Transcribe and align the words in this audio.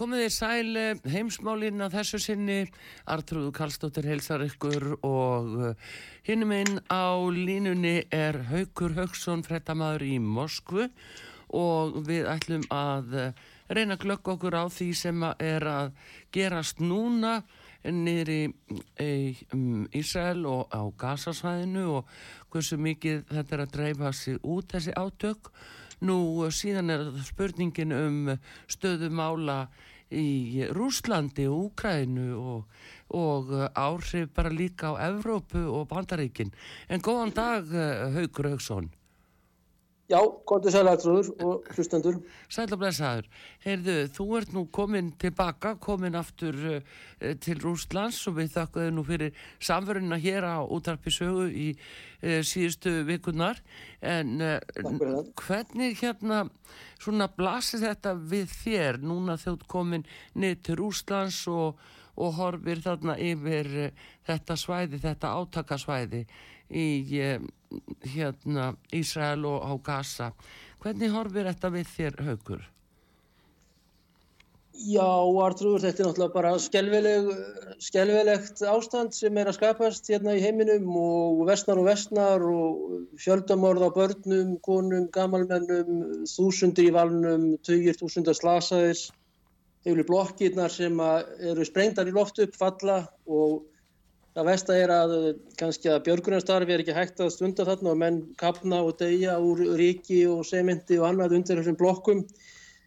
Komið 0.00 0.22
þið 0.22 0.30
sæl 0.32 0.76
eh, 0.80 1.00
heimsmálinn 1.12 1.84
að 1.84 1.98
þessu 1.98 2.18
sinni, 2.24 2.54
Artrúðu 3.12 3.50
Kallstóttir 3.52 4.06
helsar 4.08 4.40
ykkur 4.46 4.94
og 5.04 5.50
eh, 5.66 5.90
hinnum 6.24 6.54
inn 6.56 6.78
á 6.88 7.20
línunni 7.28 8.06
er 8.08 8.38
Haugur 8.48 8.94
Haugsson, 8.96 9.42
frettamæður 9.44 10.06
í 10.06 10.14
Moskvu 10.24 10.86
og 11.52 11.98
við 12.06 12.30
ætlum 12.32 12.64
að 12.72 13.12
eh, 13.26 13.42
reyna 13.68 13.98
að 13.98 14.06
glögg 14.06 14.30
okkur 14.32 14.56
á 14.56 14.64
því 14.72 14.88
sem 15.02 15.26
er 15.36 15.68
að 15.68 15.92
gerast 16.32 16.80
núna 16.80 17.42
niður 17.84 18.32
í 18.32 18.40
um, 19.52 19.84
Ísrael 20.00 20.48
og 20.48 20.72
á 20.72 20.80
Gazasvæðinu 21.04 21.84
og 21.98 22.16
hversu 22.48 22.80
mikið 22.80 23.28
þetta 23.28 23.56
er 23.58 23.66
að 23.66 23.76
dreifa 23.76 24.16
sig 24.16 24.40
út 24.40 24.72
þessi 24.72 24.96
átök. 24.96 25.52
Nú 26.00 26.48
síðan 26.48 26.88
er 26.88 27.06
spurningin 27.28 27.92
um 27.92 28.20
stöðumála 28.64 29.66
í 30.10 30.66
Rúslandi 30.74 31.46
og 31.50 31.70
Úkrænu 31.70 32.28
og, 32.38 32.64
og 33.14 33.52
áhrif 33.74 34.30
bara 34.34 34.50
líka 34.50 34.94
á 34.94 35.10
Evrópu 35.10 35.62
og 35.70 35.88
Bandaríkin. 35.90 36.52
En 36.88 37.00
góðan 37.00 37.34
dag, 37.34 37.66
Haugur 38.14 38.50
Haugsson. 38.50 38.90
Já, 40.10 40.18
góðið 40.42 40.74
sælætrúður 40.74 41.28
og 41.46 41.68
hlustendur. 41.70 42.16
Sælablesaður. 42.50 43.28
Heyrðu, 43.62 43.94
þú 44.16 44.24
ert 44.40 44.54
nú 44.56 44.64
komin 44.74 45.12
tilbaka, 45.22 45.76
komin 45.78 46.18
aftur 46.18 46.58
uh, 46.66 46.80
til 47.38 47.60
Rúslands 47.62 48.18
og 48.26 48.40
við 48.40 48.50
þakkaðu 48.56 48.96
nú 48.96 49.04
fyrir 49.06 49.38
samverðina 49.62 50.18
hér 50.18 50.48
á 50.50 50.58
útarpisögu 50.66 51.46
í 51.54 51.68
uh, 51.76 52.40
síðustu 52.42 53.04
vikunar. 53.06 53.62
En 54.02 54.42
uh, 54.42 54.58
hvernig 55.44 56.02
hérna 56.02 56.42
svona 56.98 57.30
blasir 57.30 57.84
þetta 57.86 58.16
við 58.18 58.50
þér 58.64 59.02
núna 59.06 59.38
þjótt 59.38 59.68
komin 59.70 60.08
niður 60.34 60.62
til 60.66 60.80
Rúslands 60.82 61.44
og, 61.54 61.78
og 62.18 62.34
horfir 62.40 62.82
þarna 62.82 63.14
yfir 63.14 63.92
þetta 64.26 64.58
svæði, 64.58 65.04
þetta 65.06 65.36
átakasvæði 65.38 66.26
í 66.70 66.86
eh, 67.18 67.40
hérna, 68.14 68.74
Ísrael 68.94 69.46
og 69.48 69.64
á 69.66 69.72
Gaza. 69.84 70.32
Hvernig 70.80 71.12
horfir 71.12 71.48
þetta 71.50 71.72
við 71.74 71.96
þér 71.96 72.22
haugur? 72.26 72.68
Já, 74.80 75.04
Artrúður, 75.44 75.82
þetta 75.82 76.00
er 76.00 76.06
náttúrulega 76.08 76.32
bara 76.32 76.50
skelveleg, 76.62 77.26
skelvelegt 77.84 78.62
ástand 78.64 79.12
sem 79.12 79.36
er 79.36 79.50
að 79.50 79.58
skapast 79.58 80.08
hérna 80.08 80.38
í 80.38 80.40
heiminum 80.40 80.86
og 80.96 81.42
vestnar 81.50 81.80
og 81.82 81.88
vestnar 81.90 82.44
og 82.48 83.18
fjöldamorð 83.20 83.84
á 83.84 83.90
börnum, 83.92 84.54
konum, 84.64 85.04
gamalmennum, 85.12 86.24
þúsundir 86.30 86.88
í 86.88 86.94
valnum, 86.96 87.50
tögir 87.66 87.98
þúsundar 87.98 88.38
slasaðis, 88.38 89.10
hefur 89.84 90.06
blokkirnar 90.08 90.72
sem 90.72 90.96
eru 91.04 91.66
sprengtar 91.68 92.08
í 92.08 92.16
loft 92.16 92.40
upp, 92.40 92.56
falla 92.56 93.02
og 93.28 93.66
Það 94.30 94.46
vest 94.46 94.68
að 94.70 94.76
er 94.78 94.92
að 94.94 95.12
kannski 95.58 95.90
að 95.90 96.04
björgunarstarfi 96.06 96.74
er 96.74 96.82
ekki 96.84 96.94
hægt 96.94 97.20
að 97.24 97.32
stunda 97.34 97.66
þarna 97.66 97.90
og 97.90 97.98
menn 97.98 98.20
kapna 98.38 98.78
og 98.86 98.94
deyja 99.00 99.34
úr 99.42 99.64
ríki 99.78 100.22
og 100.30 100.44
sementi 100.46 101.00
og 101.00 101.08
annað 101.08 101.34
undir 101.40 101.58
þessum 101.58 101.78
blokkum. 101.80 102.22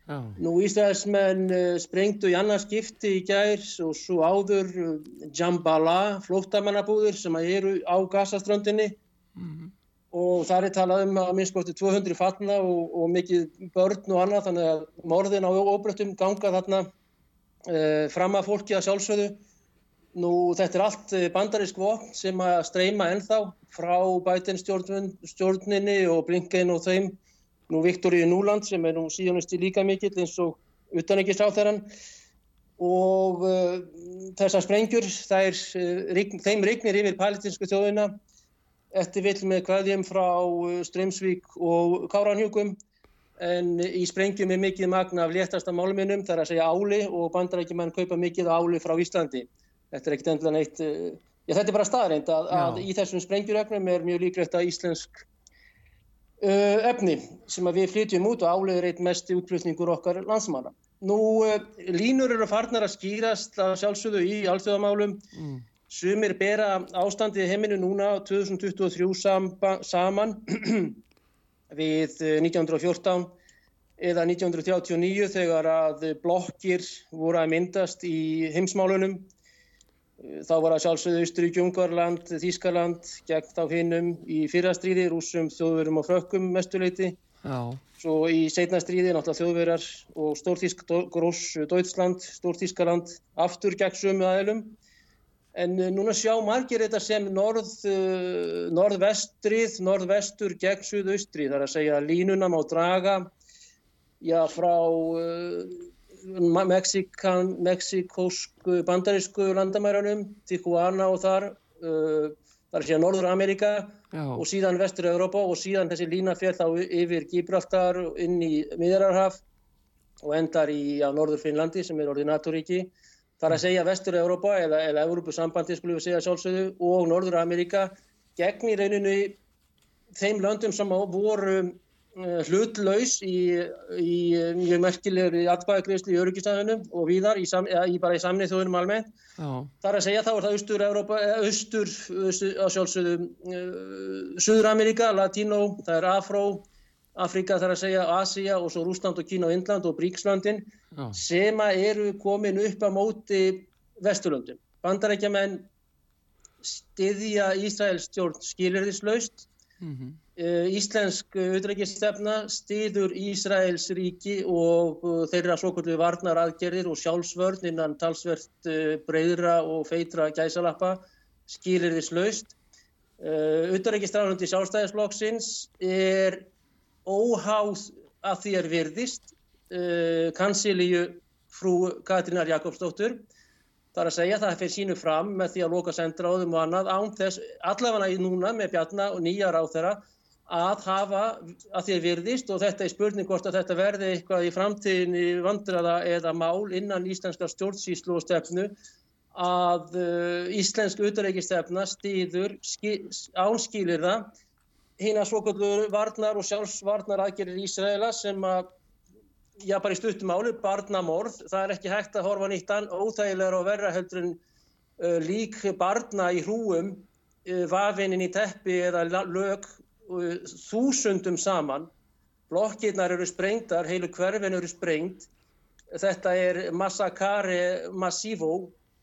Já. 0.04 0.18
Nú 0.44 0.58
Ísraelsmenn 0.64 1.46
eh, 1.56 1.76
sprengtu 1.80 2.32
í 2.32 2.36
annars 2.36 2.66
skipti 2.66 3.14
í 3.20 3.22
gærs 3.28 3.78
og 3.84 3.94
svo 3.96 4.24
áður 4.24 4.72
eh, 4.72 5.30
Jambala, 5.36 6.20
flóttamannabúðir 6.26 7.16
sem 7.16 7.38
eru 7.40 7.78
á 7.88 7.96
Gazaströndinni 8.12 8.90
mm 8.92 9.46
-hmm. 9.48 9.70
og 10.12 10.44
það 10.48 10.68
er 10.68 10.76
talað 10.76 11.06
um 11.08 11.22
að 11.24 11.32
minnst 11.38 11.56
bótti 11.56 11.76
200 11.80 12.20
fatna 12.20 12.60
og, 12.60 12.92
og 13.00 13.10
mikið 13.16 13.72
börn 13.76 14.12
og 14.12 14.20
annað 14.26 14.46
þannig 14.48 14.68
að 14.74 14.84
morðin 15.04 15.48
á 15.48 15.52
óbröttum 15.52 16.16
ganga 16.20 16.52
þarna 16.52 16.80
eh, 17.68 18.10
fram 18.12 18.36
að 18.36 18.48
fólki 18.52 18.76
að 18.76 18.86
sjálfsögðu 18.88 19.30
Nú 20.14 20.54
þetta 20.54 20.78
er 20.78 20.84
allt 20.86 21.14
eh, 21.18 21.30
bandarísk 21.34 21.78
vopn 21.82 22.12
sem 22.14 22.42
að 22.46 22.60
streyma 22.68 23.10
ennþá 23.16 23.40
frá 23.74 23.96
bætinn 24.26 24.60
stjórninni 24.62 26.04
og 26.06 26.28
Blinken 26.28 26.74
og 26.74 26.84
þeim. 26.86 27.08
Nú 27.74 27.82
Viktoríu 27.82 28.28
Núland 28.30 28.68
sem 28.68 28.84
er 28.86 28.94
nú 28.94 29.08
síðanisti 29.10 29.58
líka 29.58 29.82
mikill 29.88 30.14
eins 30.20 30.36
og 30.44 30.60
utanengisáþæran 30.94 31.80
og 32.84 33.42
uh, 33.48 33.80
þessar 34.38 34.66
sprengjur 34.66 35.08
þær, 35.08 35.58
uh, 35.80 36.38
þeim 36.46 36.66
regnir 36.68 37.00
yfir 37.00 37.18
palestinsku 37.18 37.70
þjóðina 37.72 38.10
eftir 38.94 39.26
vill 39.26 39.40
með 39.50 39.64
hvaðjum 39.66 40.06
frá 40.06 40.28
Strömsvík 40.86 41.58
og 41.58 42.06
Káranhjúkum 42.14 42.76
en 43.42 43.74
í 43.82 44.04
sprengjum 44.06 44.54
er 44.54 44.62
mikið 44.62 44.92
magna 44.92 45.26
af 45.26 45.34
léttasta 45.34 45.74
málminum 45.74 46.22
þar 46.28 46.44
að 46.44 46.52
segja 46.52 46.70
áli 46.70 47.02
og 47.08 47.32
bandarækjumann 47.34 47.96
kaupa 47.96 48.20
mikið 48.20 48.52
áli 48.54 48.82
frá 48.84 48.94
Íslandi 49.02 49.48
þetta 49.94 50.10
er 50.10 50.16
ekkert 50.16 50.32
endilega 50.34 50.56
neitt, 50.58 50.82
eh, 50.82 51.12
já 51.48 51.56
þetta 51.58 51.70
er 51.70 51.78
bara 51.78 51.90
staðreind 51.90 52.32
að, 52.34 52.50
að 52.60 52.80
í 52.82 52.96
þessum 52.98 53.22
sprengjurögnum 53.24 53.92
er 53.94 54.08
mjög 54.08 54.24
líklegt 54.26 54.58
að 54.58 54.70
íslensk 54.72 55.26
uh, 56.44 56.80
efni 56.90 57.18
sem 57.52 57.68
að 57.70 57.82
við 57.82 57.92
flytjum 57.94 58.30
út 58.32 58.46
og 58.46 58.56
álegur 58.56 58.88
eitt 58.90 59.04
mest 59.04 59.30
útflutningur 59.34 59.92
okkar 59.94 60.24
landsmanna. 60.26 60.74
Nú 61.04 61.20
uh, 61.46 61.60
línur 61.92 62.34
eru 62.34 62.48
farnar 62.50 62.88
að 62.88 62.96
skýrast 62.96 63.60
að 63.62 63.76
sjálfsögðu 63.84 64.24
í 64.26 64.40
alþjóðamálum, 64.50 65.18
mm. 65.38 65.62
sumir 65.92 66.36
bera 66.40 66.80
ástandið 67.04 67.52
heiminu 67.54 67.78
núna 67.84 68.16
2023 68.26 69.12
samba, 69.20 69.78
saman 69.86 70.40
við 71.80 72.18
1914 72.40 73.28
eða 74.04 74.26
1939 74.26 75.30
þegar 75.32 75.68
að 75.70 76.08
blokkir 76.24 76.82
voru 77.14 77.40
að 77.40 77.52
myndast 77.54 78.04
í 78.08 78.50
heimsmálunum 78.56 79.20
Þá 80.24 80.54
var 80.64 80.74
að 80.76 80.84
sjálfsögðu 80.86 81.24
Ísturík, 81.26 81.58
Jungarland, 81.60 82.30
Þískaland 82.40 83.10
gegn 83.28 83.50
þá 83.58 83.64
hinnum 83.72 84.12
í 84.24 84.46
fyrrastríði, 84.52 85.10
rúsum, 85.12 85.50
þjóðverum 85.52 86.00
og 86.00 86.08
frökkum 86.08 86.46
mestuleiti. 86.56 87.10
Já. 87.44 87.58
Svo 88.00 88.14
í 88.32 88.46
setna 88.52 88.80
stríði 88.80 89.12
náttúrulega 89.16 89.42
þjóðverar 89.42 89.88
og 90.24 90.38
Stórþísk, 90.40 90.86
Grós, 91.12 91.42
Deutschland, 91.72 92.24
Stórþískaland 92.24 93.12
aftur 93.40 93.76
gegn 93.80 94.00
sömu 94.00 94.28
aðeilum. 94.30 94.64
En 95.54 95.76
eh, 95.78 95.92
núna 95.94 96.16
sjá 96.18 96.34
margir 96.42 96.82
þetta 96.86 97.02
sem 97.04 97.28
norð, 97.36 97.70
uh, 97.86 98.72
norðvestrið, 98.74 99.78
norðvestur 99.86 100.56
gegn 100.60 100.88
suðaustrið. 100.88 101.52
Það 101.52 101.58
er 101.60 101.66
að 101.68 101.74
segja 101.76 102.00
línuna 102.04 102.50
má 102.50 102.58
draga 102.70 103.18
já, 104.24 104.40
frá 104.50 104.74
uh, 104.88 105.68
Mexikan, 106.24 107.58
mexikósku 107.64 108.84
bandarísku 108.88 109.50
landamærunum, 109.58 110.26
Tijuana 110.48 111.10
og 111.12 111.20
þar, 111.24 111.50
uh, 111.84 112.30
þar 112.72 112.80
er 112.82 112.88
síðan 112.88 113.04
Norður 113.04 113.30
Amerika 113.32 113.72
Já. 114.14 114.24
og 114.24 114.46
síðan 114.48 114.80
Vestur 114.80 115.10
Europa 115.12 115.42
og 115.44 115.58
síðan 115.60 115.92
þessi 115.92 116.08
lína 116.10 116.36
fér 116.40 116.56
þá 116.56 116.66
yfir 116.84 117.28
Gibraltar 117.32 118.00
inn 118.24 118.40
í 118.42 118.54
Miðjararhaf 118.80 119.42
og 120.24 120.36
endar 120.38 120.72
í 120.72 121.00
já, 121.02 121.10
Norður 121.12 121.42
Finnlandi 121.42 121.84
sem 121.84 122.00
er 122.00 122.12
orðið 122.14 122.30
naturíki. 122.32 122.82
Það 123.42 123.50
er 123.50 123.56
að 123.58 123.64
segja 123.66 123.86
Vestur 123.88 124.16
Europa 124.16 124.56
eða, 124.62 124.80
eða 124.88 125.06
Európusambandi 125.08 125.76
skulum 125.76 125.98
við 126.00 126.06
segja 126.08 126.22
sjálfsögðu 126.24 126.68
og 126.80 127.08
Norður 127.12 127.42
Amerika 127.42 127.88
gegn 128.40 128.72
í 128.72 128.78
rauninu 128.80 129.16
þeim 130.16 130.40
löndum 130.44 130.74
sem 130.76 130.90
voru 130.90 131.58
hlutlaus 132.14 133.16
í, 133.26 133.58
í 133.98 134.18
mjög 134.58 134.82
merkilegri 134.84 135.48
atkvæðagreysli 135.50 136.14
í 136.14 136.20
öryggisæðunum 136.22 136.84
og 136.94 137.08
víðar 137.10 137.40
í, 137.42 137.46
sam, 137.50 137.66
í 137.66 137.98
bara 138.02 138.20
í 138.20 138.22
samnið 138.22 138.52
þjóðunum 138.52 138.78
almennt. 138.78 139.10
Það 139.38 139.90
er 139.90 139.98
að 139.98 140.06
segja 140.06 140.26
þá 140.26 140.32
er 140.34 140.46
það 140.46 140.58
austur, 140.58 140.84
Europa, 140.86 141.18
austur, 141.42 141.94
sjálfsögðu 142.76 143.16
Suður 144.38 144.70
Amerika, 144.70 145.10
Latínó, 145.16 145.64
það 145.88 145.98
er 145.98 146.10
Afró, 146.12 146.46
Afrika 147.26 147.58
það 147.58 147.68
er 147.68 147.76
að 147.76 147.82
segja 147.82 148.08
Asia 148.20 148.58
og 148.60 148.72
svo 148.74 148.86
Rúsland 148.86 149.22
og 149.22 149.30
Kína 149.30 149.50
og 149.50 149.58
Indland 149.58 149.90
og 149.90 149.98
Bríkslandin 149.98 150.64
sem 151.18 151.62
eru 151.70 152.12
komin 152.22 152.62
upp 152.62 152.86
á 152.86 152.90
móti 152.94 153.44
Vesturlöndum. 154.04 154.60
Bandarækjaman 154.86 155.62
stiðja 156.64 157.54
Ísraels 157.60 158.08
stjórn 158.10 158.38
skilirðislaust 158.42 159.48
mm 159.80 159.94
-hmm. 159.94 160.12
Eh, 160.34 160.66
íslensk 160.74 161.36
auðrækistefna 161.38 162.48
stiður 162.50 163.12
Ísraels 163.14 163.84
ríki 163.94 164.40
og 164.50 165.04
eh, 165.06 165.18
þeirra 165.30 165.60
svokullu 165.62 165.94
varnar 166.00 166.40
aðgerðir 166.42 166.88
og 166.90 166.98
sjálfsvörn 166.98 167.68
innan 167.70 167.94
talsvert 168.02 168.66
eh, 168.66 168.96
breyðra 169.06 169.60
og 169.62 169.86
feitra 169.86 170.32
gæsalappa 170.34 170.96
skilir 171.46 171.94
þess 172.00 172.16
laust. 172.18 172.58
Auðrækistráðundi 173.24 174.50
sjálfstæðisflokksins 174.50 175.50
er 175.86 176.40
óháð 177.06 177.92
að 178.26 178.42
því 178.42 178.56
er 178.58 178.68
virðist 178.72 179.36
kansilíu 180.36 181.06
frú 181.54 181.76
Katrínar 182.04 182.50
Jakobsdóttur 182.50 183.16
Það 183.94 184.02
er 184.02 184.10
að 184.10 184.16
segja 184.16 184.36
að 184.40 184.44
það 184.44 184.58
fyrir 184.60 184.74
sínu 184.74 184.94
fram 184.98 185.28
með 185.38 185.54
því 185.54 185.64
að 185.64 185.74
loka 185.76 185.94
sendráðum 185.94 186.56
og 186.58 186.62
annað 186.64 186.88
án 186.90 187.12
þess 187.20 187.42
allavega 187.72 188.10
í 188.10 188.18
núna 188.18 188.52
með 188.58 188.72
bjarnar 188.74 189.14
og 189.14 189.22
nýja 189.22 189.52
ráð 189.54 189.70
þeirra 189.76 189.92
að 190.52 190.84
hafa 190.86 191.22
að 191.72 191.86
því 191.86 191.94
að 191.96 192.04
virðist 192.04 192.50
og 192.52 192.60
þetta 192.62 192.84
er 192.84 192.92
spurning 192.92 193.28
hvort 193.28 193.46
að 193.48 193.58
þetta 193.62 193.78
verði 193.80 194.10
eitthvað 194.12 194.48
í 194.48 194.52
framtíðinni 194.52 195.24
vandraða 195.46 195.96
eða 196.10 196.34
mál 196.36 196.74
innan 196.76 197.08
íslenska 197.08 197.48
stjórnsýslu 197.48 198.18
og 198.18 198.26
stefnu 198.26 198.68
að 199.34 199.96
uh, 199.98 200.52
íslensk 200.54 201.00
auðareikistefna 201.00 201.88
stýður 201.90 202.58
ánskýlir 203.34 204.04
það 204.04 204.44
hinn 205.02 205.18
að 205.18 205.30
svokaldur 205.32 205.88
varnar 205.94 206.38
og 206.38 206.46
sjálfsvarnar 206.46 207.24
aðgerir 207.24 207.64
Ísraela 207.64 208.12
sem 208.14 208.44
að 208.46 208.68
já 209.64 209.78
bara 209.82 209.94
í 209.94 209.98
stuttumáli, 209.98 210.54
barnamorð, 210.62 211.40
það 211.50 211.64
er 211.64 211.74
ekki 211.76 211.92
hægt 211.92 212.16
að 212.18 212.28
horfa 212.28 212.50
nýttan, 212.50 212.90
óþægilegur 212.90 213.58
og 213.60 213.66
verra 213.68 213.92
heldur 213.94 214.22
en 214.22 214.32
uh, 214.34 215.18
lík 215.24 215.58
barna 215.80 216.30
í 216.34 216.44
hrúum, 216.46 216.94
uh, 217.48 217.66
vafininn 217.72 218.26
í 218.26 218.30
teppi 218.34 218.80
eða 218.90 219.06
lög 219.26 219.66
þúsundum 220.08 221.38
saman, 221.40 221.88
blokkirnar 222.52 223.14
eru 223.16 223.26
sprengtar, 223.28 223.88
heilu 223.90 224.10
hverfin 224.14 224.54
eru 224.54 224.70
sprengt, 224.70 225.28
þetta 225.94 226.36
er 226.38 226.62
massakari 226.76 227.90
massífó 227.94 228.54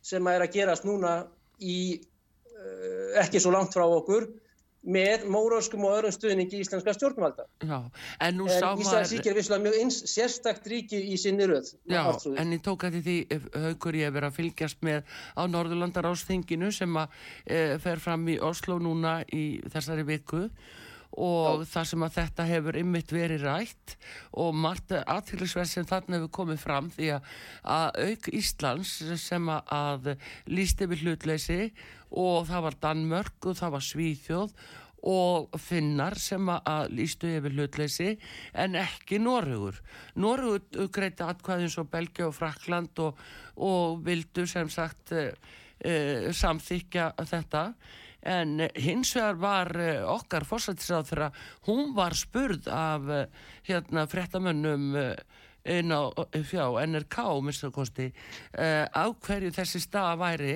sem 0.02 0.26
er 0.32 0.44
að 0.44 0.55
gerast 0.55 0.87
núna 0.88 1.25
í 1.61 2.00
uh, 2.00 3.19
ekki 3.23 3.41
svo 3.43 3.52
langt 3.55 3.75
frá 3.75 3.85
okkur 3.87 4.29
með 4.81 5.26
móróskum 5.29 5.82
og 5.85 5.99
öðrum 5.99 6.12
stuðningi 6.14 6.56
í 6.56 6.62
Íslenska 6.64 6.94
stjórnvalda. 6.97 7.44
En 7.61 8.38
nú 8.38 8.47
sá 8.49 8.70
maður... 8.70 8.85
Íslands 8.87 9.12
ríkir 9.12 9.37
visslega 9.37 9.64
mjög 9.67 9.76
eins 9.82 9.99
sérstakt 10.08 10.69
ríki 10.73 11.00
í 11.12 11.19
sinni 11.20 11.49
röð. 11.50 11.75
Já, 11.91 12.00
en 12.41 12.55
ég 12.56 12.62
tók 12.64 12.87
að 12.88 13.00
því 13.05 13.17
haugur 13.67 13.99
ég 14.00 14.08
hefur 14.08 14.29
að 14.31 14.38
fylgjast 14.38 14.81
með 14.87 15.02
á 15.37 15.43
Norðurlandar 15.52 16.08
ásþinginu 16.08 16.73
sem 16.73 16.97
að 16.97 17.19
e, 17.44 17.61
fer 17.82 18.00
fram 18.00 18.25
í 18.32 18.38
Oslo 18.41 18.79
núna 18.81 19.19
í 19.29 19.61
þessari 19.69 20.06
viku 20.08 20.47
og 21.20 21.64
það 21.69 21.88
sem 21.90 22.05
að 22.06 22.17
þetta 22.17 22.46
hefur 22.49 22.81
ymmit 22.81 23.14
verið 23.14 23.46
rætt 23.46 23.96
og 24.40 24.55
margt 24.56 24.94
aðtillisverð 25.00 25.70
sem 25.70 25.88
þarna 25.88 26.19
hefur 26.19 26.34
komið 26.40 26.62
fram 26.64 26.90
því 26.94 27.11
að, 27.17 27.32
að 27.76 27.99
auk 28.08 28.28
Íslands 28.40 28.93
sem 29.20 29.50
að 29.55 30.12
lísti 30.49 30.88
við 30.90 31.06
hlutleysi 31.06 31.62
og 32.11 32.46
það 32.49 32.69
var 32.69 32.78
Danmörk 32.87 33.50
og 33.50 33.58
það 33.61 33.75
var 33.76 33.87
Svíþjóð 33.87 34.55
og 35.11 35.56
finnar 35.61 36.19
sem 36.20 36.49
að 36.52 36.90
lístu 36.93 37.31
yfir 37.38 37.55
hlutleysi 37.56 38.11
en 38.52 38.76
ekki 38.76 39.20
Norrögur. 39.23 39.78
Norrögur 40.20 40.90
greiti 40.93 41.25
atkvæðins 41.25 41.78
og 41.81 41.88
Belgia 41.93 42.28
og 42.28 42.37
Frakland 42.37 43.00
og, 43.00 43.19
og 43.56 44.02
vildu 44.05 44.46
sem 44.49 44.69
sagt 44.73 45.14
e, 45.16 45.31
e, 45.81 45.94
samþykja 46.37 47.12
þetta 47.31 47.64
en 48.22 48.67
hins 48.76 49.14
vegar 49.17 49.38
var 49.40 49.72
e, 49.81 49.90
okkar 50.05 50.44
fórsættisáð 50.49 51.12
þegar 51.12 51.44
hún 51.69 51.94
var 51.96 52.17
spurð 52.19 52.69
af 52.69 53.06
hérna 53.69 54.06
frettamönnum 54.11 55.14
inn 55.64 55.93
á 55.93 56.08
fjá, 56.46 56.64
NRK 56.87 57.17
minnstakosti, 57.44 58.08
uh, 58.56 58.87
á 58.88 59.05
hverju 59.12 59.52
þessi 59.55 59.82
stað 59.82 60.20
væri 60.22 60.55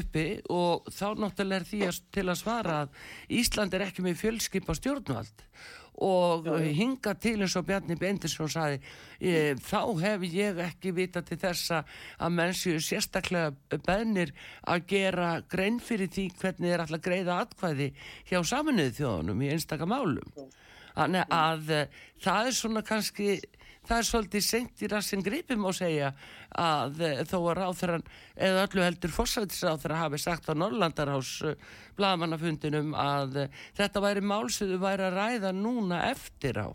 uppi. 0.00 0.24
Og 0.50 0.88
þá 0.90 1.06
náttúrulega 1.20 1.60
er 1.60 1.68
því 1.68 1.82
að, 1.86 2.00
til 2.14 2.26
að 2.26 2.40
svara 2.40 2.78
að 2.84 2.96
Ísland 3.40 3.74
er 3.74 3.86
ekki 3.86 4.04
með 4.06 4.18
fjölskypa 4.24 4.76
stjórnvald 4.78 5.46
og 6.00 6.48
hinga 6.64 7.12
til 7.20 7.42
eins 7.44 7.56
og 7.58 7.66
Bjarni 7.68 7.96
Bendisson 8.00 8.48
saði 8.48 8.78
ég, 9.20 9.60
þá 9.60 9.80
hef 10.00 10.24
ég 10.32 10.60
ekki 10.64 10.94
vita 10.96 11.20
til 11.26 11.36
þessa 11.40 11.82
að 12.16 12.36
mennsju 12.38 12.80
sérstaklega 12.84 13.80
beðnir 13.84 14.32
að 14.64 14.86
gera 14.94 15.30
grein 15.52 15.80
fyrir 15.84 16.08
því 16.12 16.30
hvernig 16.40 16.72
er 16.72 16.84
alltaf 16.84 17.04
greiða 17.04 17.40
atkvæði 17.44 17.90
hjá 18.30 18.40
saminuðu 18.40 18.96
þjóðunum 18.96 19.44
í 19.44 19.52
einstakka 19.52 19.88
málum. 19.88 20.32
Þannig 20.96 21.34
að 21.36 21.74
uh, 21.76 21.98
það 22.24 22.48
er 22.48 22.56
svona 22.56 22.84
kannski 22.86 23.34
það 23.90 24.00
er 24.00 24.06
svolítið 24.06 24.44
senkt 24.46 24.82
í 24.84 24.88
rassin 24.90 25.24
gripum 25.26 25.64
og 25.66 25.74
segja 25.74 26.12
að 26.62 27.00
eh, 27.06 27.22
þó 27.26 27.38
að 27.40 27.56
ráþurann 27.58 28.04
eða 28.36 28.66
öllu 28.68 28.84
heldur 28.86 29.14
fórsættisráþurra 29.14 30.04
hafi 30.04 30.20
sagt 30.22 30.46
á 30.46 30.54
Norrlandarhás 30.54 31.32
uh, 31.46 31.56
blagamannafundinum 31.98 32.94
að 32.94 33.42
uh, 33.44 33.58
þetta 33.78 34.04
væri 34.04 34.22
málsöðu 34.22 34.78
væri 34.82 35.08
að 35.08 35.18
ræða 35.18 35.52
núna 35.56 36.04
eftir 36.10 36.62
á. 36.62 36.68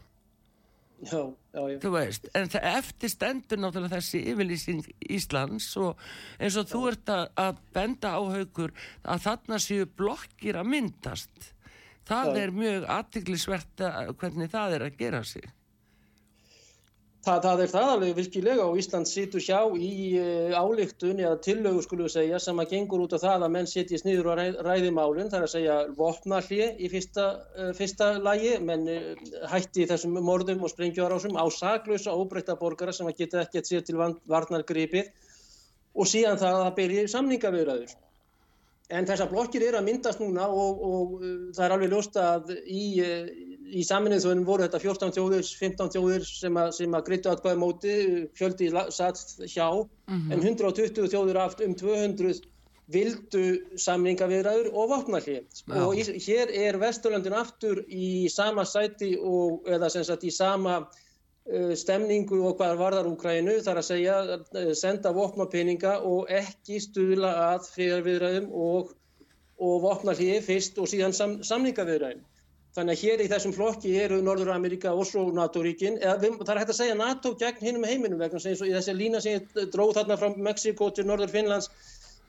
Já, 1.05 1.21
já, 1.53 1.61
já. 1.71 1.79
Þú 1.83 1.89
veist, 1.91 2.29
en 2.35 2.47
eftir 2.61 3.11
stendur 3.11 3.59
náttúrulega 3.59 3.99
þessi 3.99 4.21
yfirlýsing 4.31 4.85
Íslands 5.11 5.67
og 5.79 5.99
eins 6.39 6.55
og 6.59 6.69
þú 6.71 6.85
ert 6.91 7.11
að, 7.11 7.25
að 7.39 7.59
benda 7.75 8.15
á 8.15 8.21
haugur 8.23 8.73
að 9.03 9.27
þarna 9.27 9.59
séu 9.63 9.87
blokkir 9.87 10.59
að 10.59 10.71
myndast. 10.71 11.51
Það 12.07 12.39
er 12.39 12.55
mjög 12.55 12.87
aðtiklisvert 12.95 13.85
hvernig 14.19 14.51
það 14.53 14.77
er 14.77 14.87
að 14.87 14.97
gera 14.99 15.23
sig 15.27 15.45
Það, 17.25 17.39
það 17.41 17.61
er 17.63 17.69
það 17.71 17.91
alveg 17.91 18.17
virkilega 18.19 18.65
og 18.69 18.75
Ísland 18.77 19.07
situr 19.09 19.41
hjá 19.41 19.57
í 19.81 19.93
uh, 20.21 20.51
álíktun 20.53 21.17
eða 21.23 21.39
tillögu 21.41 21.81
skulum 21.81 22.09
segja 22.13 22.37
sem 22.43 22.61
að 22.61 22.75
gengur 22.75 23.01
út 23.01 23.15
á 23.17 23.23
það 23.23 23.45
að 23.47 23.53
menn 23.55 23.69
setjast 23.71 24.05
niður 24.05 24.29
og 24.29 24.37
ræð, 24.37 24.59
ræði 24.67 24.91
málun 24.93 25.31
þar 25.33 25.47
að 25.47 25.53
segja 25.55 25.79
vopnalli 25.97 26.67
í 26.77 26.91
fyrsta, 26.93 27.25
uh, 27.57 27.71
fyrsta 27.79 28.11
lagi 28.21 28.53
menn 28.61 28.85
uh, 28.93 29.09
hætti 29.49 29.87
þessum 29.89 30.19
morðum 30.21 30.61
og 30.67 30.75
sprengjuarásum 30.75 31.33
á 31.33 31.45
saglösa 31.49 32.13
óbreyta 32.13 32.59
borgara 32.61 32.93
sem 32.93 33.09
að 33.09 33.23
geta 33.23 33.41
ekkert 33.41 33.71
sér 33.71 33.87
til 33.89 33.97
varnargripið 33.97 35.09
og 35.97 36.11
síðan 36.11 36.37
það 36.45 36.61
að 36.67 36.73
byrja 36.77 37.07
samningavirðaður. 37.15 37.97
En 38.93 39.07
þessar 39.09 39.31
blokkir 39.31 39.63
eru 39.65 39.79
að 39.79 39.87
myndast 39.87 40.19
núna 40.21 40.45
og, 40.45 40.81
og 40.85 41.13
það 41.55 41.65
er 41.65 41.73
alveg 41.73 41.93
ljósta 41.93 42.25
að 42.35 42.51
í 42.69 42.83
í 43.65 43.83
saminnið 43.85 44.23
þjóðunum 44.23 44.47
voru 44.47 44.65
þetta 44.65 44.81
14 44.83 45.13
þjóðir, 45.15 45.47
15 45.59 45.93
þjóðir 45.95 46.25
sem 46.29 46.59
að, 46.59 46.81
að 46.85 47.05
grittu 47.07 47.31
aðkvæða 47.31 47.61
móti, 47.61 47.95
fjöldi 48.37 48.69
satt 48.93 49.23
hjá, 49.45 49.69
mm 49.73 50.19
-hmm. 50.19 50.33
en 50.33 50.43
120 50.43 51.09
þjóðir 51.13 51.39
aft 51.41 51.63
um 51.65 51.73
200 51.75 52.43
vildu 52.93 53.45
samningaviðræður 53.81 54.69
og 54.77 54.91
vopnallið. 54.91 55.63
Og 55.81 55.97
í, 55.97 56.05
hér 56.27 56.53
er 56.53 56.77
Vesturlandin 56.77 57.33
aftur 57.33 57.81
í 57.89 58.29
sama 58.29 58.65
sæti 58.65 59.15
og, 59.17 59.65
eða 59.65 59.89
sem 59.89 60.05
sagt 60.05 60.23
í 60.23 60.31
sama 60.31 60.77
uh, 60.83 61.04
stemningu 61.77 62.39
og 62.47 62.55
hvað 62.57 62.79
varðar 62.79 63.07
Úkrænu, 63.11 63.59
þar 63.65 63.79
að 63.81 63.87
segja 63.89 64.13
uh, 64.25 64.69
senda 64.77 65.11
vopnapeninga 65.13 65.99
og 66.09 66.31
ekki 66.33 66.79
stuðla 66.81 67.33
að 67.51 67.67
friðarviðræðum 67.75 68.47
og, 68.49 68.95
og 69.61 69.75
vopnallið 69.83 70.39
fyrst 70.47 70.79
og 70.81 70.89
síðan 70.89 71.13
sam, 71.13 71.37
samningaviðræðum. 71.45 72.23
Þannig 72.75 72.97
að 72.97 73.03
hér 73.05 73.21
í 73.23 73.27
þessum 73.31 73.53
flokki 73.55 73.93
eru 74.03 74.17
Norður-Amerika 74.25 74.91
og 74.91 75.05
svo 75.07 75.29
NATO-ríkin. 75.31 75.95
Það 76.01 76.49
er 76.51 76.59
hægt 76.59 76.73
að 76.73 76.79
segja 76.81 76.97
NATO 76.99 77.31
gegn 77.39 77.61
hinnum 77.63 77.85
heiminum 77.87 78.19
vegna 78.19 78.41
sem 78.43 78.57
í 78.57 78.73
þessi 78.73 78.95
lína 78.97 79.21
sem 79.23 79.37
ég 79.37 79.69
dróð 79.71 79.93
þarna 80.01 80.17
frá 80.19 80.33
Mexiko 80.49 80.89
til 80.91 81.05
Norður-Finnlands 81.07 81.69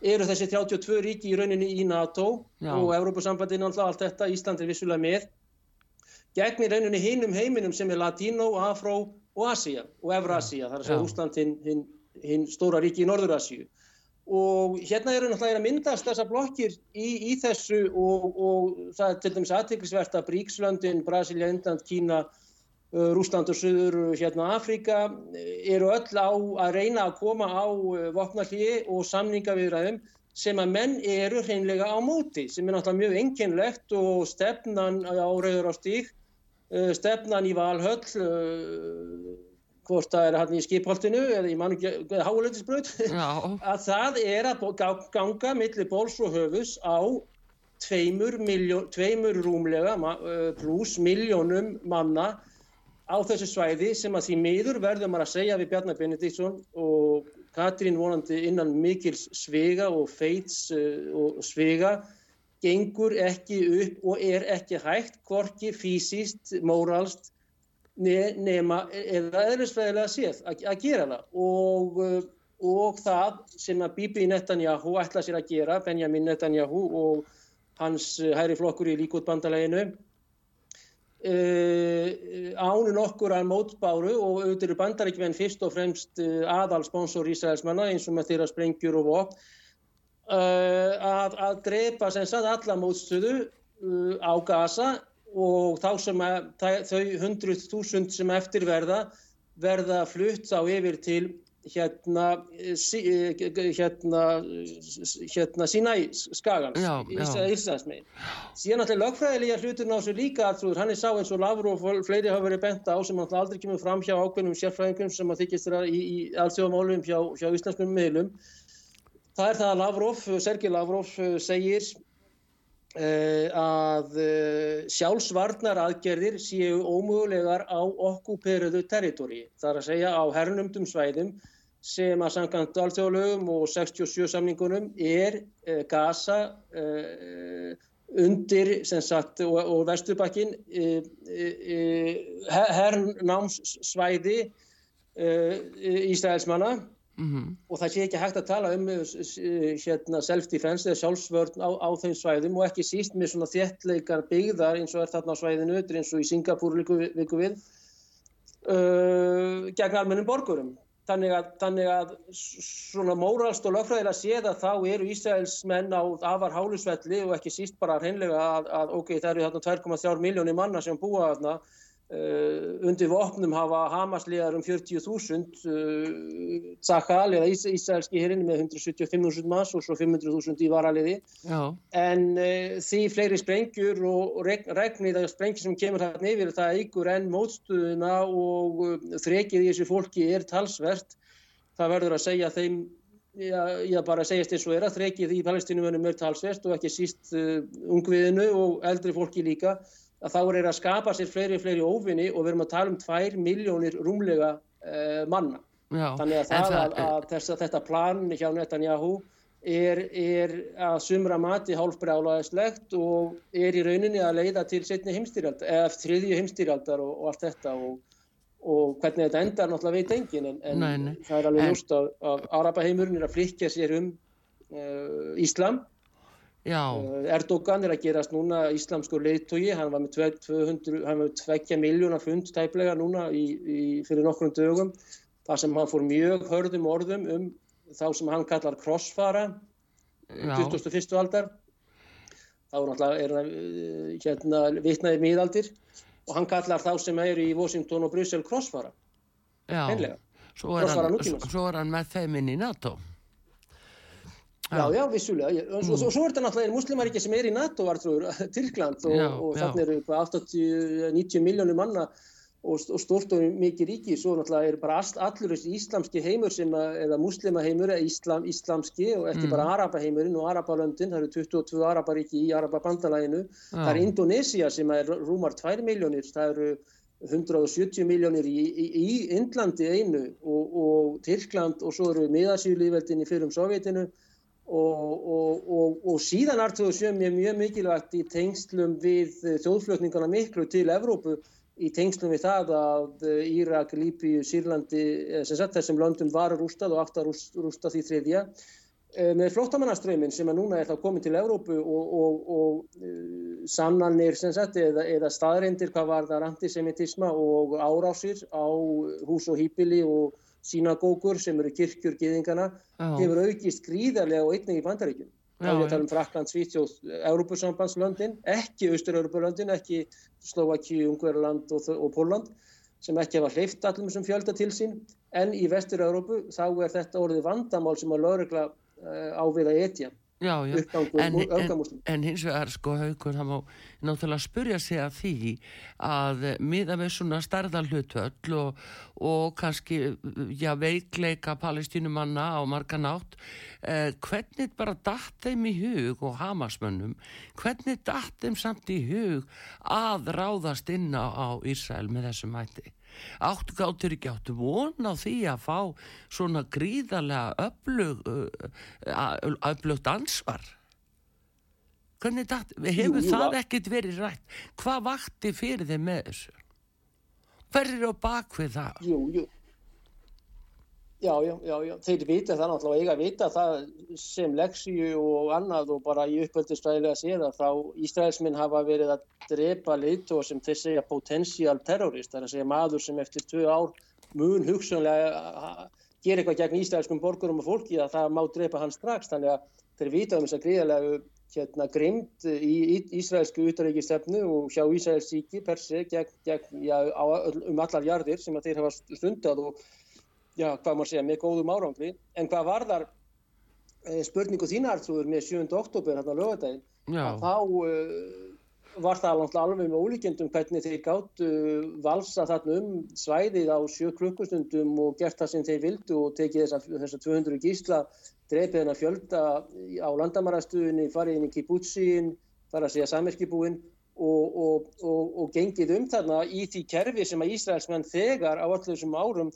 eru 0.06 0.28
þessi 0.28 0.46
32 0.52 1.00
ríki 1.02 1.32
í 1.32 1.40
rauninni 1.40 1.72
í 1.80 1.88
NATO 1.88 2.28
Já. 2.62 2.76
og 2.76 2.92
Európa-sambandin 2.94 3.66
og 3.66 3.80
allt 3.82 4.04
þetta, 4.04 4.30
Ísland 4.30 4.62
er 4.62 4.70
vissulega 4.70 5.02
með. 5.02 5.26
Gegn 6.36 6.66
í 6.66 6.68
rauninni 6.68 7.00
hinnum 7.00 7.32
heiminum 7.32 7.72
sem 7.72 7.90
er 7.90 8.00
Latino, 8.00 8.50
Afro 8.60 8.96
og 9.36 9.48
Asia 9.48 9.86
og 10.02 10.12
Evrasía, 10.12 10.68
það 10.68 10.78
er 10.78 10.86
segja 10.88 11.04
Úsland 11.04 11.38
hinn 11.40 11.54
hin, 11.64 11.84
hin 12.24 12.46
stóra 12.50 12.82
ríki 12.84 13.04
í 13.04 13.08
Norður-Asíu. 13.08 13.64
Og 14.26 14.80
hérna 14.82 15.14
eru 15.14 15.30
náttúrulega 15.30 15.60
að 15.60 15.64
myndast 15.68 16.08
þessa 16.08 16.26
blokkir 16.26 16.74
í, 16.98 17.08
í 17.30 17.36
þessu 17.40 17.86
og, 17.94 18.24
og 18.36 18.80
það 18.98 19.12
er 19.12 19.20
til 19.22 19.32
dæmis 19.36 19.52
aðtiklisvert 19.54 20.18
að 20.18 20.26
Bríkslöndin, 20.32 21.04
Brasilia, 21.06 21.48
Indland, 21.54 21.84
Kína, 21.86 22.24
Rúsland 22.92 23.50
og 23.50 23.56
Suður 23.58 23.96
hérna 24.16 24.52
Afrika 24.56 25.06
eru 25.36 25.90
öll 25.94 26.16
á 26.16 26.30
að 26.66 26.76
reyna 26.76 27.06
að 27.08 27.16
koma 27.20 27.48
á 27.50 27.66
uh, 27.66 28.10
vopnallíi 28.14 28.84
og 28.86 29.02
samninga 29.04 29.56
viðræðum 29.58 29.98
sem 30.36 30.58
að 30.60 30.72
menn 30.72 30.94
eru 31.00 31.42
hreinlega 31.42 31.88
á 31.88 31.98
móti 32.04 32.46
sem 32.52 32.68
er 32.68 32.76
náttúrulega 32.76 33.00
mjög 33.00 33.18
enginlegt 33.22 33.96
og 33.96 34.26
stefnan 34.28 35.02
á 35.08 35.26
rauður 35.26 35.70
á 35.70 35.74
stík, 35.74 36.12
stefnan 36.70 37.46
í 37.46 37.54
Valhöll 37.56 38.02
hvort 39.86 40.10
það 40.10 40.28
er 40.28 40.36
hann 40.40 40.56
í 40.56 40.64
skipholtinu 40.64 41.22
eða 41.36 41.50
í 41.50 41.54
ekki 41.54 42.20
háalöndisbröð 42.26 42.90
að 43.70 43.80
það 43.86 44.20
er 44.24 44.50
að 44.50 44.64
ganga 45.14 45.54
millir 45.54 45.88
bóls 45.90 46.18
og 46.20 46.34
höfus 46.34 46.74
á 46.82 46.98
tveimur, 47.84 48.38
miljón, 48.40 48.88
tveimur 48.90 49.36
rúmlega 49.44 49.94
pluss 50.58 50.96
miljónum 50.98 51.76
manna 51.84 52.34
á 53.06 53.16
þessu 53.22 53.46
svæði 53.52 53.92
sem 53.94 54.16
að 54.16 54.30
því 54.30 54.38
miður 54.42 54.80
verður 54.82 55.12
maður 55.12 55.26
að 55.26 55.34
segja 55.34 55.58
við 55.60 55.72
Bjarnar 55.72 55.98
Benediktsson 56.00 56.56
og 56.74 57.28
Katrín 57.56 57.96
vonandi 58.00 58.42
innan 58.48 58.74
mikils 58.82 59.28
svega 59.36 59.86
og 59.92 60.10
feits 60.10 60.66
og 60.72 61.38
svega 61.46 62.00
gengur 62.66 63.14
ekki 63.22 63.62
upp 63.80 64.04
og 64.12 64.22
er 64.22 64.46
ekki 64.56 64.80
hægt, 64.82 65.20
hvorki 65.28 65.72
fysiskt, 65.76 66.56
móralst 66.66 67.32
nema 67.96 68.82
eða 68.92 69.46
eðlisfræðilega 69.52 70.12
séð 70.12 70.42
að, 70.44 70.64
að 70.68 70.80
gera 70.82 71.06
það. 71.12 71.22
Og, 71.46 72.00
uh, 72.04 72.18
og 72.66 72.98
það 73.00 73.38
sem 73.56 73.84
að 73.84 73.94
Bibi 74.00 74.26
Netanyahu 74.28 74.98
ætla 75.00 75.22
sér 75.24 75.38
að 75.40 75.54
gera, 75.54 75.78
Benjamin 75.84 76.28
Netanyahu 76.28 76.82
og 77.00 77.38
hans 77.80 78.16
uh, 78.20 78.34
hæri 78.36 78.58
flokkur 78.58 78.92
í 78.92 78.98
líkotbandaleginu 79.04 79.86
Uh, 81.26 82.52
ánu 82.60 82.92
nokkur 82.92 83.32
að 83.34 83.46
mótbáru 83.48 84.12
og 84.14 84.42
auðvitað 84.44 84.66
eru 84.66 84.74
bandaríkvenn 84.78 85.34
fyrst 85.34 85.62
og 85.64 85.72
fremst 85.72 86.20
uh, 86.20 86.44
aðal 86.52 86.84
sponsor 86.86 87.26
Ísraelsmanna 87.26 87.86
eins 87.88 88.04
og 88.06 88.14
með 88.18 88.28
þeirra 88.28 88.46
sprengjur 88.50 88.98
og 89.00 89.08
vopn 89.08 89.40
að, 90.26 91.36
að 91.48 91.60
drepa 91.66 92.10
sem 92.10 92.26
sagt 92.26 92.48
alla 92.50 92.76
mótstöðu 92.80 93.46
á 94.22 94.34
Gaza 94.46 94.88
og 95.36 95.80
þá 95.82 95.90
sem 96.00 96.22
að 96.24 96.50
þau 96.60 97.02
100.000 97.02 98.14
sem 98.14 98.30
eftir 98.34 98.66
verða 98.66 99.06
verða 99.60 100.04
flutt 100.08 100.48
á 100.52 100.60
yfir 100.64 100.96
til 101.02 101.24
hérna 101.66 102.24
hérna 102.66 104.22
hérna 105.34 105.66
sína 105.66 105.96
í 105.98 106.04
skagans 106.14 106.78
Íslandsmein 107.10 108.04
síðan 108.54 108.84
alltaf 108.84 109.00
lögfræðilega 109.00 109.58
hluturinn 109.62 109.96
á 109.96 109.98
þessu 109.98 110.14
líka 110.14 110.46
alltrúður, 110.46 110.78
hann 110.78 110.92
er 110.94 111.00
sá 111.00 111.08
eins 111.10 111.32
og 111.34 111.42
Lavrov 111.42 111.82
og 111.82 112.04
fleiri 112.06 112.30
hafa 112.30 112.46
verið 112.46 112.62
bent 112.68 112.86
á 112.86 112.96
sem 113.02 113.18
alltaf 113.18 113.40
aldrei 113.40 113.58
kemur 113.62 113.82
fram 113.82 114.04
hjá 114.06 114.14
ákveðnum 114.14 114.54
sérfræðingum 114.60 115.10
sem 115.10 115.32
að 115.32 115.42
þykist 115.42 115.66
þeirra 115.66 115.82
í, 115.90 115.98
í 115.98 116.18
allþjóðamálum 116.44 117.02
hjá, 117.08 117.18
hjá 117.40 117.50
íslenskum 117.50 117.98
miðlum 117.98 118.30
það 119.36 119.52
er 119.52 119.60
það 119.60 119.70
að 119.70 119.80
Lavrov, 119.82 120.26
Sergei 120.40 120.72
Lavrov 120.72 121.14
segir 121.44 121.84
Eh, 122.96 123.50
að 123.52 124.14
eh, 124.22 124.86
sjálfsvarnar 124.88 125.76
aðgerðir 125.82 126.38
séu 126.40 126.78
ómögulegar 126.80 127.66
á 127.68 127.84
okkuperuðu 127.84 128.80
territóri. 128.88 129.42
Það 129.60 129.68
er 129.68 129.80
að 129.80 129.84
segja 129.90 130.12
á 130.16 130.24
hernumdum 130.32 130.86
svæðum 130.88 131.34
sem 131.84 132.24
að 132.24 132.32
samkvæmt 132.38 132.80
alþjóðlögum 132.80 133.50
og 133.52 133.66
67 133.68 134.30
samningunum 134.32 134.88
er 134.96 135.42
eh, 135.68 135.82
Gaza 135.90 136.56
undir 138.16 138.72
sagt, 138.86 139.44
og, 139.44 139.60
og 139.60 139.84
Vesturbakkin 139.90 140.56
hernámssvæði 142.48 144.38
Ísraelsmanna 145.16 146.78
Mm 147.16 147.28
-hmm. 147.32 147.52
og 147.72 147.78
það 147.80 147.92
sé 147.92 148.02
ekki 148.04 148.18
hægt 148.20 148.36
að 148.36 148.48
tala 148.48 148.74
um 148.76 148.88
uh, 148.92 149.00
uh, 149.00 149.70
hérna, 149.84 150.18
self-defense 150.20 150.84
eða 150.84 151.00
sjálfsvörn 151.00 151.62
á, 151.64 151.70
á 151.80 151.88
þeim 152.02 152.14
svæðum 152.14 152.58
og 152.60 152.66
ekki 152.66 152.84
síst 152.84 153.14
með 153.16 153.30
svona 153.32 153.48
þéttleikar 153.48 154.26
byggðar 154.28 154.76
eins 154.76 154.94
og 154.94 155.02
er 155.02 155.12
þarna 155.14 155.32
á 155.32 155.40
svæðinu 155.40 155.78
eins 155.80 156.12
og 156.12 156.20
í 156.20 156.28
Singapúr 156.28 156.76
viku 156.76 157.38
við 157.40 157.56
uh, 158.68 159.72
gegn 159.72 159.96
almennum 159.96 160.28
borgurum 160.28 160.74
þannig 161.06 161.32
að, 161.38 161.48
þannig 161.62 161.88
að 161.90 162.12
svona 162.34 163.14
móralst 163.18 163.66
og 163.68 163.76
lögfræðilega 163.76 164.16
séð 164.18 164.48
að 164.50 164.60
þá 164.64 164.70
eru 164.92 165.08
Ísraels 165.12 165.56
menn 165.70 165.94
á 165.94 166.02
afar 166.34 166.54
hálusvelli 166.54 167.22
og 167.24 167.34
ekki 167.38 167.52
síst 167.54 167.78
bara 167.80 167.98
hreinlega 168.02 168.38
að, 168.58 168.70
að 168.80 168.94
ok, 168.98 169.12
það 169.22 169.30
eru 169.30 169.46
þarna 169.46 169.64
2,3 169.68 170.24
miljónir 170.26 170.58
manna 170.58 170.82
sem 170.82 170.98
búa 171.00 171.30
þarna 171.30 171.60
undir 172.06 173.08
vopnum 173.10 173.50
hafa 173.56 173.88
Hamas-legar 173.90 174.54
um 174.54 174.62
40.000 174.62 175.66
uh, 175.66 176.76
Zahal 176.78 177.34
eða 177.34 177.48
Ís 177.50 177.64
Ísraelski 177.66 178.22
hérinn 178.22 178.44
með 178.46 178.62
175.000 178.68 179.50
mass 179.50 179.74
og 179.74 179.82
svo 179.82 179.96
500.000 179.98 180.62
í 180.62 180.70
varaliði. 180.70 181.16
En 181.98 182.28
uh, 182.38 182.76
því 182.78 183.00
fleiri 183.10 183.40
sprengjur 183.42 184.04
og, 184.06 184.38
regnir 184.46 185.18
að 185.18 185.32
sprengjur 185.34 185.64
sem 185.64 185.78
kemur 185.80 186.04
þarna 186.04 186.30
yfir 186.30 186.54
það 186.54 186.78
eigur 186.78 187.10
enn 187.10 187.28
mótstuðuna 187.32 188.14
og 188.30 188.86
þrekið 189.26 189.66
í 189.66 189.72
þessu 189.72 189.90
fólki 189.90 190.30
er 190.30 190.46
talsvert. 190.46 191.18
Það 191.76 191.92
verður 191.96 192.16
að 192.16 192.24
segja 192.28 192.54
þeim 192.54 192.80
já, 193.34 193.60
já 193.82 194.00
bara 194.06 194.22
að 194.22 194.30
segjast 194.30 194.54
eins 194.54 194.70
og 194.70 194.78
er 194.78 194.86
að 194.86 195.00
þrekið 195.00 195.34
í 195.40 195.44
palestinumönum 195.50 196.06
er 196.06 196.22
talsvert 196.22 196.70
og 196.70 196.78
ekki 196.78 196.94
síst 197.02 197.34
uh, 197.34 197.64
ungviðinu 197.82 198.46
og 198.54 198.82
eldri 198.86 199.16
fólki 199.16 199.42
líka 199.42 199.80
að 200.26 200.34
þá 200.34 200.40
er 200.42 200.66
að 200.66 200.76
skapa 200.80 201.14
sér 201.14 201.30
fleiri 201.30 201.56
og 201.58 201.62
fleiri 201.62 201.86
óvinni 201.86 202.26
og 202.32 202.42
við 202.42 202.52
erum 202.52 202.66
að 202.66 202.72
tala 202.74 202.92
um 202.92 202.98
tvær 203.00 203.38
miljónir 203.38 203.96
rúmlega 204.02 204.50
uh, 204.58 205.22
manna. 205.30 205.62
Já, 205.94 206.16
Þannig 206.18 206.40
að, 206.40 206.46
það, 206.50 206.68
það, 206.72 206.76
að, 206.82 207.00
að 207.06 207.26
þess, 207.30 207.56
þetta 207.62 207.80
plan 207.86 208.22
hjá 208.34 208.48
Netanyahu 208.56 209.12
er, 209.66 210.00
er 210.10 210.54
að 210.88 210.96
sumra 211.04 211.38
mati 211.38 211.76
hálfbrjálaðislegt 211.78 212.96
og 212.98 213.36
er 213.54 213.78
í 213.78 213.84
rauninni 213.86 214.22
að 214.22 214.40
leiða 214.40 214.66
til 214.70 214.82
setni 214.86 215.14
heimstýrjaldar, 215.16 215.70
eða 215.70 215.94
þriðju 215.94 216.40
heimstýrjaldar 216.40 217.02
og, 217.02 217.12
og 217.14 217.30
allt 217.30 217.46
þetta 217.46 217.74
og, 217.78 218.20
og 218.66 218.96
hvernig 219.02 219.28
þetta 219.28 219.42
endar 219.46 219.72
náttúrulega 219.72 219.98
veit 220.00 220.14
engin 220.18 220.50
en, 220.52 220.60
en 220.66 220.82
nei, 220.82 220.94
nei. 221.06 221.12
það 221.26 221.38
er 221.38 221.50
alveg 221.50 221.70
ljúst 221.70 221.94
að, 221.96 222.08
að 222.32 222.46
Arapaheimurinn 222.60 223.20
er 223.20 223.26
að 223.28 223.36
flikja 223.38 223.70
sér 223.72 223.96
um 224.00 224.10
uh, 224.10 225.34
Íslam 225.42 225.82
Erdogan 226.66 227.84
er 227.86 227.94
að 227.94 228.02
gerast 228.02 228.32
núna 228.34 228.64
íslamskur 228.74 229.22
leiðtogi, 229.22 229.70
hann 229.76 229.92
var 229.92 230.02
með 230.02 230.40
200, 230.48 231.04
hann 231.06 231.20
var 231.22 231.28
með 231.28 231.62
2 231.70 231.78
miljónar 231.82 232.22
fund 232.24 232.50
tæplega 232.54 232.96
núna 232.98 233.28
í, 233.30 233.44
í, 233.54 233.84
fyrir 234.08 234.26
nokkrum 234.26 234.50
dögum, 234.56 234.90
þar 235.46 235.62
sem 235.62 235.78
hann 235.78 235.90
fór 235.92 236.02
mjög 236.06 236.48
hörðum 236.50 236.90
orðum 236.90 237.30
um 237.36 237.46
þá 237.94 238.06
sem 238.18 238.30
hann 238.32 238.44
kallar 238.48 238.76
krossfara, 238.80 239.46
21. 240.34 241.14
aldar, 241.20 241.50
þá 242.72 242.78
er 242.82 243.34
það 243.34 243.50
uh, 243.54 244.12
hérna, 244.24 244.62
vitnaðið 244.82 245.22
miðaldir. 245.22 245.72
Og 246.26 246.34
hann 246.34 246.48
kallar 246.50 246.82
þá 246.82 246.96
sem 246.98 247.18
eru 247.22 247.44
í 247.46 247.52
Washington 247.54 248.08
og 248.08 248.10
Brussel 248.10 248.42
krossfara, 248.42 248.90
hennilega, 249.70 250.16
krossfara 250.58 251.12
nútímans. 251.14 251.46
Svo 251.52 251.68
er 251.70 251.78
hann 251.78 251.92
með 251.92 252.10
þeim 252.16 252.40
inn 252.40 252.50
í 252.56 252.56
NATO. 252.58 252.96
Já, 254.70 254.84
já, 254.90 255.06
vissulega. 255.10 255.66
Og 255.70 255.82
mm. 255.82 255.96
svo, 255.96 256.08
svo 256.10 256.24
er 256.26 256.32
þetta 256.32 256.42
náttúrulega 256.42 256.74
muslimaríkja 256.74 257.22
sem 257.22 257.34
er 257.38 257.46
í 257.46 257.52
NATO, 257.54 257.84
vartrúður, 257.86 258.32
Tyrkland 258.54 259.04
og, 259.06 259.20
og 259.20 259.60
þannig 259.60 259.84
eru 259.84 260.00
80-90 260.08 261.44
miljónir 261.44 261.78
manna 261.78 262.08
og, 262.66 262.82
og 262.90 262.98
stort 262.98 263.36
og 263.36 263.44
mikið 263.62 263.92
ríki. 263.92 264.16
Svo 264.18 264.34
náttúrulega 264.34 264.72
er 264.72 264.80
bara 264.82 264.98
allur 265.28 265.54
þessi 265.54 265.76
íslamski 265.78 266.24
heimur 266.24 266.54
sem 266.54 266.74
að, 266.74 266.98
eða 267.04 267.20
muslimaheimur 267.22 267.94
eða 267.94 268.08
íslam, 268.08 268.50
íslamski 268.50 269.12
og 269.14 269.30
ekki 269.30 269.46
mm. 269.46 269.54
bara 269.54 269.68
arabaheimurinn 269.76 270.40
og 270.40 270.50
arabalöndin. 270.50 271.14
Það 271.14 271.22
eru 271.22 271.46
22 271.54 271.86
arabaríki 271.92 272.42
í 272.42 272.52
arababandalæginu. 272.58 273.46
Það 273.70 273.94
er 273.94 274.02
Indonesia 274.02 274.74
sem 274.74 274.94
er 274.98 275.14
rúmar 275.22 275.54
2 275.62 275.78
miljónir. 275.86 276.26
Það 276.34 276.54
eru 276.56 276.70
170 277.30 278.04
miljónir 278.04 278.44
í, 278.50 278.60
í, 278.66 278.86
í 278.98 279.10
Indlandi 279.38 279.86
einu 279.88 280.26
og, 280.42 280.74
og 280.82 281.18
Tyrkland 281.24 281.80
og 281.86 281.94
svo 281.96 282.10
eru 282.12 282.26
miðasíulíðveldinni 282.34 283.24
fyrir 283.30 283.46
um 283.46 283.54
Sovjetinu 283.54 284.08
og, 284.66 285.66
og, 285.78 285.98
og 286.10 286.22
síðan 286.22 286.62
artuðu 286.62 286.94
sem 286.94 287.20
er 287.22 287.34
mjög 287.34 287.60
mikilvægt 287.60 288.16
í 288.18 288.24
tengslum 288.30 288.96
við 289.02 289.36
þjóðflutningana 289.62 290.28
miklu 290.30 290.66
til 290.70 290.88
Evrópu 290.90 291.36
í 291.76 291.92
tengslum 291.94 292.32
við 292.32 292.42
það 292.46 292.72
að 292.78 293.28
Írak, 293.46 293.92
Líbíu, 293.94 294.40
Sýrlandi, 294.46 295.04
sem 295.44 295.58
sagt 295.58 295.76
þessum 295.76 296.00
löndum 296.00 296.32
var 296.32 296.56
rústað 296.56 296.96
og 296.96 297.04
aftar 297.04 297.28
rústað 297.28 297.94
því 297.94 298.02
þriðja 298.10 298.44
með 299.16 299.52
flóttamannaströymin 299.54 300.32
sem 300.34 300.48
að 300.50 300.58
núna 300.58 300.80
er 300.80 300.88
þá 300.88 300.96
komið 301.00 301.26
til 301.26 301.36
Evrópu 301.38 301.76
og, 301.78 302.16
og, 302.20 302.48
og 302.56 303.68
sannanir 303.70 304.36
sagt, 304.36 304.76
eða, 304.76 305.06
eða 305.08 305.30
staðreindir 305.32 305.92
hvað 305.94 306.10
var 306.10 306.26
það 306.28 306.48
antisemitisma 306.50 307.30
og 307.30 307.78
árásir 307.78 308.42
á 308.52 308.66
hús 309.28 309.48
og 309.48 309.62
hýpili 309.62 310.02
og 310.04 310.34
sínagókur 310.66 311.40
sem 311.42 311.58
eru 311.62 311.72
kirkjur 311.74 312.16
giðingana 312.20 312.68
oh. 312.72 313.16
hefur 313.20 313.42
aukist 313.46 313.84
gríðarlega 313.86 314.44
og 314.44 314.54
einnig 314.56 314.80
í 314.80 314.86
bandaríkjum. 314.86 315.32
Þá 315.56 315.70
er 315.72 315.88
það 315.88 316.02
um 316.02 316.08
Frakland, 316.10 316.50
Svítjóð, 316.52 316.90
Európusambandslöndin, 317.30 318.34
ekki 318.52 318.90
Austur-Európulöndin, 318.92 319.72
ekki 319.72 320.02
Slovaki, 320.44 320.98
Ungverðarland 321.08 321.72
og, 321.72 321.86
og 321.94 322.10
Póland 322.12 322.50
sem 323.00 323.16
ekki 323.20 323.40
hafa 323.40 323.54
hleyft 323.54 323.86
allum 323.88 324.10
sem 324.12 324.24
fjölda 324.26 324.52
til 324.56 324.68
sín 324.74 324.98
en 325.36 325.54
í 325.56 325.64
Vestur-Európu 325.72 326.42
þá 326.52 326.64
er 326.68 326.92
þetta 326.92 327.22
orðið 327.22 327.42
vandamál 327.46 327.96
sem 328.00 328.12
að 328.12 328.24
lögregla 328.24 328.66
uh, 328.68 329.32
á 329.36 329.44
við 329.56 329.72
að 329.72 329.82
etja. 329.86 330.10
Já, 330.40 330.66
já, 330.66 330.76
en, 331.18 331.34
en, 331.34 331.82
en 332.04 332.22
hins 332.22 332.42
vegar 332.44 332.68
sko 332.68 332.92
haugur, 333.00 333.32
það 333.32 333.46
má 333.48 333.54
náttúrulega 334.04 334.44
spurja 334.44 334.78
sig 334.84 334.98
að 335.00 335.14
því 335.16 335.52
að 336.04 336.42
miða 336.60 336.98
með 337.00 337.14
svona 337.14 337.38
starðal 337.40 337.86
hlutvöll 337.88 338.56
og, 338.58 338.82
og 339.16 339.54
kannski 339.56 340.02
já, 340.60 340.74
veikleika 340.76 341.54
palestínumanna 341.56 342.50
á 342.52 342.60
marga 342.68 343.00
nátt 343.00 343.38
eh, 343.80 344.12
hvernig 344.20 344.76
bara 344.76 344.92
dætt 345.08 345.40
þeim 345.40 345.64
í 345.70 345.74
hug 345.80 346.26
og 346.28 346.36
hamasmönnum, 346.42 347.16
hvernig 347.56 348.04
dætt 348.04 348.36
þeim 348.44 348.60
samt 348.60 348.92
í 348.92 349.00
hug 349.08 349.48
að 349.88 350.28
ráðast 350.36 350.92
inn 350.92 351.16
á 351.16 351.56
Ísrael 351.64 352.12
með 352.12 352.28
þessum 352.28 352.60
hætti 352.60 352.92
áttu 353.44 353.76
gáttur 353.78 354.16
ekki 354.16 354.30
áttu 354.32 354.56
von 354.58 355.08
á 355.08 355.12
því 355.16 355.36
að 355.52 355.64
fá 355.66 355.78
svona 356.28 356.64
gríðarlega 356.76 357.68
öflug, 357.68 358.22
öflugt 359.70 360.10
ansvar? 360.10 360.64
Hvernig 362.22 362.48
þetta 362.48 362.94
hefur 362.96 363.22
jú, 363.22 363.32
það 363.32 363.58
ekkert 363.60 363.90
verið 363.92 364.22
rætt? 364.24 364.56
Hvað 364.80 365.02
vakti 365.10 365.52
fyrir 365.56 365.88
þeim 365.88 366.06
með 366.08 366.22
þessu? 366.30 366.56
Hver 367.74 367.92
er 367.92 368.08
á 368.08 368.12
bakvið 368.24 368.74
það? 368.78 369.04
Jú, 369.04 369.20
jú 369.34 369.44
Já, 371.16 371.32
já, 371.40 371.54
já, 371.64 371.76
já, 371.88 371.94
þeir 372.04 372.24
vita 372.28 372.54
það 372.58 372.70
náttúrulega 372.70 373.00
eiga 373.00 373.12
að 373.14 373.20
vita 373.24 373.46
það 373.48 373.76
sem 374.20 374.56
Lexíu 374.58 375.14
og 375.16 375.52
annað 375.56 375.94
og 375.94 376.02
bara 376.04 376.26
í 376.28 376.42
uppöldistræðilega 376.44 377.16
séða 377.16 377.48
þá 377.56 377.68
Ísraelsminn 378.04 378.58
hafa 378.58 378.82
verið 378.84 379.14
að 379.14 379.22
drepa 379.48 379.96
leitu 379.96 380.36
og 380.36 380.44
sem 380.44 380.60
þeir 380.60 380.80
segja 380.82 381.06
potensial 381.08 381.78
terrorist, 381.88 382.34
það 382.34 382.42
er 382.42 382.48
að 382.48 382.52
segja 382.52 382.68
maður 382.74 383.06
sem 383.06 383.22
eftir 383.24 383.48
tvö 383.48 383.64
ár 383.64 383.96
mun 384.36 384.68
hugsunlega 384.68 385.88
gera 386.26 386.42
eitthvað 386.42 386.60
gegn 386.60 386.82
ísraelskum 386.82 387.24
borgurum 387.24 387.64
og 387.64 387.68
fólki 387.70 387.96
að 387.96 388.12
það 388.18 388.36
má 388.36 388.44
drepa 388.52 388.84
hann 388.84 388.92
strax, 388.92 389.32
þannig 389.32 389.54
að 389.54 389.66
þeir 389.96 390.14
vita 390.18 390.36
um 390.36 390.44
þess 390.44 390.58
að 390.58 390.64
gríðarlega 390.68 391.18
hérna 391.56 391.86
grimd 391.96 392.44
í 392.52 393.00
ísraelsku 393.16 393.70
utaríkistefnu 393.70 394.42
og 394.44 394.72
hjá 394.74 394.82
Ísraelsíki 394.84 395.62
per 395.64 395.80
se 395.80 396.02
gegn, 396.10 396.32
gegn 396.44 396.82
já, 396.84 396.98
á, 397.08 397.24
um 397.70 397.80
allar 397.80 398.04
jarðir 398.04 398.42
sem 398.42 398.56
að 398.58 398.68
þeir 398.68 398.80
hafa 398.82 398.92
stundað 399.16 399.62
og 399.70 399.86
já, 400.56 400.72
hvað 400.74 400.98
maður 400.98 401.12
segja, 401.12 401.24
með 401.26 401.40
góðum 401.44 401.72
árangri 401.74 402.12
en 402.36 402.50
hvað 402.50 402.68
varðar 402.70 403.06
e, 403.06 404.20
spurningu 404.26 404.68
þínartrúður 404.70 405.30
með 405.30 405.48
7. 405.50 405.66
oktober 405.76 406.18
hérna 406.18 406.36
lögadaginn, 406.38 406.84
þá 407.12 407.54
e, 407.86 407.96
var 409.04 409.20
það 409.20 409.42
alveg 409.60 409.82
með 409.82 409.98
ólíkjendum 409.98 410.48
hvernig 410.54 410.84
þeir 410.86 411.00
gáttu 411.04 411.48
valsa 412.04 412.46
þarna 412.48 412.78
um 412.80 413.02
svæðið 413.18 413.68
á 413.68 413.78
7 413.92 414.14
klukkustundum 414.16 414.94
og 415.02 415.18
gert 415.20 415.36
það 415.40 415.52
sem 415.52 415.66
þeir 415.66 415.82
vildu 415.82 416.20
og 416.22 416.38
tekið 416.38 416.64
þessar 416.64 417.02
þessa 417.04 417.20
200 417.26 417.60
gísla 417.60 418.00
dreipið 418.50 418.80
hennar 418.80 418.98
fjölda 418.98 419.42
á 420.00 420.10
landamarastuðinni, 420.20 421.10
farið 421.12 421.40
inn 421.40 421.48
í 421.48 421.52
kibútsiðin, 421.52 422.32
þar 422.72 422.86
að 422.86 422.94
segja 422.94 423.10
samerkibúin 423.10 423.78
og, 424.16 424.44
og, 424.56 424.90
og, 425.02 425.32
og 425.42 425.54
gengið 425.54 425.92
um 425.98 426.06
þarna 426.12 426.42
í 426.46 426.64
því 426.70 426.84
kerfi 426.88 427.26
sem 427.28 427.42
að 427.42 427.56
Ísraelsmenn 427.56 428.06
þegar 428.06 428.62
á 428.62 428.66
allir 428.66 428.86
þessum 428.88 429.16
árum 429.18 429.50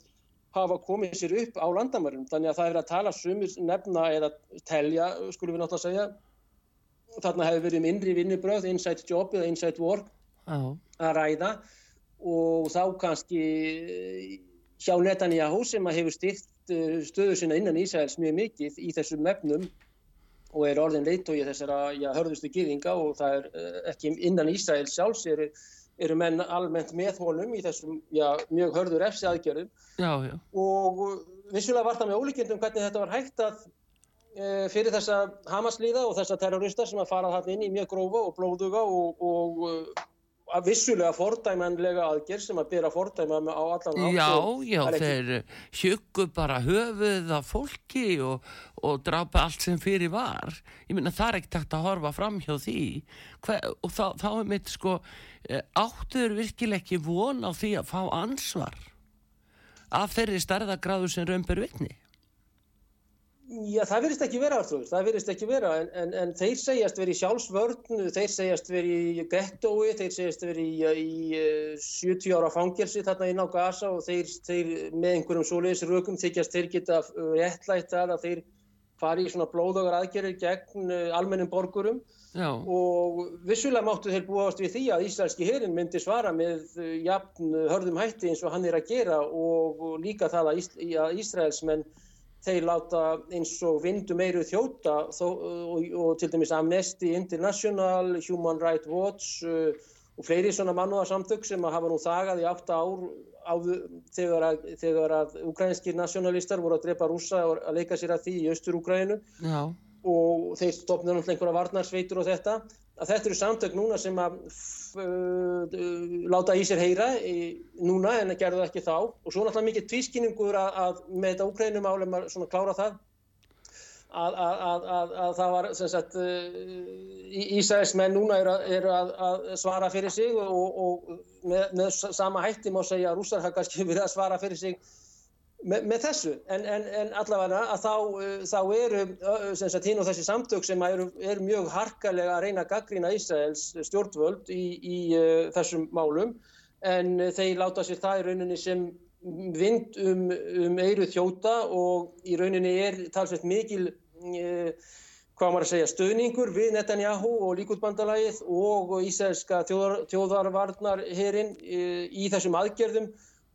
hafa 0.55 0.77
komið 0.85 1.15
sér 1.19 1.35
upp 1.43 1.59
á 1.59 1.67
landamærum. 1.77 2.25
Þannig 2.31 2.51
að 2.51 2.57
það 2.59 2.71
er 2.71 2.79
að 2.81 2.89
tala 2.91 3.13
sumir 3.15 3.55
nefna 3.63 4.07
eða 4.17 4.31
telja, 4.67 5.11
skulum 5.35 5.55
við 5.55 5.63
náttúrulega 5.63 5.85
segja. 5.85 6.07
Þarna 7.21 7.47
hefur 7.49 7.65
verið 7.67 7.81
um 7.81 7.89
innri 7.91 8.15
vinnubröð, 8.15 8.67
inside 8.71 9.07
job 9.07 9.33
eða 9.35 9.49
inside 9.51 9.83
work 9.83 10.07
oh. 10.47 10.75
að 10.99 11.15
ræða 11.17 11.51
og 12.21 12.69
þá 12.71 12.83
kannski 13.01 13.41
eh, 13.41 14.33
hjá 14.81 14.95
Netanyahu 15.01 15.63
sem 15.67 15.87
að 15.89 16.01
hefur 16.01 16.15
styrt 16.15 16.73
eh, 16.73 16.99
stöðu 17.07 17.37
sinna 17.37 17.57
innan 17.59 17.79
Ísæls 17.81 18.17
mjög 18.21 18.37
mikið 18.37 18.79
í 18.81 18.91
þessum 18.95 19.23
mefnum 19.25 19.67
og 20.51 20.65
er 20.67 20.81
orðin 20.83 21.07
leitói 21.07 21.41
þessara 21.47 21.93
já, 21.95 22.09
hörðustu 22.15 22.51
gýringa 22.51 22.93
og 22.99 23.15
það 23.19 23.37
er 23.37 23.49
eh, 23.51 23.77
ekki 23.93 24.15
innan 24.29 24.51
Ísæls 24.51 24.95
sjálfs 24.95 25.25
eru 25.31 25.49
eru 26.01 26.15
menn 26.17 26.41
almennt 26.41 26.93
með 26.97 27.19
honum 27.21 27.53
í 27.57 27.61
þessum 27.65 27.99
já, 28.13 28.27
mjög 28.49 28.77
hörður 28.79 29.05
efsi 29.09 29.27
aðgerðum. 29.29 29.69
Já, 30.01 30.11
já. 30.29 30.35
og 30.53 31.03
vissulega 31.51 31.85
var 31.87 31.99
það 31.99 32.11
með 32.11 32.21
ólíkjendum 32.21 32.61
hvernig 32.61 32.85
þetta 32.87 33.03
var 33.03 33.13
hægt 33.15 33.43
að 33.45 33.65
e, 34.35 34.45
fyrir 34.73 34.95
þessa 34.95 35.19
Hamaslíða 35.51 36.05
og 36.07 36.15
þessa 36.19 36.39
terrorista 36.41 36.87
sem 36.89 37.01
að 37.01 37.11
fara 37.11 37.33
þarna 37.35 37.57
inn 37.57 37.67
í 37.67 37.73
mjög 37.75 37.91
grófa 37.93 38.23
og 38.29 38.33
blóðuga 38.39 38.85
og, 38.87 39.21
og 39.21 40.07
að 40.51 40.67
vissulega 40.67 41.11
fordæmanlega 41.15 42.05
aðgerð 42.11 42.43
sem 42.43 42.59
að 42.59 42.69
byrja 42.73 42.91
fordæma 42.91 43.39
á 43.39 43.63
allan 43.75 44.01
átt 44.03 44.15
Já, 44.17 44.31
já, 44.67 44.81
þeir 44.97 45.31
hjöggu 45.81 46.27
bara 46.35 46.59
höfuð 46.65 47.31
af 47.37 47.47
fólki 47.47 48.05
og, 48.25 48.47
og 48.83 49.03
drapa 49.05 49.45
allt 49.45 49.63
sem 49.63 49.79
fyrir 49.81 50.11
var. 50.13 50.59
Ég 50.89 50.97
minna 50.97 51.13
það 51.15 51.29
er 51.29 51.39
ekkert 51.41 51.77
að 51.77 51.87
horfa 51.87 52.13
fram 52.15 52.39
hjá 52.43 52.55
því. 52.59 52.81
Hver, 53.45 53.69
og 53.79 53.93
þá, 53.95 54.05
þá 54.19 54.29
er 54.33 54.49
mitt 54.51 54.71
sko 54.71 54.97
eh, 55.49 55.63
áttur 55.77 56.35
virkileg 56.37 56.83
ekki 56.83 57.01
von 57.05 57.43
á 57.45 57.51
því 57.55 57.75
að 57.81 57.89
fá 57.91 58.01
ansvar 58.21 58.77
af 59.91 60.13
þeirri 60.15 60.39
starðagráðu 60.39 61.09
sem 61.11 61.27
raunber 61.27 61.63
vitni? 61.65 61.91
Já, 63.51 63.81
það 63.83 64.05
verðist 64.05 64.21
ekki 64.23 64.39
vera 64.39 64.57
aftur, 64.61 64.83
það 64.87 65.07
verðist 65.09 65.29
ekki 65.33 65.47
vera, 65.49 65.71
en, 65.81 65.87
en, 65.99 66.13
en 66.21 66.29
þeir 66.39 66.53
segjast 66.61 66.99
verið 67.01 67.17
í 67.17 67.19
sjálfsvörn, 67.19 68.05
þeir 68.15 68.31
segjast 68.31 68.71
verið 68.71 69.09
í 69.09 69.25
gettói, 69.33 69.89
þeir 69.99 70.13
segjast 70.15 70.45
verið 70.45 70.69
í, 70.69 71.01
í 71.01 71.41
70 71.83 72.31
eh, 72.31 72.37
ára 72.37 72.51
fangelsi 72.53 73.03
þarna 73.03 73.27
inn 73.33 73.43
á 73.43 73.51
Gaza 73.51 73.89
og 73.91 74.05
þeir, 74.05 74.31
þeir 74.47 74.71
með 74.95 75.17
einhverjum 75.17 75.47
svoleiðis 75.49 75.83
rökum 75.89 76.19
þykjast 76.21 76.55
þeir 76.55 76.69
geta 76.77 77.01
réttlætt 77.11 77.97
að 77.99 78.15
þeir 78.23 78.43
fari 79.01 79.25
í 79.27 79.31
svona 79.33 79.49
blóðagar 79.51 79.99
aðgerðir 79.99 80.37
gegn 80.41 80.91
eh, 80.93 81.09
almennum 81.17 81.49
borgurum 81.51 82.01
Já. 82.31 82.47
og 82.53 83.25
vissulega 83.47 83.83
máttu 83.83 84.13
þeir 84.13 84.27
búast 84.29 84.61
við 84.63 84.75
því 84.77 84.83
að 84.95 85.07
Ísraelski 85.09 85.47
herin 85.49 85.75
myndi 85.75 85.99
svara 85.99 86.31
með 86.35 86.77
eh, 86.79 86.93
jafn 87.07 87.51
hörðum 87.71 87.99
hætti 87.99 88.31
eins 88.31 88.43
og 88.45 88.53
hann 88.55 88.67
er 88.69 88.77
að 88.79 88.93
gera 88.93 89.19
og 89.25 89.97
líka 90.03 90.31
það 90.31 90.53
að, 90.53 90.61
Ís, 90.63 90.71
að 91.05 91.19
Ísraelsmenn 91.25 91.85
þeir 92.45 92.65
láta 92.65 93.01
eins 93.35 93.53
og 93.67 93.81
vindu 93.83 94.15
meiru 94.17 94.41
þjóta 94.47 94.95
þó, 95.13 95.25
og, 95.29 95.89
og 95.93 96.13
til 96.21 96.31
dæmis 96.33 96.53
Amnesty 96.55 97.11
International, 97.17 98.15
Human 98.25 98.61
Rights 98.61 98.89
Watch 98.89 99.43
uh, 99.45 99.75
og 100.21 100.27
fleiri 100.27 100.53
svona 100.53 100.75
mannúðarsamtök 100.77 101.45
sem 101.47 101.63
hafa 101.65 101.89
nú 101.89 101.97
þagað 102.01 102.43
í 102.43 102.49
átta 102.49 102.77
ár 102.77 103.05
áður, 103.41 103.79
þegar 104.13 104.43
að, 104.45 104.67
þegar 104.77 105.13
að 105.17 105.39
ukrainskir 105.49 105.97
nationalistar 105.97 106.61
voru 106.61 106.77
að 106.77 106.85
drepa 106.85 107.07
rúsa 107.09 107.39
og 107.49 107.63
að 107.65 107.79
leika 107.79 107.97
sér 107.97 108.13
að 108.13 108.27
því 108.27 108.35
í 108.43 108.51
austur-Ukraínu 108.53 109.17
og 110.11 110.45
þeir 110.59 110.75
stopnum 110.77 111.17
náttúrulega 111.17 111.33
einhverja 111.33 111.57
varnarsveitur 111.57 112.21
og 112.21 112.29
þetta. 112.29 112.55
Að 113.01 113.09
þetta 113.09 113.29
eru 113.29 113.37
samtök 113.39 113.75
núna 113.77 113.97
sem 114.01 114.17
að 114.21 114.37
láta 116.29 116.55
í 116.57 116.65
sér 116.67 116.81
heyra 116.83 117.07
í, 117.17 117.35
núna 117.81 118.19
en 118.21 118.33
að 118.33 118.41
gerðu 118.43 118.65
ekki 118.65 118.83
þá. 118.85 118.95
Og 119.09 119.33
svo 119.33 119.45
náttúrulega 119.45 119.69
mikið 119.71 119.87
tvískinningur 119.89 120.57
að, 120.57 120.81
að 120.85 121.01
með 121.15 121.33
þetta 121.33 121.49
úkrænum 121.49 121.89
álum 121.89 122.17
að 122.19 122.51
klára 122.51 122.77
það 122.77 122.99
að, 124.11 124.35
að, 124.35 125.13
að 125.25 125.35
það 125.37 125.51
var 125.55 125.67
sagt 125.79 126.15
uh, 126.19 126.55
Ísæðismenn 127.31 128.15
núna 128.15 128.39
eru 128.41 128.55
er 128.67 128.87
að 128.91 129.51
svara 129.59 129.87
fyrir 129.91 130.11
sig 130.11 130.35
og, 130.35 130.79
og 130.85 131.11
með, 131.47 131.77
með 131.79 131.93
sama 132.17 132.43
hætti 132.43 132.73
má 132.75 132.81
segja 132.83 133.11
að 133.11 133.21
rússar 133.21 133.43
hafa 133.43 133.61
kannski 133.61 133.85
verið 133.89 134.03
að 134.03 134.13
svara 134.15 134.39
fyrir 134.41 134.59
sig 134.59 134.75
með, 135.63 135.85
með 135.87 136.03
þessu. 136.07 136.33
En, 136.51 136.65
en, 136.75 136.87
en 137.01 137.13
allavega 137.21 137.61
að 137.71 137.85
þá, 137.85 137.93
uh, 137.95 138.33
þá 138.51 138.59
eru 138.77 139.03
uh, 139.05 139.77
hinn 139.85 140.01
og 140.03 140.09
þessi 140.09 140.25
samtök 140.27 140.67
sem 140.67 140.83
eru, 140.89 141.07
eru 141.21 141.45
mjög 141.47 141.69
harkalega 141.75 142.35
að 142.35 142.43
reyna 142.47 142.65
að 142.65 142.73
gaggrína 142.73 143.13
Ísraels 143.15 143.69
stjórnvöld 143.87 144.51
í, 144.51 144.65
í 144.81 144.99
uh, 145.15 145.47
þessum 145.55 145.87
málum. 145.95 146.35
En 146.81 147.15
þeir 147.31 147.59
láta 147.61 147.85
sér 147.85 148.01
það 148.01 148.19
í 148.19 148.27
rauninni 148.27 148.57
sem 148.57 148.89
vind 149.21 149.97
um, 150.01 150.29
um 150.65 150.79
eiru 150.81 151.05
þjóta 151.05 151.67
og 151.69 152.25
í 152.25 152.37
rauninni 152.39 152.71
er 152.81 152.97
talsveit 153.13 153.43
mikil 153.45 153.91
hvað 154.21 155.53
maður 155.55 155.65
að 155.65 155.71
segja, 155.71 155.89
stöðningur 155.89 156.53
við 156.53 156.71
Netanyahu 156.75 157.31
og 157.47 157.57
líkútbandalagið 157.59 158.43
og 158.45 158.95
ísælska 159.07 159.63
þjóðar, 159.69 159.97
þjóðarvarnar 160.11 161.03
hérinn 161.09 161.55
í 161.61 162.29
þessum 162.33 162.57
aðgerðum. 162.61 163.11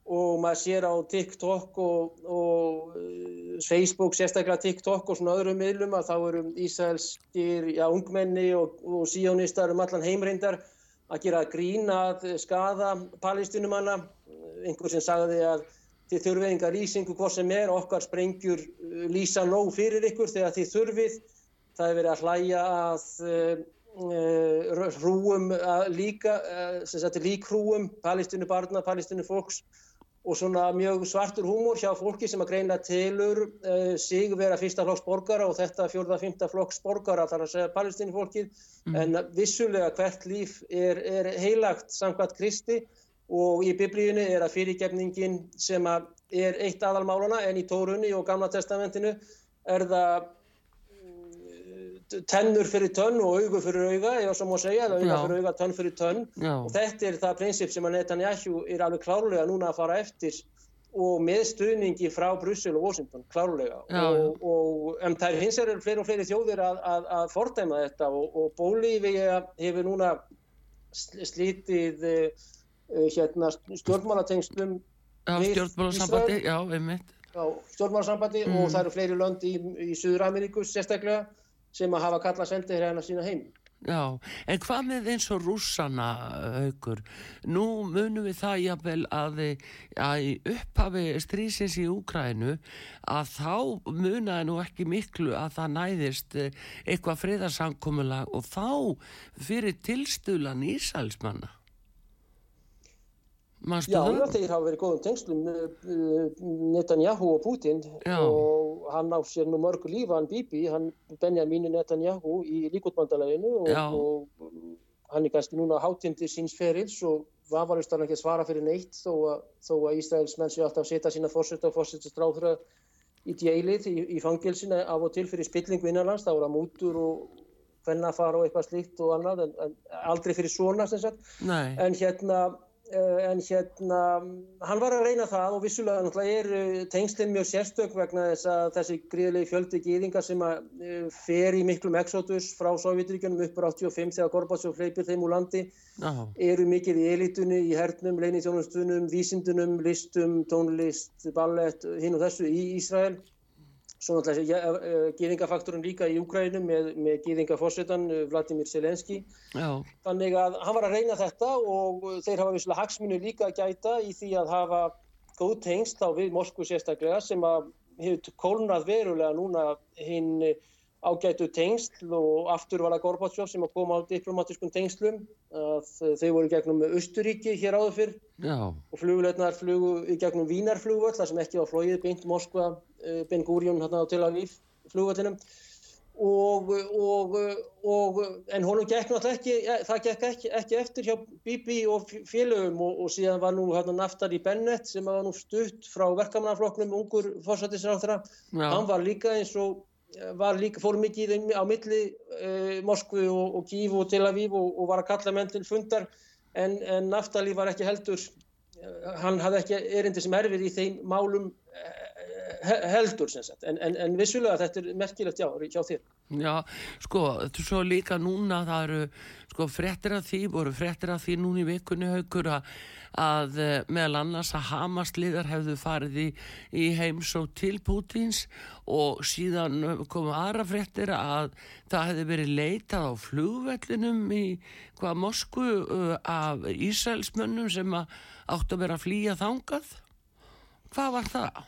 Og 0.06 0.36
maður 0.38 0.58
sér 0.60 0.84
á 0.86 0.94
TikTok 1.10 1.78
og, 1.82 2.20
og 2.30 2.92
Facebook, 3.66 4.14
sérstaklega 4.14 4.60
TikTok 4.62 5.08
og 5.10 5.18
svona 5.18 5.34
öðrum 5.34 5.58
miðlum 5.58 5.96
að 5.98 6.06
þá 6.06 6.14
eru 6.28 6.42
ísælskir, 6.62 7.66
já, 7.74 7.88
ungmenni 7.90 8.52
og, 8.54 8.76
og 8.86 9.08
síónistar 9.10 9.74
um 9.74 9.82
allan 9.82 10.06
heimrindar 10.06 10.60
að 11.10 11.24
gera 11.26 11.42
grínað 11.50 12.22
skada 12.38 12.92
palestinumanna, 13.22 13.98
einhver 14.62 14.94
sem 14.94 15.02
sagði 15.02 15.42
að 15.46 15.66
þið 16.10 16.26
þurfið 16.26 16.50
enga 16.50 16.72
lýsingu 16.74 17.16
hvort 17.18 17.34
sem 17.36 17.54
er, 17.54 17.72
okkar 17.72 18.04
sprengjur 18.04 18.60
uh, 18.62 19.06
lýsa 19.12 19.46
nóg 19.48 19.72
fyrir 19.76 20.04
ykkur 20.12 20.30
þegar 20.32 20.54
þið 20.58 20.70
þurfið, 20.74 21.16
það 21.76 21.88
er 21.88 21.98
verið 22.00 22.12
að 22.12 22.22
hlæja 22.26 22.66
að 22.74 23.08
uh, 23.30 23.64
uh, 23.96 24.86
hrúum 25.00 25.50
að 25.56 25.88
líka, 25.96 26.38
uh, 26.38 26.78
sem 26.88 27.02
sagt 27.02 27.20
líkhrúum, 27.24 27.90
palestinu 28.04 28.48
barna, 28.48 28.84
palestinu 28.84 29.26
fólks 29.26 29.62
og 30.26 30.34
svona 30.34 30.72
mjög 30.74 31.04
svartur 31.06 31.46
húmor 31.46 31.78
hjá 31.78 31.92
fólki 31.94 32.26
sem 32.28 32.40
að 32.42 32.50
greina 32.50 32.76
tilur 32.82 33.44
uh, 33.46 33.94
sig 34.00 34.34
vera 34.38 34.58
fyrsta 34.58 34.84
flokks 34.86 35.04
borgara 35.06 35.46
og 35.46 35.54
þetta 35.58 35.86
fjórða, 35.92 36.18
fymta 36.18 36.48
flokks 36.50 36.82
borgara 36.82 37.28
þar 37.30 37.44
að 37.44 37.52
segja 37.52 37.74
palestínu 37.74 38.14
fólkið 38.14 38.48
mm. 38.48 38.96
en 39.02 39.20
vissulega 39.36 39.92
hvert 39.94 40.26
líf 40.26 40.58
er, 40.66 40.98
er 40.98 41.30
heilagt 41.38 41.94
samkvæmt 41.94 42.34
Kristi 42.38 42.80
og 43.28 43.64
í 43.66 43.72
biblíunni 43.78 44.28
er 44.34 44.44
að 44.44 44.54
fyrirgefningin 44.54 45.40
sem 45.58 45.86
að 45.90 46.06
er 46.30 46.58
eitt 46.62 46.82
aðalmálana 46.82 47.42
en 47.46 47.58
í 47.58 47.66
Tórunni 47.66 48.12
og 48.14 48.26
Gamla 48.26 48.48
testamentinu 48.50 49.12
er 49.66 49.84
það 49.90 50.26
tennur 52.30 52.68
fyrir 52.70 52.92
tönn 52.94 53.18
og 53.18 53.40
augu 53.40 53.60
fyrir 53.62 53.88
auga, 53.90 54.12
eða 54.22 54.34
sem 54.38 54.50
má 54.50 54.58
segja, 54.62 54.86
eða 54.86 54.98
auga 55.00 55.16
fyrir 55.24 55.40
auga, 55.40 55.52
tönn 55.58 55.74
fyrir 55.74 55.94
tönn. 55.98 56.20
Já. 56.38 56.52
og 56.60 56.68
þetta 56.74 57.08
er 57.08 57.16
það 57.22 57.40
prinsip 57.40 57.72
sem 57.74 57.88
að 57.88 57.96
Netanyahu 57.96 58.60
er 58.70 58.84
alveg 58.86 59.02
klárlega 59.02 59.46
núna 59.48 59.72
að 59.72 59.80
fara 59.80 59.98
eftir 60.02 60.38
og 60.96 61.20
með 61.20 61.42
stuðningi 61.50 62.08
frá 62.14 62.30
Brussel 62.40 62.76
og 62.78 62.86
Washington, 62.86 63.24
klárlega. 63.34 63.82
Og, 64.00 64.38
og 64.40 65.02
en 65.04 65.16
það 65.18 65.34
er 65.34 65.42
hins 65.44 65.58
vegar 65.60 65.82
fleiri 65.84 66.00
og 66.00 66.08
fleiri 66.08 66.28
þjóðir 66.30 66.62
að, 66.64 66.78
að, 66.92 67.08
að 67.18 67.32
fordæma 67.34 67.82
þetta 67.82 68.08
og, 68.08 68.38
og 68.40 68.54
Bólífið 68.56 69.18
hefur 69.60 69.88
núna 69.90 70.14
slítið 70.96 72.06
hérna, 72.88 73.50
stjórnmálatengslum 73.82 74.78
stjórnmálasambandi, 75.26 76.40
já, 76.46 76.56
einmitt 76.62 77.16
stjórnmálasambandi 77.74 78.46
mm. 78.46 78.56
og 78.56 78.70
það 78.72 78.80
eru 78.82 78.94
fleiri 78.94 79.18
lönd 79.20 79.44
í, 79.44 79.56
í 79.90 79.98
Suður 79.98 80.28
Ameríku 80.30 80.64
sérstaklega 80.64 81.26
sem 81.76 81.92
að 81.92 82.06
hafa 82.06 82.22
kalla 82.24 82.48
sendið 82.48 82.80
hérna 82.80 83.04
sína 83.04 83.24
heim. 83.26 83.46
Já, 83.84 84.16
en 84.48 84.60
hvað 84.64 84.86
með 84.88 85.08
eins 85.12 85.26
og 85.34 85.42
rússana 85.44 86.06
aukur? 86.64 87.02
Nú 87.44 87.84
munum 87.92 88.24
við 88.24 88.38
það 88.38 88.62
jáfnvel 88.62 89.02
að, 89.12 89.42
að 90.00 90.22
í 90.24 90.30
upphafi 90.54 91.04
strísins 91.20 91.76
í 91.82 91.84
Úkrænu 91.92 92.56
að 93.04 93.34
þá 93.34 93.52
munaði 93.84 94.48
nú 94.48 94.56
ekki 94.64 94.88
miklu 94.88 95.36
að 95.36 95.58
það 95.58 95.76
næðist 95.76 96.38
eh, 96.40 96.56
eitthvað 96.86 97.20
friðarsankomulag 97.26 98.32
og 98.32 98.48
þá 98.48 98.72
fyrir 99.36 99.76
tilstulan 99.84 100.64
Ísælsmanna. 100.64 101.52
Já, 103.66 104.02
já, 104.14 104.26
þeir 104.30 104.52
hafa 104.52 104.64
verið 104.68 104.78
góðum 104.78 105.00
tengslum 105.02 105.40
Netanyahu 106.76 107.32
og 107.34 107.40
Putin 107.42 107.80
já. 108.06 108.18
og 108.22 108.86
hann 108.94 109.10
á 109.10 109.18
sér 109.26 109.48
nú 109.50 109.58
mörgu 109.58 109.90
lífa 109.90 110.14
hann 110.20 110.28
Bibi, 110.30 110.66
hann 110.70 110.92
Benjamin 111.20 111.66
Netanyahu 111.74 112.44
í 112.46 112.68
líkotbandaleginu 112.70 113.54
og, 113.64 113.70
og 113.98 114.46
hann 115.10 115.26
er 115.26 115.34
kannski 115.34 115.58
núna 115.58 115.80
hátindir 115.82 116.30
síns 116.30 116.54
ferils 116.54 117.00
og 117.02 117.26
vafarist 117.50 117.90
hann 117.90 118.04
ekki 118.06 118.14
að 118.14 118.22
svara 118.22 118.46
fyrir 118.46 118.62
neitt 118.66 118.94
þó 118.94 119.12
að, 119.32 119.42
þó 119.66 119.74
að 119.80 119.98
Ísraels 120.00 120.36
menn 120.38 120.52
sé 120.54 120.62
alltaf 120.62 120.84
að 120.84 120.92
setja 120.92 121.12
sína 121.14 121.30
fórsett 121.32 121.66
og 121.66 121.74
fórsettstráðra 121.74 122.54
í 123.26 123.34
djælið 123.34 123.88
í, 123.90 123.96
í 124.14 124.22
fangilsina 124.22 124.84
af 124.86 125.08
og 125.08 125.14
til 125.14 125.26
fyrir 125.26 125.46
spillingu 125.46 125.90
innanlands, 125.90 126.22
þá 126.22 126.36
er 126.36 126.44
það 126.44 126.54
mútur 126.54 127.00
og 127.02 127.42
hvennafar 127.86 128.38
og 128.38 128.46
eitthvað 128.46 128.68
slíkt 128.68 129.02
og 129.02 129.12
annað 129.16 129.44
en, 129.46 129.52
en 129.66 129.74
aldrei 130.10 130.34
fyrir 130.34 130.50
svona 130.50 130.86
sem 130.90 131.02
sagt. 131.02 131.18
En 131.82 131.94
hérna 131.98 132.40
en 132.94 133.40
hérna, 133.42 134.00
hann 134.62 134.80
var 134.80 134.94
að 134.94 135.04
reyna 135.08 135.26
það 135.26 135.56
og 135.56 135.62
vissulega 135.64 136.04
náttúrulega 136.04 136.36
er 136.38 136.88
tengslinn 136.92 137.32
mjög 137.34 137.48
sérstök 137.50 137.94
vegna 137.98 138.28
þess 138.30 138.48
að 138.52 138.66
þessi 138.76 138.98
gríðilegi 139.10 139.50
fjöldi 139.50 139.80
gýðingar 139.82 140.24
sem 140.26 140.44
að 140.46 140.84
eh, 140.86 141.08
fer 141.26 141.58
í 141.58 141.64
miklum 141.66 141.98
exodus 141.98 142.52
frá 142.58 142.70
Sovjetríkjunum 142.78 143.42
uppur 143.48 143.68
85 143.72 144.14
þegar 144.18 144.32
Gorbatsjóf 144.36 144.78
hleypir 144.78 145.08
þeim 145.08 145.26
úr 145.26 145.34
landi 145.34 145.64
Aha. 146.02 146.28
eru 146.50 146.66
mikið 146.70 147.02
í 147.02 147.08
elitunni, 147.16 147.62
í 147.66 147.74
hernum, 147.74 148.20
leinitjónustunum, 148.22 149.08
vísindunum, 149.10 149.80
listum, 149.82 150.44
tónlist, 150.50 151.26
ballett, 151.34 151.82
hinn 152.02 152.14
og 152.14 152.22
þessu 152.22 152.46
í 152.46 152.68
Ísrael 152.78 153.16
Svo 154.06 154.20
náttúrulega 154.20 154.58
uh, 154.70 155.06
gýðingafaktorinn 155.18 155.82
líka 155.82 156.06
í 156.06 156.20
Úkrænum 156.22 156.68
með, 156.68 156.92
með 156.94 157.16
gýðingafórsetan 157.24 158.04
uh, 158.06 158.20
Vladimir 158.30 158.68
Selenski. 158.70 159.22
Já. 159.50 159.82
Þannig 160.06 160.36
að 160.38 160.60
hann 160.62 160.78
var 160.78 160.86
að 160.86 160.94
reyna 160.94 161.18
þetta 161.18 161.48
og 161.58 162.06
þeir 162.22 162.44
hafa 162.44 162.54
visslega 162.54 162.78
hagsminu 162.84 163.18
líka 163.24 163.48
að 163.48 163.58
gæta 163.64 163.96
í 164.04 164.14
því 164.14 164.30
að 164.42 164.54
hafa 164.54 164.84
góð 165.40 165.58
tengst 165.66 166.06
á 166.06 166.08
við 166.14 166.30
Moskvu 166.36 166.68
sérstaklega 166.68 167.18
sem 167.24 167.42
að 167.44 167.72
hefur 167.98 168.38
kólnað 168.38 168.86
verulega 168.92 169.34
núna 169.34 169.66
hinn 169.98 170.54
ágætu 171.06 171.46
tengsl 171.52 172.10
og 172.16 172.48
aftur 172.50 172.82
var 172.82 172.94
það 172.96 173.02
Gorbatsjóf 173.04 173.50
sem 173.50 173.64
að 173.64 173.74
koma 173.76 174.00
á 174.00 174.08
diplomatiskum 174.08 174.72
tengslum 174.74 175.20
að 175.54 175.90
þau 176.20 176.30
voru 176.34 176.50
gegnum 176.50 176.82
Östuríki 176.88 177.54
hér 177.60 177.76
áður 177.78 177.94
fyrr 177.98 178.14
Já. 178.42 178.56
og 178.72 179.00
flugleitnar 179.00 179.54
flugu 179.56 179.92
í 180.10 180.16
gegnum 180.20 180.48
Vínarflugvöld 180.50 181.18
þar 181.18 181.30
sem 181.30 181.42
ekki 181.44 181.60
var 181.60 181.70
flóið 181.70 182.00
beint 182.02 182.24
Moskva, 182.26 182.66
eh, 182.72 182.95
Ben 183.30 183.44
Gurion 183.46 183.80
hérna 183.82 184.02
á 184.02 184.10
Tel 184.10 184.24
Aviv 184.26 184.56
flugvöldinum 184.92 185.38
og, 186.16 186.70
og, 186.96 187.34
og 187.84 188.20
en 188.54 188.64
honum 188.64 188.86
gekk 188.88 189.10
náttúrulega 189.12 189.36
ekki, 189.36 189.56
það 189.84 189.98
gekk 190.06 190.22
ekki, 190.30 190.52
ekki 190.60 190.78
eftir 190.80 191.08
hjá 191.10 191.16
Bibi 191.44 191.82
og 191.92 192.08
félögum 192.28 192.80
og, 192.80 193.02
og 193.04 193.12
síðan 193.12 193.42
var 193.42 193.52
nú 193.56 193.66
hérna 193.74 193.96
Naftali 193.98 194.40
Bennett 194.42 194.88
sem 194.88 195.04
var 195.04 195.20
nú 195.26 195.34
stutt 195.36 195.88
frá 195.92 196.06
verkamannafloknum 196.16 196.94
ungur 196.96 197.28
fórsættisráþra, 197.44 198.22
hann 198.56 198.88
var 198.88 199.04
líka 199.04 199.34
eins 199.36 199.52
og 199.60 199.84
var 200.40 200.56
líka, 200.56 200.80
fór 200.80 200.96
mikið 201.02 201.36
á 201.52 201.62
milli 201.68 202.00
uh, 202.40 202.80
Moskvu 202.86 203.26
og, 203.28 203.60
og 203.60 203.68
Kív 203.68 203.98
og 204.00 204.08
Tel 204.08 204.24
Aviv 204.24 204.56
og, 204.56 204.72
og 204.72 204.88
var 204.92 205.04
að 205.04 205.10
kalla 205.12 205.36
menn 205.36 205.52
til 205.52 205.66
fundar 205.68 206.08
en, 206.56 206.80
en 206.80 207.12
Naftali 207.12 207.52
var 207.58 207.68
ekki 207.68 207.84
heldur 207.84 208.16
uh, 208.16 209.12
hann 209.20 209.42
hafði 209.42 209.60
ekki 209.60 209.82
erindi 210.00 210.24
sem 210.24 210.40
erfið 210.40 210.68
í 210.70 210.74
þeim 210.78 211.00
málum 211.04 211.50
heldur 212.66 213.30
sem 213.32 213.46
sagt 213.46 213.64
en, 213.68 213.80
en, 213.82 213.96
en 214.04 214.18
vissulega 214.18 214.60
þetta 214.64 214.82
er 214.82 215.00
merkilegt 215.00 215.42
já, 215.42 215.48
hjá 215.70 215.82
þér 215.92 216.04
Já, 216.42 216.54
sko, 217.04 217.22
svo 217.54 217.84
líka 217.86 218.18
núna 218.18 218.64
það 218.66 218.86
eru 218.88 219.02
sko 219.52 219.68
frettir 219.70 220.16
af 220.18 220.26
því 220.26 220.40
voru 220.52 220.72
frettir 220.74 221.12
af 221.14 221.22
því 221.22 221.36
núna 221.42 221.62
í 221.62 221.68
vikunni 221.70 222.10
haugur 222.10 222.50
að 222.58 222.70
að 223.16 223.58
eh, 223.60 223.84
meðal 223.92 224.20
annars 224.20 224.52
að 224.56 224.68
Hamasliðar 224.70 225.48
hefðu 225.48 225.76
farið 225.80 226.18
í, 226.20 226.26
í 226.76 226.86
heims 226.98 227.32
og 227.38 227.48
til 227.56 227.78
Pútins 227.84 228.44
og 228.84 229.22
síðan 229.26 229.80
komu 230.12 230.34
aðra 230.36 230.66
fréttir 230.68 231.12
að 231.16 231.54
það 231.90 232.10
hefði 232.10 232.26
verið 232.30 232.52
leitað 232.60 233.08
á 233.08 233.12
flugvellinum 233.26 234.26
í 234.36 234.44
hvað 235.00 235.22
Moskvu 235.22 235.70
uh, 235.84 236.12
af 236.22 236.66
Ísælsmönnum 236.72 237.70
sem 237.72 237.96
áttu 237.96 238.76
að 238.76 238.84
vera 238.84 238.98
að 238.98 239.06
flýja 239.06 239.38
þangað. 239.40 239.96
Hvað 240.94 241.16
var 241.16 241.32
það? 241.32 241.64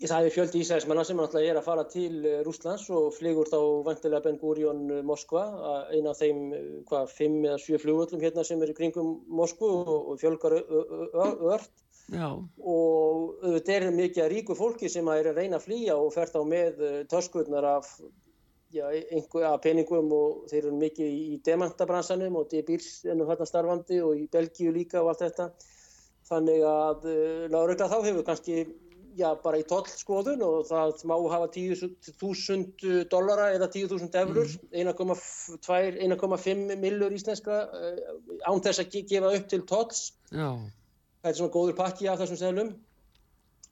Það 0.00 0.26
er 0.26 0.32
fjöldi 0.32 0.60
Ísæðismanna 0.62 1.02
sem 1.04 1.18
náttúrulega 1.20 1.52
er 1.52 1.58
að 1.60 1.66
fara 1.66 1.82
til 1.92 2.22
eh, 2.24 2.38
Rúslands 2.46 2.86
og 2.96 3.10
flygur 3.12 3.50
þá 3.50 3.58
vantilega 3.84 4.24
Ben 4.24 4.38
Gurion 4.40 4.80
eh, 4.88 5.02
Moskva, 5.04 5.42
eina 5.92 6.14
af 6.14 6.22
þeim 6.22 6.38
eh, 6.56 6.70
hvað, 6.88 7.12
fimm 7.12 7.36
eða 7.44 7.58
sjö 7.60 7.80
flugvöldum 7.82 8.24
hérna 8.24 8.44
sem 8.48 8.64
er 8.64 8.72
í 8.72 8.76
kringum 8.78 9.18
Moskvu 9.28 9.68
og, 9.82 10.14
fjölgar 10.22 10.56
ört 10.56 11.84
Já. 12.08 12.32
og 12.32 13.44
þetta 13.44 13.76
er 13.76 13.88
mikið 13.92 14.32
ríku 14.32 14.56
fólki 14.56 14.88
sem 14.88 15.06
er 15.12 15.30
að 15.34 15.42
reyna 15.42 15.60
að 15.60 15.68
flýja 15.68 16.00
og 16.00 16.14
fer 16.16 16.32
þá 16.32 16.40
með 16.48 16.80
törskurnar 17.12 17.68
af, 17.76 17.92
já, 18.72 18.88
einhver, 18.88 19.50
af 19.52 19.60
peningum 19.62 20.08
og 20.16 20.44
þeir 20.50 20.64
eru 20.64 20.76
mikið 20.80 21.16
í 21.28 21.40
demantabransanum 21.44 22.40
og 22.40 22.48
þetta 22.48 22.62
er 22.64 22.68
bílsennum 22.72 23.28
hérna 23.28 23.52
starfandi 23.52 24.00
og 24.02 24.16
í 24.16 24.26
Belgíu 24.32 24.72
líka 24.74 25.04
og 25.04 25.12
allt 25.12 25.26
þetta 25.28 25.52
þannig 26.32 26.64
að 26.72 27.10
Láraugla 27.52 27.92
þá 27.92 27.98
hefur 28.00 28.26
kannski 28.26 28.64
já, 29.18 29.28
bara 29.42 29.60
í 29.60 29.64
tollskoðun 29.68 30.42
og 30.44 30.66
það 30.68 31.04
má 31.10 31.14
hafa 31.32 31.48
10.000 31.54 33.06
dollara 33.12 33.50
eða 33.56 33.70
10.000 33.72 34.20
eurur, 34.22 34.52
mm. 34.70 34.92
1,5 36.04 36.76
millur 36.84 37.16
íslenska 37.16 37.62
án 38.46 38.62
þess 38.64 38.82
að 38.84 39.00
gefa 39.10 39.32
upp 39.38 39.48
til 39.50 39.64
tolls. 39.68 40.04
Já. 40.30 40.50
Það 41.20 41.30
er 41.30 41.38
svona 41.38 41.54
góður 41.54 41.76
pakki 41.78 42.08
af 42.08 42.20
þessum 42.22 42.40
seglum 42.40 42.72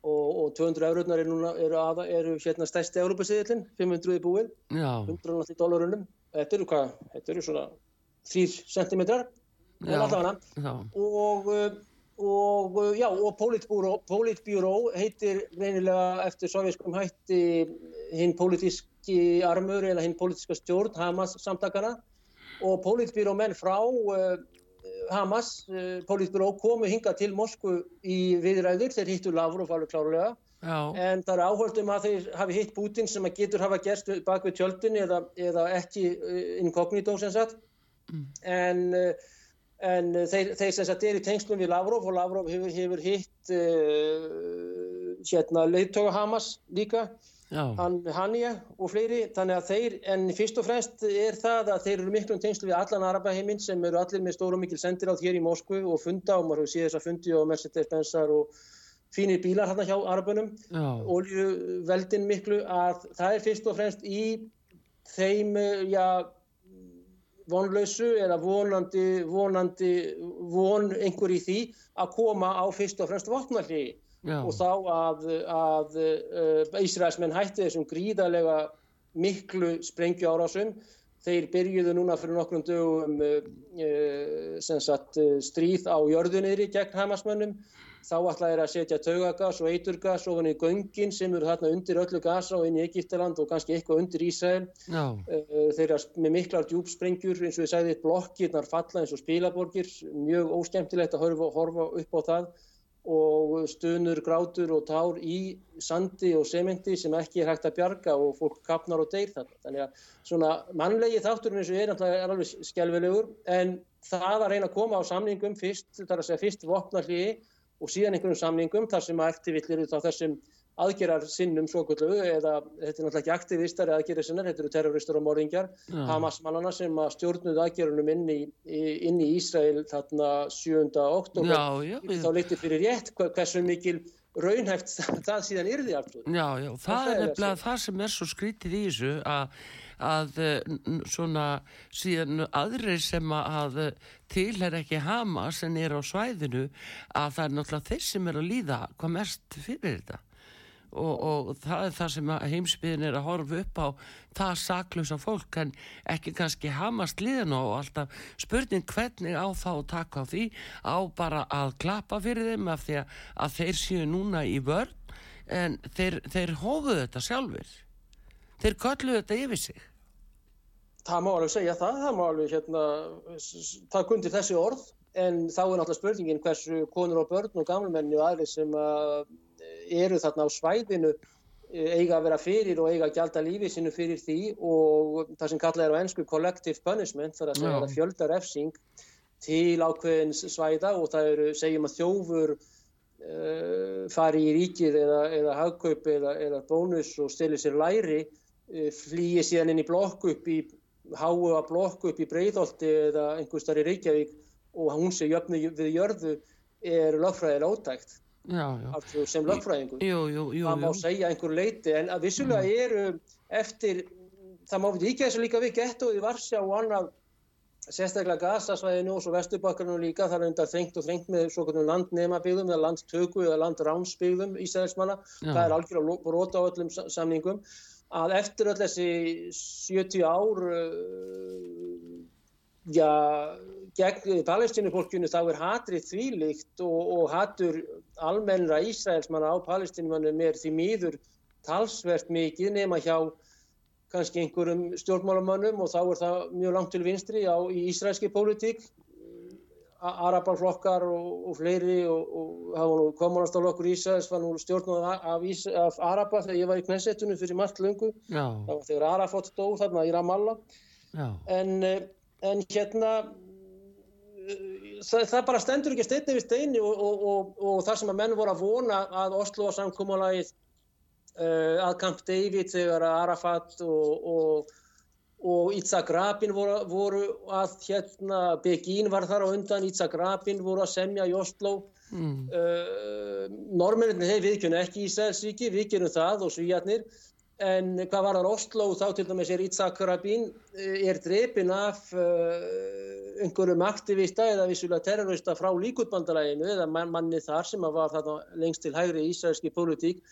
og, 0.03 0.29
og 0.43 0.55
200 0.59 0.89
eururnar 0.91 1.23
eru, 1.23 1.39
eru, 1.57 2.07
eru 2.21 2.37
hérna 2.45 2.69
stærsti 2.69 3.03
Európa-siðillin, 3.03 3.65
500 3.81 4.19
í 4.19 4.23
búið, 4.25 4.53
Já, 4.75 4.93
100 5.09 5.53
í 5.55 5.59
dólarunum. 5.59 6.07
Þetta 6.37 6.59
eru 6.59 6.69
hvað? 6.69 6.95
Þetta 7.15 7.35
eru 7.35 7.45
svona 7.47 7.67
3 8.29 8.47
cm 8.69 9.05
Já. 10.59 10.73
Og, 10.99 11.47
uh, 11.55 11.77
og 12.19 12.77
uh, 12.77 12.99
já, 12.99 13.07
og 13.09 13.37
Politbúró, 13.39 14.75
heitir 14.97 15.45
reynilega 15.55 16.27
eftir 16.27 16.51
sovjaskum 16.51 16.97
hætti 16.99 17.41
hinn 18.11 18.35
politíski 18.39 19.45
armur 19.47 19.87
eða 19.87 20.03
hinn 20.03 20.17
politíska 20.19 20.57
stjórn 20.59 20.97
Hamas 20.99 21.37
samtakana 21.39 21.95
og 22.67 22.83
Politbúró 22.83 23.37
menn 23.39 23.55
frá 23.55 23.79
uh, 23.87 24.35
Hamas, 25.15 25.69
uh, 25.71 26.03
Politbúró 26.11 26.51
komu 26.59 26.91
hinga 26.91 27.15
til 27.15 27.37
Moskvu 27.39 27.79
í 28.03 28.37
viðræður, 28.43 28.99
þeir 28.99 29.15
hittu 29.15 29.33
Lavrov 29.33 29.71
alveg 29.71 29.95
klárlega. 29.95 30.35
Já, 30.59 30.91
en 30.99 31.23
það 31.23 31.37
er 31.37 31.45
áhört 31.47 31.77
um 31.79 31.91
að 31.95 32.07
þeir 32.09 32.25
hafi 32.35 32.55
hitt 32.57 32.75
Putin 32.75 33.07
sem 33.07 33.23
að 33.29 33.37
getur 33.37 33.63
hafa 33.63 33.79
gerst 33.79 34.09
bak 34.27 34.43
við 34.43 34.57
tjöldin 34.59 34.99
eða, 34.99 35.21
eða 35.39 35.69
ekki 35.77 36.09
inkognito 36.65 37.15
sem 37.23 37.31
sagt. 37.31 37.55
En, 38.43 38.89
uh, 38.91 39.35
en 39.87 40.13
þeir, 40.27 40.53
þeir 40.59 40.73
sem 40.75 40.87
sagt 40.89 41.05
er 41.07 41.19
í 41.19 41.25
tengslum 41.25 41.61
við 41.61 41.71
Lavrov 41.71 42.07
og 42.09 42.17
Lavrov 42.17 42.49
hefur, 42.51 42.71
hefur 42.75 43.03
hitt 43.03 43.53
uh, 43.55 45.19
hérna 45.29 45.67
leiðtoga 45.71 46.15
Hamas 46.17 46.57
líka. 46.75 47.09
Hann, 47.49 48.03
Hanja 48.13 48.51
og 48.77 48.91
fleiri. 48.93 49.23
Þannig 49.33 49.57
að 49.57 49.69
þeir, 49.71 49.95
en 50.13 50.27
fyrst 50.37 50.59
og 50.61 50.67
fremst 50.67 51.05
er 51.09 51.39
það 51.39 51.71
að 51.73 51.87
þeir 51.87 51.95
eru 52.03 52.13
miklum 52.13 52.41
tengslu 52.43 52.69
við 52.69 52.77
allan 52.77 53.07
Arabaheiminn 53.09 53.63
sem 53.65 53.85
eru 53.89 54.01
allir 54.01 54.21
með 54.25 54.37
stóru 54.37 54.59
og 54.59 54.65
mikil 54.67 54.81
sendir 54.81 55.09
átt 55.09 55.23
hér 55.25 55.39
í 55.39 55.45
Moskvu 55.45 55.81
og 55.89 56.03
funda 56.03 56.37
og 56.37 56.51
maður 56.51 56.67
hefur 56.67 56.75
séð 56.75 56.85
þess 56.89 56.99
að 56.99 57.07
fundi 57.07 57.35
og 57.39 57.49
Mercedes-Benzar 57.49 58.35
og 58.35 58.61
fínir 59.17 59.41
bílar 59.41 59.71
hérna 59.71 59.89
hjá 59.89 59.97
Arabunum. 59.97 60.51
Oljuveldin 61.09 62.29
miklu 62.29 62.61
að 62.69 63.09
það 63.17 63.39
er 63.39 63.47
fyrst 63.47 63.71
og 63.71 63.79
fremst 63.81 64.05
í 64.05 64.25
þeim 65.15 65.57
eh, 65.57 65.87
já, 65.89 66.05
vonlausu 67.49 68.11
eða 68.21 68.37
vonandi, 68.43 69.07
vonandi 69.29 69.93
von 70.53 70.91
einhver 70.97 71.33
í 71.33 71.41
því 71.45 71.59
að 72.03 72.13
koma 72.17 72.53
á 72.61 72.65
fyrst 72.75 73.01
og 73.03 73.11
fremst 73.11 73.31
vopnalliði 73.31 73.97
já, 74.29 74.39
og 74.43 74.53
þá 74.57 74.71
að, 74.95 75.25
að 75.55 75.99
uh, 76.03 76.79
Ísraelsmenn 76.83 77.35
hætti 77.35 77.65
þessum 77.65 77.89
gríðarlega 77.89 78.61
miklu 79.19 79.79
sprengjuárásum. 79.87 80.77
Þeir 81.25 81.49
byrjuðu 81.51 81.93
núna 81.97 82.15
fyrir 82.21 82.39
nokkrum 82.39 82.63
dögum 82.67 83.17
uh, 83.25 83.41
uh, 83.81 84.59
sem 84.65 84.83
sagt, 84.85 85.19
uh, 85.19 85.39
stríð 85.43 85.89
á 85.91 85.99
jörðunniðri 86.13 86.69
gegn 86.75 86.99
Hamasmönnum. 87.01 87.57
Þá 88.07 88.17
ætlaði 88.31 88.53
þeir 88.53 88.63
að 88.63 88.71
setja 88.73 88.99
taugagas 89.05 89.61
og 89.63 89.69
eiturgas 89.73 90.27
ofan 90.31 90.49
í 90.51 90.55
göngin 90.61 91.13
sem 91.15 91.35
eru 91.35 91.49
þarna 91.49 91.73
undir 91.75 92.01
öllu 92.03 92.21
gasa 92.25 92.57
og 92.57 92.69
inn 92.69 92.79
í 92.79 92.85
Egiptaland 92.85 93.41
og 93.43 93.51
kannski 93.51 93.77
eitthvað 93.77 94.05
undir 94.05 94.25
Ísrael. 94.29 94.69
já, 94.87 95.05
Uh, 95.29 95.69
þeir 95.77 95.93
eru 95.97 96.23
með 96.25 96.35
miklar 96.39 96.67
djúpsprengjur 96.71 97.43
eins 97.43 97.59
og 97.59 97.67
ég 97.67 97.73
sagði, 97.73 97.99
blokkirnar 98.03 98.67
falla 98.69 99.03
eins 99.03 99.13
og 99.13 99.21
spilaborgir, 99.21 99.91
mjög 100.15 100.55
óskemmtilegt 100.61 101.15
að 101.15 101.25
horfa, 101.27 101.51
horfa 101.59 101.89
upp 102.01 102.19
á 102.19 102.21
það 102.31 102.51
og 103.09 103.69
stunur, 103.71 104.21
grátur 104.21 104.73
og 104.77 104.85
tár 104.89 105.19
í 105.23 105.57
sandi 105.81 106.35
og 106.37 106.45
sementi 106.49 106.97
sem 106.99 107.15
ekki 107.17 107.41
er 107.41 107.53
hægt 107.53 107.65
að 107.65 107.77
bjarga 107.79 108.17
og 108.21 108.35
fólk 108.37 108.59
kapnar 108.67 109.01
og 109.01 109.09
deyr 109.13 109.33
þarna. 109.33 109.57
Þannig 109.65 109.85
að 109.85 110.03
svona 110.29 110.51
mannlegi 110.77 111.23
þátturinn 111.25 111.63
eins 111.63 111.71
og 111.73 111.79
er 111.79 111.93
náttúrulega 111.93 112.25
er 112.27 112.35
alveg 112.35 112.67
skelvilegur 112.69 113.31
en 113.59 113.79
það 114.09 114.35
að 114.35 114.51
reyna 114.53 114.69
að 114.69 114.75
koma 114.77 115.01
á 115.01 115.03
samningum 115.09 115.57
fyrst, 115.57 115.89
þar 116.03 116.21
að 116.21 116.29
segja 116.29 116.43
fyrst 116.43 116.69
vopnarliði 116.69 117.31
og 117.79 117.93
síðan 117.93 118.17
einhverjum 118.19 118.41
samningum 118.41 118.89
þar 118.91 119.05
sem 119.07 119.21
að 119.23 119.35
eftirvillir 119.35 119.85
út 119.85 119.95
á 119.95 120.01
þessum 120.09 120.39
aðgerar 120.79 121.25
sinnum 121.27 121.67
svokvöldu 121.71 122.21
eða 122.23 122.53
þetta 122.63 122.87
er 122.87 122.93
náttúrulega 122.93 123.21
ekki 123.23 123.33
aktivistar 123.35 123.91
eða 123.91 124.03
aðgerar 124.03 124.27
sinnar, 124.27 124.47
þetta 124.47 124.63
eru 124.63 124.71
terroristar 124.75 125.19
og 125.19 125.25
morðingjar 125.27 125.71
Já. 125.89 126.03
Hamas-mannana 126.13 126.73
sem 126.75 127.01
að 127.03 127.17
stjórnuðu 127.17 127.63
aðgerunum 127.65 128.13
inn 128.15 128.29
í, 128.31 128.39
inn 129.09 129.19
í 129.25 129.33
Ísrael 129.41 129.83
þarna 129.91 130.31
7. 130.55 130.95
oktober 131.03 131.51
já, 131.51 131.65
já, 131.89 131.99
þá 132.23 132.31
litið 132.37 132.63
fyrir 132.63 132.85
rétt 132.87 133.13
hversu 133.19 133.65
mikil 133.67 133.99
raunhæft 134.39 134.95
það 135.27 135.45
síðan 135.49 135.73
yrði 135.75 135.99
aftur. 135.99 136.25
Já, 136.31 136.47
já, 136.63 136.71
það 136.71 136.87
það 136.87 137.13
er 137.13 137.23
nefnilega 137.25 137.61
það 137.65 137.85
sem 137.85 138.07
er 138.07 138.15
svo 138.15 138.31
skrítið 138.33 138.79
í 138.79 138.83
þessu 138.87 139.13
að, 139.27 139.61
að 139.99 140.39
eh, 140.43 140.77
svona 141.09 141.49
síðan 141.95 142.47
aðrir 142.53 143.03
sem 143.03 143.35
að 143.35 143.83
eh, 143.83 144.07
tilher 144.31 144.79
ekki 144.81 145.03
Hamas 145.03 145.63
en 145.67 145.77
er 145.81 145.97
á 145.97 146.01
svæðinu 146.05 146.69
að 147.17 147.37
það 147.37 147.45
er 147.45 147.59
náttúrulega 147.59 147.91
þeir 147.91 148.09
sem 148.09 148.31
er 148.31 148.41
að 148.41 148.51
líða 148.53 148.81
hvað 148.97 149.15
mest 149.19 149.59
fyrir 149.59 149.99
þetta. 149.99 150.23
Og, 150.89 151.15
og 151.21 151.49
það 151.61 151.83
er 151.85 151.91
það 151.99 152.13
sem 152.15 152.31
heimsbyðin 152.49 153.03
er 153.05 153.17
að 153.19 153.27
horfa 153.27 153.59
upp 153.61 153.81
á 153.85 153.89
það 154.39 154.53
saklausa 154.63 155.19
fólk 155.21 155.59
en 155.61 155.73
ekki 156.09 156.33
kannski 156.39 156.71
Hamas 156.73 157.13
liðan 157.21 157.53
og 157.59 157.75
alltaf 157.83 158.15
spurning 158.41 158.87
hvernig 158.89 159.37
á 159.37 159.47
þá 159.53 159.69
að 159.75 159.83
taka 159.93 160.25
á 160.25 160.31
því 160.31 160.45
á 160.89 160.97
bara 161.19 161.43
að 161.53 161.75
klappa 161.85 162.23
fyrir 162.25 162.55
þeim 162.55 162.73
af 162.73 162.87
því 162.87 163.03
að 163.03 163.59
þeir 163.59 163.81
séu 163.83 164.09
núna 164.09 164.47
í 164.49 164.57
vörn 164.65 164.97
en 165.49 165.77
þeir, 165.97 166.21
þeir 166.29 166.55
hófuðu 166.63 167.03
þetta 167.03 167.25
sjálfur 167.25 167.77
þeir 168.63 168.77
kölluðu 168.85 169.23
þetta 169.23 169.41
yfir 169.45 169.63
sig. 169.63 169.81
Það 171.09 171.25
má 171.25 171.31
alveg 171.33 171.53
segja 171.55 171.75
það, 171.79 171.99
það 172.05 172.17
má 172.19 172.23
alveg 172.27 172.55
hérna, 172.55 172.85
taka 173.95 174.17
undir 174.17 174.35
þessi 174.35 174.57
orð, 174.61 174.85
en 175.19 175.41
þá 175.49 175.63
er 175.63 175.81
náttúrulega 175.81 175.99
spurningin 175.99 176.43
hversu 176.45 176.85
konur 176.93 177.23
og 177.23 177.33
börn 177.33 177.61
og 177.63 177.67
gamlumenni 177.69 178.19
og 178.19 178.27
aðri 178.27 178.47
sem 178.49 178.75
uh, 178.77 179.25
eru 179.89 180.19
þarna 180.21 180.47
á 180.47 180.49
svæðinu 180.53 181.13
eh, 181.15 181.95
eiga 181.97 182.19
að 182.19 182.27
vera 182.29 182.41
fyrir 182.43 182.83
og 182.83 182.91
eiga 182.93 183.09
að 183.09 183.15
gjalda 183.17 183.45
lífi 183.47 183.71
sinu 183.73 183.93
fyrir 183.95 184.21
því 184.21 184.39
og 184.59 185.33
það 185.39 185.53
sem 185.55 185.63
kallað 185.63 185.87
er 185.87 185.97
á 185.97 186.01
ennsku 186.03 186.27
collective 186.29 186.85
punishment, 186.85 187.39
þar 187.39 187.55
að 187.55 187.63
segja 187.63 187.79
að 187.81 187.95
fjölda 187.97 188.29
refsing 188.35 188.75
til 189.45 189.79
ákveðins 189.81 190.43
svæða 190.51 190.93
og 190.99 191.09
það 191.13 191.31
eru, 191.33 191.49
segjum 191.57 191.89
að 191.89 191.97
þjófur 191.97 192.55
uh, 192.59 194.03
fari 194.13 194.45
í 194.45 194.55
ríkið 194.59 195.01
eða, 195.07 195.23
eða 195.41 195.57
hagkaup 195.63 196.13
eða, 196.19 196.37
eða 196.47 196.63
bónus 196.69 197.15
og 197.23 197.33
steli 197.33 197.61
sér 197.61 197.79
læri 197.81 198.27
flýi 198.69 199.43
síðan 199.47 199.73
inn 199.73 199.83
í 199.83 199.87
blokk 199.89 200.25
upp 200.33 200.49
í 200.53 200.59
háu 201.17 201.49
að 201.57 201.69
blokk 201.71 202.05
upp 202.11 202.19
í 202.21 202.27
Breiðolti 202.29 202.89
eða 203.09 203.27
einhver 203.39 203.63
starf 203.65 203.81
í 203.81 203.87
Reykjavík 203.87 204.35
og 204.79 204.91
hún 204.99 205.13
sé 205.15 205.29
jöfnu 205.31 205.61
við 205.73 205.95
jörðu 205.95 206.35
er 206.85 207.17
lögfræðilega 207.19 207.71
ótækt. 207.73 208.19
Já, 208.49 208.67
já, 208.81 209.25
sem 209.29 209.45
jú, 210.55 210.65
það 210.65 210.83
má 210.85 210.91
segja 210.97 211.29
einhver 211.33 211.55
leiti 211.57 211.93
en 211.97 212.09
að 212.15 212.23
vissulega 212.29 212.85
eru 212.85 213.03
eftir 213.49 214.05
það 214.69 214.85
má 214.85 214.89
við 214.95 215.09
ekki 215.11 215.25
þessu 215.27 215.43
líka 215.43 215.61
við 215.65 215.75
gettóði 215.81 216.23
Varsjá 216.25 216.61
og 216.63 216.75
annað 216.79 217.11
sérstaklega 217.89 218.41
gasasvæðinu 218.45 219.15
og 219.17 219.23
svo 219.25 219.33
vesturbakkarinu 219.33 219.99
líka 220.01 220.29
það 220.29 220.43
er 220.43 220.51
undar 220.53 220.69
þrengt 220.69 220.97
og 221.01 221.07
þrengt 221.07 221.29
með 221.33 221.47
svo 221.55 221.65
kvörnum 221.65 221.87
landnemabyggðum 221.89 222.73
eða 222.73 222.83
landtöku 222.85 223.45
eða 223.47 223.61
landránsbyggðum 223.65 224.57
Ísraelsmanna, 224.61 225.17
Já. 225.41 225.53
það 225.55 225.63
er 225.65 225.77
algjörlega 225.79 226.19
brota 226.27 226.61
á 226.61 226.69
öllum 226.69 226.91
sa- 226.93 227.09
samningum 227.09 227.63
að 228.09 228.35
eftir 228.39 228.71
öll 228.73 228.79
þessi 228.79 229.09
70 229.53 230.23
ár 230.25 230.63
uh, 230.73 232.21
já, 232.95 233.11
gegn 233.99 234.45
palestínufólkinu 234.49 235.29
þá 235.29 235.41
er 235.43 235.61
hatrið 235.61 236.07
þvílíkt 236.09 236.85
og, 236.85 237.11
og 237.19 237.27
hatur 237.33 237.83
almennra 238.17 238.81
Ísraelsmanna 238.85 239.53
á 239.53 239.57
palestínumannum 239.67 240.41
er 240.41 240.57
því 240.57 240.73
miður 240.73 241.19
talsvert 241.67 242.31
mikið 242.33 242.73
nema 242.79 243.01
hjá 243.03 243.19
kannski 244.13 244.41
einhverjum 244.41 244.95
stjórnmálamönnum 244.97 245.83
og 245.85 245.91
þá 245.93 246.01
er 246.01 246.21
það 246.23 246.39
mjög 246.57 246.77
langt 246.79 246.95
til 246.95 247.05
vinstri 247.05 247.45
á, 247.45 247.57
í 247.69 247.89
ísraelski 247.93 248.33
pólitík 248.33 248.81
arabalflokkar 249.99 251.03
og, 251.03 251.31
og 251.51 251.57
fleiri 251.59 251.99
og, 252.07 252.35
og 252.41 252.51
það 252.75 252.91
var 252.91 253.01
nú 253.01 253.07
kommunastálokkur 253.19 253.89
Ísraels 253.91 254.29
var 254.31 254.43
nú 254.45 254.53
stjórnað 254.63 255.09
af, 255.17 255.47
af 255.83 255.99
Araba 256.13 256.43
þegar 256.45 256.61
ég 256.61 256.71
var 256.71 256.79
í 256.79 256.85
Knessetunum 256.87 257.41
fyrir 257.41 257.59
margt 257.59 257.81
löngu. 257.83 258.13
Já, 258.31 258.45
það 258.69 258.73
var 258.77 258.87
þegar 258.87 259.07
Arafat 259.09 259.51
dó 259.59 259.67
þarna 259.81 260.07
í 260.07 260.15
Ramallah. 260.15 260.79
Já, 261.19 261.27
en, 261.59 261.75
eh, 261.83 262.07
en 262.47 262.63
hérna 262.71 263.13
eh, 264.47 264.63
það, 265.03 265.27
það 265.33 265.45
bara 265.51 265.65
stendur 265.67 265.97
ekki 265.97 266.07
steinni 266.07 266.39
við 266.39 266.47
steini 266.47 266.83
og, 266.85 266.95
og, 266.95 267.29
og, 267.33 267.53
og 267.59 267.85
það 267.89 268.03
sem 268.03 268.15
að 268.15 268.21
menn 268.23 268.39
voru 268.39 268.55
að 268.55 268.63
vona 268.63 269.03
að 269.25 269.39
Oslo 269.41 269.73
samkúmalagið 269.75 270.53
uh, 271.39 271.89
að 271.89 271.97
Camp 272.05 272.23
David 272.29 272.71
þegar 272.71 273.07
Arafat 273.09 273.81
og, 273.83 274.71
og, 275.39 275.69
og 275.69 275.77
Itzhak 275.79 276.11
Rabin 276.15 276.55
voru, 276.57 276.81
voru 276.91 277.23
að 277.61 277.77
hérna 277.87 278.43
Begin 278.65 279.11
var 279.13 279.29
þar 279.31 279.47
á 279.47 279.53
undan 279.53 279.87
Itzhak 279.87 280.17
Rabin 280.19 280.65
voru 280.67 280.85
að 280.85 280.95
semja 280.97 281.29
í 281.29 281.37
Oslo. 281.37 281.79
Mm, 282.09 282.37
uh, 282.57 283.43
normenninni 283.77 284.31
þeir 284.31 284.45
viðkjöna 284.47 284.79
ekki 284.81 285.03
Ísraelsríki, 285.05 285.69
við 285.75 285.91
gerum 285.93 286.13
það 286.15 286.47
og 286.47 286.55
svíjarnir 286.55 287.03
En 287.59 287.97
hvað 287.99 288.23
var 288.23 288.37
það 288.39 288.47
Oslo 288.53 288.85
þá 288.95 289.07
til 289.19 289.25
dæmis 289.27 289.49
er 289.51 289.63
Itzhak 289.65 289.97
Rabin 290.07 290.45
er 290.79 291.19
drepin 291.25 291.73
af 291.75 292.05
uh, 292.15 293.41
einhverjum 293.43 293.83
aktivista 293.83 294.47
eða 294.47 294.69
vissulega 294.71 295.03
terrorista 295.09 295.57
frá 295.59 295.73
líkutbandalæginu 295.75 296.69
eða 296.77 296.87
manni 296.87 297.41
þar 297.43 297.67
sem 297.67 297.83
var 297.83 298.13
þarna 298.15 298.37
lengst 298.63 298.85
til 298.87 298.95
hægri 298.95 299.27
í 299.27 299.33
Ísraelski 299.33 299.75
pólitík 299.75 300.23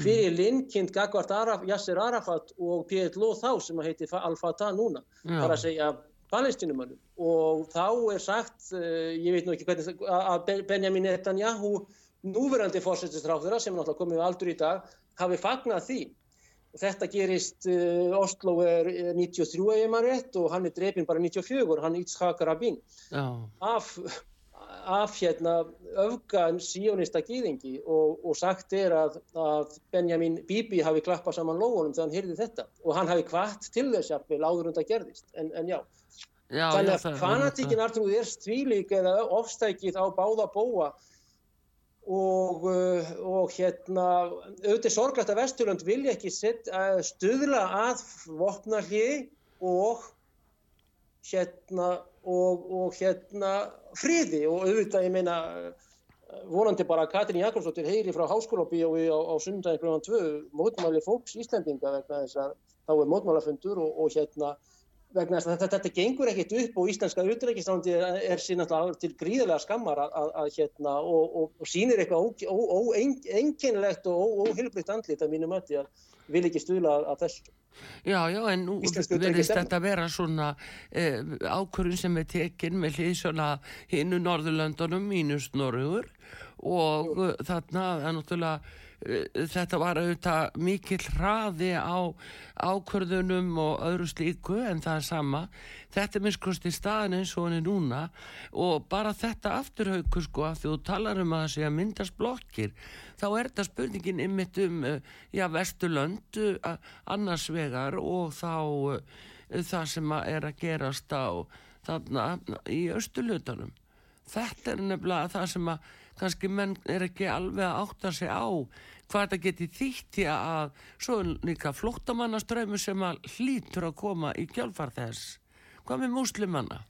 fyrir 0.00 0.32
linnkind 0.36 0.92
Gagvart 0.94 1.34
Araf, 1.34 1.66
Yasser 1.68 1.98
Arafat 2.00 2.54
og 2.58 2.86
PLO 2.88 3.34
þá 3.36 3.50
sem 3.60 3.82
heiti 3.84 4.08
Al-Fatah 4.08 4.72
núna, 4.76 5.02
þar 5.26 5.56
að 5.56 5.62
segja 5.66 5.90
palestinumannum 6.32 6.96
og 7.20 7.66
þá 7.72 8.14
er 8.14 8.22
sagt, 8.22 8.70
uh, 8.72 9.12
ég 9.12 9.36
veit 9.36 9.46
nú 9.46 9.54
ekki 9.54 9.68
hvernig, 9.68 10.00
að 10.08 10.64
Benjamin 10.68 11.06
Netanyahu 11.06 11.74
núverandi 12.32 12.80
fórsetistráþura 12.82 13.60
sem 13.60 13.74
er 13.74 13.80
náttúrulega 13.80 14.00
komið 14.00 14.18
við 14.18 14.26
aldur 14.26 14.52
í 14.52 14.58
dag, 14.58 14.90
hafi 15.20 15.38
fagnat 15.42 15.86
því. 15.86 16.00
Og 16.72 16.80
þetta 16.80 17.08
gerist, 17.12 17.68
uh, 17.68 18.16
Oslo 18.16 18.56
er 18.64 18.88
93 19.18 19.66
ef 19.76 19.90
maður 19.92 20.08
rétt 20.08 20.38
og 20.40 20.48
hann 20.54 20.68
er 20.68 20.76
drefin 20.76 21.08
bara 21.08 21.20
94, 21.20 21.80
hann 21.84 21.98
Yitzhak 22.00 22.40
Rabin. 22.48 22.78
Af, 23.60 23.92
af 24.84 25.14
hérna 25.20 25.54
öfgan 26.02 26.58
síjónista 26.62 27.22
gýðingi 27.24 27.78
og, 27.84 28.20
og 28.24 28.36
sagt 28.38 28.72
er 28.76 28.94
að, 28.96 29.18
að 29.38 29.78
Benjamin 29.94 30.40
Bibi 30.48 30.82
hafi 30.84 31.02
klappað 31.04 31.38
saman 31.38 31.60
lógunum 31.60 31.94
þegar 31.94 32.08
hann 32.08 32.16
heyrði 32.16 32.36
þetta. 32.40 32.66
Og 32.84 32.96
hann 32.96 33.10
hafi 33.10 33.26
kvart 33.28 33.68
til 33.74 33.88
þess 33.94 34.14
að 34.16 34.36
áður 34.42 34.72
undan 34.72 34.88
gerðist, 34.88 35.28
en, 35.34 35.52
en 35.58 35.70
já. 35.70 35.80
Já, 36.52 36.66
Þannig 36.74 36.92
að 36.98 37.14
fanatíkin 37.16 37.80
Artrúð 37.80 38.12
er 38.18 38.28
stvílík 38.28 38.90
eða 38.92 39.14
ofstækið 39.38 39.96
á 39.96 40.04
báða 40.12 40.50
bóa 40.52 40.90
og, 42.02 42.66
uh, 42.66 43.12
og 43.24 43.54
hérna 43.54 44.06
auðvitað 44.60 44.92
sorglætt 44.92 45.32
að 45.32 45.40
Vesturland 45.40 45.84
vilja 45.86 46.12
ekki 46.12 46.32
uh, 46.34 46.98
stuðla 47.06 47.62
að 47.86 48.02
vopnarliði 48.26 49.30
og 49.62 50.04
hérna 51.30 51.88
og, 52.22 52.66
og 52.70 52.98
hérna 52.98 53.52
friði 53.98 54.44
og 54.50 54.66
auðvitað 54.66 55.06
ég 55.06 55.14
meina 55.14 55.36
vonandi 56.48 56.84
bara 56.88 57.06
að 57.06 57.12
Katrín 57.12 57.42
Jakobsdóttir 57.42 57.88
heyri 57.88 58.14
frá 58.14 58.24
háskólabíói 58.30 59.08
á, 59.12 59.18
á 59.18 59.34
sundagin 59.42 59.82
kl. 59.82 59.98
2 60.06 60.20
mótmáli 60.56 61.02
fólks 61.04 61.36
Íslandinga 61.36 61.92
vegna 61.98 62.22
þess 62.24 62.38
að 62.40 62.54
þá 62.88 62.94
er 62.94 63.10
mótmálafundur 63.12 63.82
og, 63.82 63.98
og 64.00 64.14
hérna 64.16 64.54
vegna 65.14 65.38
þess 65.38 65.48
að 65.48 65.54
þetta, 65.54 65.68
þetta 65.76 65.92
gengur 65.96 66.30
ekkert 66.32 66.54
upp 66.60 66.78
og 66.80 66.92
íslenska 66.92 67.24
utrækisándi 67.34 67.96
er, 67.96 68.42
síðan 68.42 68.94
til 69.00 69.12
gríðarlega 69.18 69.64
skammar 69.64 70.02
að, 70.04 70.14
að, 70.20 70.30
að 70.42 70.52
hérna 70.58 70.94
og, 71.00 71.24
og, 71.40 71.48
og 71.58 71.70
sínir 71.70 72.02
eitthvað 72.02 72.44
óeinkennilegt 72.52 74.08
og 74.12 74.46
óhilbriðt 74.46 74.94
andlit 74.96 75.24
að 75.24 75.34
mínum 75.34 75.56
ötti 75.56 75.80
að 75.80 75.90
vil 76.32 76.44
ekki 76.48 76.62
stuðla 76.62 76.94
að 77.12 77.26
þessu. 77.26 77.52
Já, 78.04 78.18
já, 78.28 78.40
en 78.52 78.66
nú 78.68 78.76
verðist 78.84 79.54
þetta 79.56 79.78
vera 79.80 80.04
svona 80.12 80.50
eh, 80.90 81.22
ákvörðun 81.40 81.98
sem 81.98 82.18
er 82.20 82.28
tekinn 82.28 82.76
með 82.82 83.00
hlið 83.00 83.14
svona 83.22 83.48
hinnu 83.90 84.20
Norðurlöndunum 84.20 85.06
mínus 85.08 85.48
Norrögur 85.56 86.10
og 86.62 87.08
Jú. 87.08 87.30
þarna 87.48 87.86
er 88.04 88.16
náttúrulega 88.18 88.60
Eh, 88.60 88.81
þetta 89.02 89.78
var 89.80 90.00
auðvitað 90.00 90.58
mikill 90.62 91.02
hraði 91.16 91.72
á 91.74 92.14
ákvörðunum 92.62 93.50
og 93.58 93.82
öðru 93.86 94.08
slíku 94.10 94.58
en 94.62 94.82
það 94.84 94.98
er 95.00 95.06
sama. 95.06 95.40
Þetta 95.92 96.18
er 96.18 96.24
minnskosti 96.26 96.72
staðin 96.72 97.18
eins 97.18 97.34
og 97.36 97.48
hann 97.48 97.58
er 97.58 97.64
núna. 97.66 98.02
Og 98.52 98.86
bara 98.90 99.14
þetta 99.16 99.56
afturhauku 99.58 100.22
sko 100.24 100.46
að 100.50 100.62
þú 100.64 100.76
talar 100.86 101.22
um 101.22 101.34
að 101.34 101.44
það 101.44 101.54
sé 101.56 101.66
að 101.66 101.76
myndast 101.80 102.16
blokkir 102.20 102.76
þá 103.22 103.26
er 103.30 103.50
þetta 103.50 103.66
spurningin 103.68 104.22
ymmit 104.24 104.62
um 104.64 104.84
eh, 104.88 105.12
já 105.34 105.46
vesturlönd 105.52 106.40
eh, 106.42 106.78
annars 107.06 107.48
vegar 107.54 107.98
og 108.00 108.32
þá 108.34 108.98
það 109.52 109.86
sem 109.92 110.14
er 110.22 110.46
að 110.48 110.58
gerast 110.62 111.12
á 111.12 111.44
þarna 111.86 112.26
í 112.70 112.86
östulutanum 112.94 113.72
þetta 114.32 114.72
er 114.74 114.82
nefnilega 114.86 115.32
það 115.34 115.50
sem 115.54 115.70
að 115.72 115.90
kannski 116.20 116.50
menn 116.52 116.74
er 116.90 117.06
ekki 117.06 117.28
alveg 117.30 117.64
að 117.66 117.80
átta 117.82 118.12
sig 118.14 118.30
á 118.30 118.46
hvað 119.12 119.26
þetta 119.26 119.42
geti 119.46 119.68
þýtt 119.78 120.22
í 120.22 120.28
að 120.32 120.86
svo 120.96 121.18
líka 121.44 121.74
flóttamannaströymur 121.76 122.80
sem 122.80 123.04
að 123.04 123.20
hlýtur 123.36 123.90
að 123.90 123.98
koma 124.00 124.32
í 124.40 124.46
kjálfar 124.48 124.94
þess. 124.96 125.36
Hvað 125.84 126.02
með 126.04 126.16
múslimanna? 126.16 126.80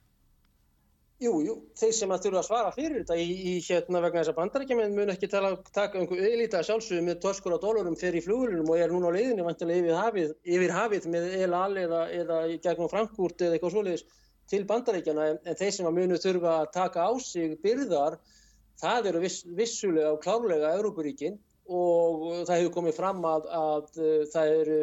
Jú, 1.23 1.37
jú, 1.45 1.53
þeir 1.79 1.93
sem 1.95 2.11
að 2.11 2.25
þurfa 2.25 2.39
að 2.41 2.47
svara 2.47 2.71
fyrir 2.75 2.95
þetta 3.03 3.15
í, 3.21 3.27
í 3.47 3.51
hérna 3.63 4.01
vegna 4.03 4.23
þess 4.23 4.31
að 4.31 4.37
bandarækjumenn 4.39 4.95
mun 4.97 5.11
ekki 5.13 5.29
tala, 5.31 5.51
taka 5.75 5.99
einhver 6.01 6.19
auðlítið 6.19 6.65
sjálfsögum 6.67 7.07
með 7.07 7.21
törskur 7.23 7.55
á 7.55 7.63
dólarum 7.63 7.95
fyrir 7.99 8.19
í 8.19 8.23
flugulunum 8.25 8.71
og 8.73 8.81
er 8.81 8.91
núna 8.91 9.11
á 9.13 9.15
leiðinni 9.15 9.45
vantilega 9.45 9.83
yfir 9.83 9.99
hafið, 10.01 10.33
yfir 10.57 10.73
hafið 10.75 11.07
með 11.13 11.29
El 11.37 11.55
Al 11.55 11.79
eða, 11.79 12.01
eða 12.17 12.41
gegnum 12.65 12.91
Frankúrt 12.91 13.45
eða 13.45 13.55
eitthvað 13.55 13.75
svoleiðis 13.77 14.03
til 14.51 14.61
bandarækjana 14.67 15.29
en, 15.31 15.39
en 15.47 15.59
þeir 15.61 15.73
sem 15.77 15.87
að 15.87 15.97
munu 16.01 16.19
þurfa 16.25 16.57
að 16.57 16.71
taka 16.75 17.07
á 17.07 17.11
sig 17.23 17.55
byrðar 17.63 18.19
það 18.83 19.09
eru 19.13 19.23
viss, 19.23 19.45
vissulega 19.47 20.11
og 20.17 20.21
klárlega 20.25 20.73
Európaríkinn 20.75 21.39
og 21.71 22.45
það 22.47 22.57
hefur 22.57 22.73
komið 22.77 22.97
fram 22.97 23.25
að, 23.27 23.45
að 23.55 23.99
uh, 24.01 24.23
það 24.33 24.55
eru 24.61 24.79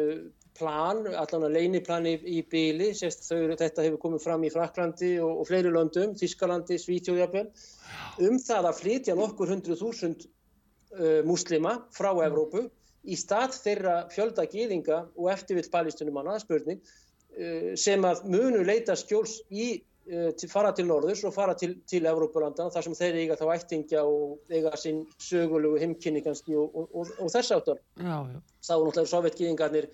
plan, 0.57 1.01
allan 1.17 1.45
að 1.47 1.55
leiniplan 1.55 2.07
í, 2.09 2.15
í 2.25 2.41
þau, 2.43 3.55
þetta 3.57 3.85
hefur 3.85 4.01
komið 4.01 4.23
fram 4.23 4.43
í 4.43 4.51
Fraklandi 4.53 5.13
og, 5.21 5.41
og 5.41 5.49
fleiri 5.49 5.71
löndum, 5.71 6.15
Þískalandi, 6.19 6.77
Svítjóðjafel, 6.81 7.47
um 8.27 8.39
það 8.41 8.69
að 8.69 8.79
flytja 8.81 9.15
nokkur 9.17 9.53
hundru 9.53 9.77
þúsund 9.79 10.25
uh, 10.25 11.21
muslima 11.27 11.79
frá 11.95 12.11
Evrópu 12.25 12.67
í 13.01 13.17
stað 13.17 13.55
þeirra 13.61 13.95
fjölda 14.13 14.45
gýðinga 14.49 15.05
og 15.15 15.31
eftirvill 15.33 15.69
palestinumanna, 15.71 16.37
spurning, 16.43 16.81
uh, 17.37 17.71
sem 17.79 18.03
að 18.05 18.25
munu 18.29 18.65
leita 18.67 18.97
skjóls 18.99 19.39
í 19.49 19.71
Eh, 19.73 19.90
til, 20.05 20.49
fara 20.49 20.71
til 20.75 20.87
norðurs 20.89 21.23
og 21.27 21.33
fara 21.35 21.53
til, 21.57 21.75
til 21.89 22.07
Evrópulandana 22.09 22.73
þar 22.73 22.87
sem 22.87 22.95
þeir 22.97 23.19
eiga 23.21 23.37
þá 23.39 23.45
ættingja 23.55 24.05
og 24.07 24.39
eiga 24.51 24.71
sín 24.79 25.03
sögulegu 25.21 25.79
heimkynni 25.81 26.23
kannski 26.25 26.57
og, 26.57 26.73
og, 26.73 26.89
og, 26.93 27.11
og 27.21 27.29
þess 27.33 27.53
áttar. 27.57 27.83
Þá 28.01 28.73
er 28.75 28.87
náttúrulega 28.87 29.11
sovjetgýðingarnir 29.13 29.89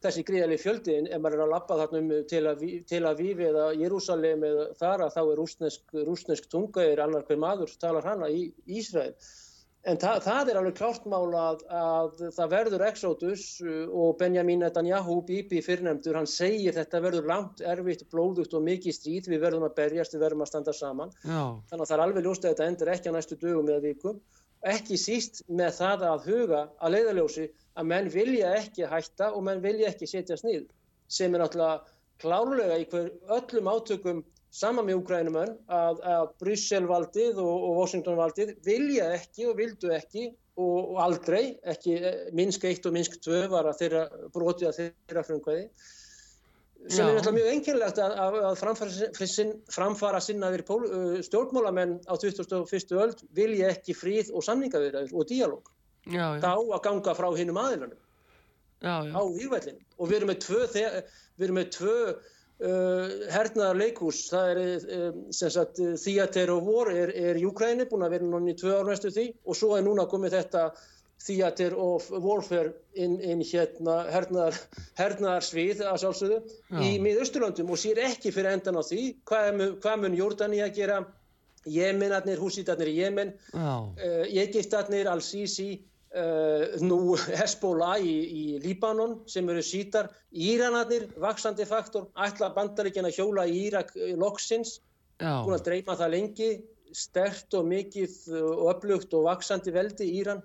þessi 0.00 0.24
gríðarlega 0.24 0.62
fjöldi 0.62 0.96
en 0.96 1.10
ef 1.10 1.20
maður 1.20 1.36
er 1.36 1.44
að 1.44 1.52
lappa 1.52 1.76
þarna 1.82 2.00
um 2.00 2.12
til 2.30 3.02
að 3.04 3.20
Vífi 3.20 3.48
eða 3.50 3.66
Jérúsalem 3.76 4.46
eða 4.48 4.66
þar 4.80 5.04
að 5.06 5.14
þá 5.16 5.20
er 5.22 5.40
rúsnesk, 5.42 5.94
rúsnesk 6.08 6.48
tunga 6.52 6.86
er 6.86 7.02
annar 7.04 7.26
hver 7.28 7.40
maður 7.42 7.74
talar 7.82 8.06
hana 8.08 8.30
í 8.32 8.46
Ísrael. 8.80 9.12
En 9.88 9.96
það, 9.96 10.18
það 10.26 10.48
er 10.50 10.58
alveg 10.60 10.74
klárt 10.76 11.06
mála 11.08 11.42
að, 11.50 11.62
að 11.72 12.18
það 12.36 12.50
verður 12.52 12.82
Exodus 12.84 13.44
uh, 13.64 13.86
og 13.88 14.18
Benjamin 14.20 14.60
Netanyahu, 14.60 15.14
Bibi 15.24 15.62
fyrrnemdur, 15.64 16.18
hann 16.20 16.28
segir 16.28 16.76
þetta 16.76 17.00
verður 17.00 17.30
langt, 17.30 17.62
erfitt, 17.64 18.04
blóðugt 18.12 18.52
og 18.58 18.66
mikið 18.66 18.96
stríð, 18.98 19.30
við 19.32 19.40
verðum 19.46 19.64
að 19.70 19.78
berjast, 19.78 20.16
við 20.16 20.26
verðum 20.26 20.44
að 20.44 20.50
standa 20.52 20.74
saman. 20.76 21.14
Já. 21.24 21.40
Þannig 21.70 21.86
að 21.86 21.86
það 21.86 21.96
er 21.96 22.04
alveg 22.04 22.28
ljóst 22.28 22.44
að 22.44 22.52
þetta 22.52 22.68
endur 22.68 22.92
ekki 22.92 23.08
á 23.08 23.16
næstu 23.16 23.38
dögum 23.40 23.70
eða 23.72 23.84
vikum. 23.86 24.20
Ekki 24.68 24.98
síst 25.00 25.40
með 25.48 25.72
það 25.78 26.04
að 26.10 26.28
huga 26.28 26.60
að 26.76 26.94
leiðaljósi 26.98 27.46
að 27.80 27.88
menn 27.94 28.12
vilja 28.12 28.52
ekki 28.58 28.90
hætta 28.90 29.30
og 29.32 29.46
menn 29.46 29.64
vilja 29.64 29.88
ekki 29.88 30.10
setja 30.10 30.36
snið 30.36 30.66
sem 31.08 31.32
er 31.32 31.40
náttúrulega 31.40 31.80
klárlega 32.20 32.76
í 32.76 32.84
hver 32.90 33.08
öllum 33.38 33.72
átökum 33.72 34.20
sama 34.50 34.82
með 34.82 35.00
Ukrænumönn 35.00 35.54
að, 35.70 36.00
að 36.02 36.26
Brysselvaldið 36.42 37.38
og, 37.38 37.66
og 37.68 37.78
Washingtonvaldið 37.80 38.56
vilja 38.66 39.12
ekki 39.14 39.46
og 39.50 39.56
vildu 39.60 39.92
ekki 39.94 40.26
og, 40.58 40.76
og 40.94 40.98
aldrei, 41.04 41.54
ekki 41.70 41.96
eh, 42.00 42.20
Minsk 42.36 42.66
1 42.68 42.90
og 42.90 42.96
Minsk 42.96 43.20
2 43.24 43.44
var 43.52 43.70
að 43.70 43.82
þeirra 43.84 44.04
brotið 44.34 44.70
að 44.70 44.78
þeirra 44.80 45.26
frumkvæði 45.28 45.64
sem 46.88 47.04
Já. 47.04 47.10
er 47.10 47.16
náttúrulega 47.18 47.36
mjög 47.36 47.48
enginlegt 47.52 47.98
að, 48.00 48.14
að 48.40 48.54
framfara, 48.56 49.08
sin, 49.28 49.50
framfara 49.68 50.20
sinnaðir 50.24 50.62
uh, 50.64 51.18
stjórnmálamenn 51.26 51.98
á 52.08 52.14
2001. 52.16 52.94
öld 52.96 53.20
vilja 53.36 53.68
ekki 53.74 53.92
fríð 53.92 54.30
og 54.32 54.46
samningavirðar 54.46 55.12
og 55.12 55.26
díalóg. 55.28 55.68
Þá 56.08 56.54
að 56.56 56.80
ganga 56.86 57.14
frá 57.18 57.28
hinnum 57.36 57.60
aðilunum 57.60 57.98
á 58.80 59.20
výrvællin 59.36 59.76
og 59.98 60.08
við 60.08 60.16
erum 60.16 60.30
með 60.32 60.38
tvö, 60.46 60.60
við 61.36 61.44
erum 61.44 61.58
með 61.60 61.72
tvö 61.76 61.96
hernaðar 62.60 63.78
leikús, 63.80 64.26
það 64.28 64.50
er 64.52 64.86
um, 64.98 65.20
sem 65.32 65.52
sagt 65.54 65.78
Theater 66.02 66.50
of 66.52 66.66
War 66.68 66.90
er, 66.92 67.12
er 67.16 67.38
Júkræni, 67.40 67.86
búin 67.88 68.04
að 68.04 68.16
vera 68.18 68.26
núna 68.28 68.52
í 68.52 68.56
tvö 68.60 68.74
ár 68.76 68.90
næstu 68.90 69.12
því 69.14 69.30
og 69.46 69.56
svo 69.56 69.76
er 69.78 69.86
núna 69.86 70.04
komið 70.10 70.36
þetta 70.36 70.64
Theater 71.20 71.74
of 71.76 72.10
Warfare 72.10 72.72
inn, 72.96 73.18
inn 73.20 73.42
hérna 73.44 74.00
hernaðar, 74.12 74.56
hernaðar 74.96 75.44
svið 75.44 75.82
að 75.84 75.98
sjálfsögðu 76.04 76.38
Já. 76.40 76.80
í 76.84 76.92
miðausturlöndum 77.04 77.72
og 77.72 77.80
sér 77.80 78.00
ekki 78.06 78.32
fyrir 78.32 78.54
endan 78.54 78.80
á 78.80 78.82
því 78.84 79.02
hvað, 79.28 79.64
hvað 79.84 80.04
mun 80.04 80.16
Jordani 80.16 80.62
að 80.64 80.76
gera 80.80 81.00
Jemenarnir, 81.68 82.40
húsítarnir 82.40 82.88
í 82.88 82.96
Jemen 83.02 83.34
uh, 83.52 83.92
Egyptarnir, 84.24 85.10
Al-Sisi 85.12 85.74
nú 86.10 87.14
Hezbollah 87.40 88.00
í, 88.02 88.14
í 88.26 88.44
Líbanon 88.64 89.20
sem 89.30 89.48
eru 89.52 89.62
sítar 89.62 90.10
Íranarnir, 90.34 91.06
vaksandi 91.22 91.66
faktor 91.68 92.08
ætla 92.18 92.50
bandaríkjan 92.56 93.06
að 93.06 93.20
hjóla 93.20 93.46
í 93.46 93.66
Írak 93.68 93.94
eh, 93.94 94.16
loksins, 94.18 94.80
búin 95.20 95.54
að 95.54 95.66
dreyma 95.68 95.94
það 96.00 96.14
lengi 96.16 96.50
stert 96.90 97.54
og 97.54 97.68
mikið 97.70 98.16
og 98.40 98.64
upplugt 98.72 99.14
og 99.14 99.28
vaksandi 99.28 99.70
veldi 99.74 100.08
Íran 100.18 100.42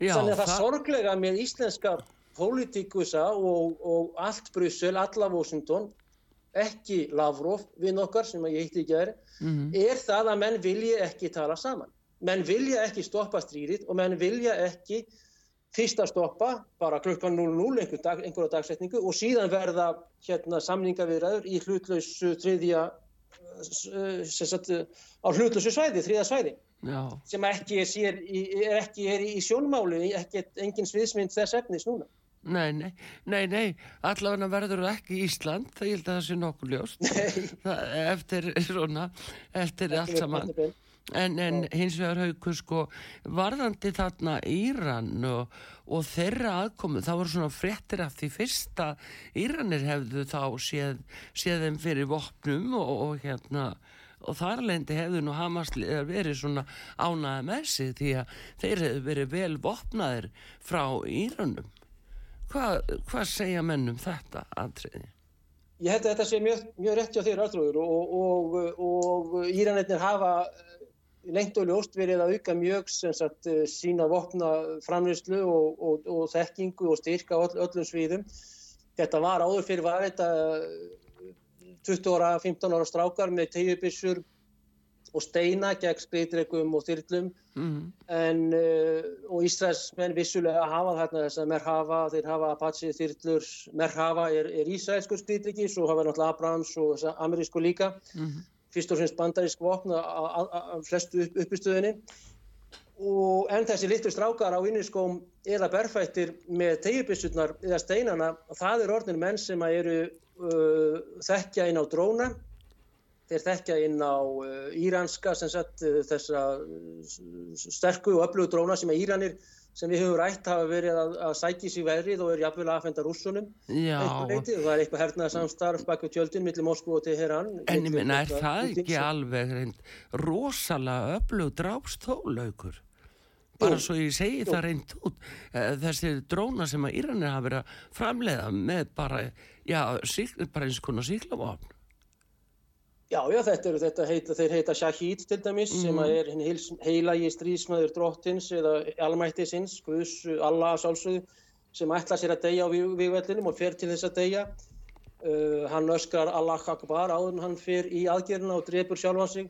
Já, 0.00 0.16
þannig 0.16 0.32
að 0.32 0.38
það, 0.38 0.48
það 0.48 0.56
sorglega 0.62 1.16
með 1.20 1.40
íslenska 1.44 1.92
politikusa 2.38 3.26
og, 3.36 3.76
og 3.84 4.16
allt 4.20 4.48
Brussel, 4.54 4.96
alla 4.98 5.28
Washington, 5.32 5.90
ekki 6.56 7.10
Lavrov, 7.14 7.66
vinn 7.80 8.00
okkar 8.00 8.26
sem 8.28 8.44
ég 8.48 8.66
hitti 8.66 8.82
ekki 8.82 8.96
aðeins, 8.96 9.36
mm. 9.40 9.68
er 9.84 10.00
það 10.00 10.32
að 10.32 10.40
menn 10.42 10.58
vilja 10.64 11.04
ekki 11.06 11.30
tala 11.34 11.56
saman. 11.60 11.92
Menn 12.24 12.44
vilja 12.46 12.86
ekki 12.88 13.04
stoppa 13.04 13.42
stríðið 13.44 13.86
og 13.88 13.98
menn 14.00 14.16
vilja 14.20 14.54
ekki 14.64 15.04
fyrst 15.74 16.00
að 16.00 16.12
stoppa 16.12 16.50
bara 16.80 17.00
klukkan 17.02 17.34
00 17.36 17.82
einhver 17.82 18.02
dag, 18.02 18.20
einhverja 18.22 18.52
dagsetningu 18.56 19.00
og 19.02 19.16
síðan 19.16 19.50
verða 19.52 19.88
hérna, 20.26 20.60
samningavirðaður 20.62 21.48
í 21.50 21.60
hlutlausu 21.64 22.34
þriðja 22.40 22.84
sagt, 23.62 24.70
á 24.70 25.28
hlutlausu 25.30 25.72
svæði, 25.74 26.02
þriðja 26.06 26.26
svæði 26.28 26.54
Já. 26.84 27.00
sem 27.28 27.46
ekki 27.48 27.80
er, 27.80 27.88
sér, 27.88 28.20
er 28.20 28.76
ekki 28.82 29.08
er 29.10 29.24
í 29.24 29.40
sjónmáli, 29.44 30.12
ekki 30.18 30.44
engin 30.62 30.88
sviðsmynd 30.88 31.32
þess 31.34 31.56
efnis 31.60 31.86
núna. 31.88 32.06
Nei, 32.44 32.74
nei, 32.76 32.90
nei, 33.24 33.46
nei, 33.48 33.68
allavega 34.04 34.50
verður 34.52 34.82
það 34.84 34.90
ekki 34.98 35.20
Ísland, 35.24 35.70
það 35.78 35.88
ég 35.88 35.94
held 35.96 36.08
að 36.10 36.18
það 36.18 36.26
sé 36.26 36.34
nokkuð 36.42 36.74
ljóst, 36.74 37.06
það, 37.64 37.94
eftir 38.02 38.50
svona, 38.66 39.06
eftir 39.64 39.96
allt 39.96 40.18
saman. 40.20 40.52
En, 41.12 41.36
en 41.36 41.66
hins 41.68 41.98
vegar 42.00 42.16
haugur 42.22 42.54
sko 42.56 42.78
varðandi 43.28 43.90
þarna 43.92 44.38
Íran 44.48 45.26
og, 45.28 45.52
og 45.84 46.06
þeirra 46.08 46.54
aðkomu 46.62 47.02
þá 47.04 47.10
voru 47.12 47.32
svona 47.34 47.50
frettir 47.52 48.00
af 48.06 48.16
því 48.16 48.30
fyrsta 48.32 48.86
Íranir 49.36 49.84
hefðu 49.84 50.24
þá 50.30 50.40
séð, 50.64 51.02
séð 51.36 51.66
þeim 51.66 51.76
fyrir 51.82 52.08
vopnum 52.08 52.72
og, 52.80 52.94
og 53.04 53.26
hérna 53.26 53.66
og 54.24 54.38
þar 54.40 54.64
lendi 54.64 54.96
hefðu 54.96 55.20
nú 55.20 55.36
Hamas 55.36 55.74
verið 55.76 56.40
svona 56.40 56.64
ánaði 56.96 57.48
með 57.50 57.68
sig 57.74 57.92
því 58.00 58.16
að 58.22 58.36
þeir 58.64 58.84
hefðu 58.86 59.06
verið 59.10 59.32
vel 59.36 59.54
vopnaðir 59.68 60.30
frá 60.64 60.84
Íranum 61.04 61.68
Hvað 62.54 62.92
hva 63.10 63.24
segja 63.26 63.62
mennum 63.66 63.96
þetta 63.98 64.44
aðtriði? 64.60 65.08
Ég 65.82 65.90
held 65.90 66.04
að 66.04 66.12
þetta 66.12 66.26
sé 66.28 66.38
mjög, 66.38 66.60
mjög 66.78 66.96
rétti 66.98 67.18
á 67.18 67.26
þér 67.26 67.40
aðtrúður 67.44 67.78
og, 67.82 68.12
og, 68.18 68.52
og, 68.78 69.32
og 69.40 69.48
Íranetnir 69.50 69.98
hafa 69.98 70.30
lengt 71.32 71.58
og 71.60 71.68
ljóst 71.68 71.96
verið 71.96 72.22
að 72.24 72.34
auka 72.36 72.54
mjög 72.58 72.90
sagt, 72.92 73.46
eh, 73.46 73.64
sína 73.70 74.08
vopna 74.10 74.50
framlýslu 74.84 75.40
og, 75.44 75.80
og, 75.80 76.10
og 76.10 76.28
þekkingu 76.32 76.90
og 76.90 77.00
styrka 77.00 77.38
öll, 77.38 77.56
öllum 77.66 77.88
sviðum. 77.88 78.26
Þetta 78.98 79.20
var 79.22 79.44
áður 79.44 79.66
fyrir 79.66 79.86
var 79.86 80.04
þetta 80.04 80.28
20 81.88 81.96
eh, 81.96 82.14
ára, 82.14 82.36
15 82.42 82.76
ára 82.76 82.88
strákar 82.88 83.34
með 83.34 83.52
tegjubissur 83.56 84.22
og 85.14 85.22
steina 85.22 85.76
gegn 85.78 86.00
skriðdregum 86.02 86.72
og 86.74 86.82
þyrlum 86.88 87.28
mm 87.54 87.66
-hmm. 87.66 87.82
en 88.10 88.40
uh, 88.50 89.04
og 89.30 89.44
Ísraelsmenn 89.46 90.16
vissulega 90.16 90.64
hafa 90.66 90.96
þarna 90.98 91.20
þess 91.26 91.38
að 91.38 91.50
Merhava, 91.52 92.00
þeir 92.10 92.26
hafa 92.26 92.48
Apache 92.50 92.90
þyrlur, 92.98 93.46
Merhava 93.72 94.24
er, 94.34 94.48
er 94.50 94.66
Ísraelskur 94.66 95.20
skriðdregi, 95.22 95.68
svo 95.70 95.86
hafa 95.86 96.02
náttúrulega 96.02 96.34
Abrams 96.34 96.74
og 96.76 96.98
amerísku 97.14 97.62
líka 97.62 97.94
mm 98.14 98.26
-hmm 98.26 98.42
fyrst 98.74 98.92
og 98.92 99.00
fremst 99.00 99.18
bandarísk 99.18 99.62
vopna 99.62 100.00
af 100.02 100.80
flestu 100.88 101.22
upp, 101.24 101.36
uppistöðinni. 101.44 101.94
Og 103.02 103.50
en 103.50 103.66
þessi 103.66 103.90
litlu 103.90 104.10
strákar 104.12 104.54
á 104.54 104.60
inniskóm 104.62 105.18
eða 105.50 105.68
berfættir 105.72 106.34
með 106.46 106.76
tegjubissurnar 106.86 107.56
eða 107.64 107.80
steinana, 107.82 108.28
það 108.54 108.84
er 108.84 108.92
orðin 108.94 109.18
menn 109.22 109.38
sem 109.40 109.62
eru 109.66 109.96
uh, 110.06 111.00
þekkja 111.26 111.68
inn 111.70 111.80
á 111.80 111.84
dróna. 111.90 112.28
Þeir 113.30 113.42
þekkja 113.48 113.80
inn 113.86 113.98
á 113.98 114.14
uh, 114.22 114.70
íranska 114.78 115.34
sem 115.34 115.50
sett 115.50 115.82
uh, 115.82 116.00
þessa 116.06 116.44
uh, 116.62 117.18
sterku 117.58 118.14
og 118.14 118.28
öflugu 118.28 118.52
dróna 118.54 118.78
sem 118.78 118.94
er 118.94 119.02
Íranir 119.02 119.36
sem 119.74 119.90
við 119.90 120.04
höfum 120.04 120.16
rætt 120.20 120.48
hafa 120.50 120.68
verið 120.70 121.00
að, 121.00 121.16
að 121.28 121.34
sækja 121.40 121.72
sér 121.74 121.86
verið 121.88 122.24
og 122.24 122.32
er 122.34 122.44
jafnvel 122.44 122.70
aðfenda 122.74 123.04
rússunum. 123.06 123.50
Og 123.66 124.32
það 124.46 124.70
er 124.74 124.84
eitthvað 124.84 125.04
hernaðar 125.04 125.34
samstarf 125.34 125.84
baka 125.88 126.10
tjöldin 126.14 126.46
millir 126.46 126.66
Moskú 126.66 126.96
og 126.98 127.04
Teheran. 127.06 127.50
En 127.66 127.88
ég 127.88 127.94
menna, 127.94 128.22
er 128.22 128.32
það 128.32 128.72
ekki 128.84 128.98
alveg 129.00 129.54
reynd 129.58 129.94
rosalega 130.24 131.18
öflug 131.18 131.54
drápstólaugur 131.58 132.82
bara 133.60 133.78
svo 133.78 133.96
ég 133.98 134.14
segi 134.14 134.42
það 134.48 134.64
reynd 134.66 134.94
út 135.06 135.28
eh, 135.54 135.74
þessi 135.82 136.14
dróna 136.30 136.66
sem 136.70 136.86
að 136.86 136.96
Íranir 137.00 137.30
hafa 137.30 137.44
verið 137.46 137.60
að 137.60 137.76
framleiða 137.98 138.48
með 138.54 138.90
bara 138.98 139.20
já, 139.62 139.80
sík, 140.08 140.34
bara 140.54 140.68
eins 140.68 140.80
konar 140.84 141.06
síklavapn 141.06 141.73
Já, 143.12 143.20
já, 143.28 143.40
þetta 143.44 143.68
eru 143.68 143.80
þetta 143.82 144.04
heita, 144.08 144.34
þeir 144.38 144.52
heita 144.56 144.74
Shahid 144.78 145.24
til 145.28 145.36
dæmis 145.44 145.72
mm. 145.74 145.80
sem 145.82 145.98
er 146.06 146.30
heilagi 146.86 147.30
strísmaður 147.34 147.92
drottins 147.92 148.48
eða 148.56 148.78
almættisins, 149.04 149.76
Guðs, 149.84 150.14
Allah 150.40 150.78
sálsögðu, 150.80 151.20
sem 151.76 151.92
ætla 151.92 152.16
sér 152.16 152.32
að 152.32 152.46
deyja 152.46 152.64
á 152.64 152.72
výgvellinum 152.72 153.50
og 153.50 153.58
fer 153.58 153.76
til 153.76 153.90
þess 153.92 154.08
að 154.08 154.22
deyja. 154.22 154.46
Uh, 155.24 155.64
hann 155.72 155.88
öskar 155.92 156.28
Allah 156.32 156.64
Akbar 156.68 157.12
áður 157.12 157.30
en 157.32 157.44
hann 157.44 157.60
fer 157.60 157.86
í 157.88 158.04
aðgerðina 158.12 158.58
og 158.58 158.66
drefur 158.66 159.00
sjálfan 159.00 159.30
sig 159.32 159.46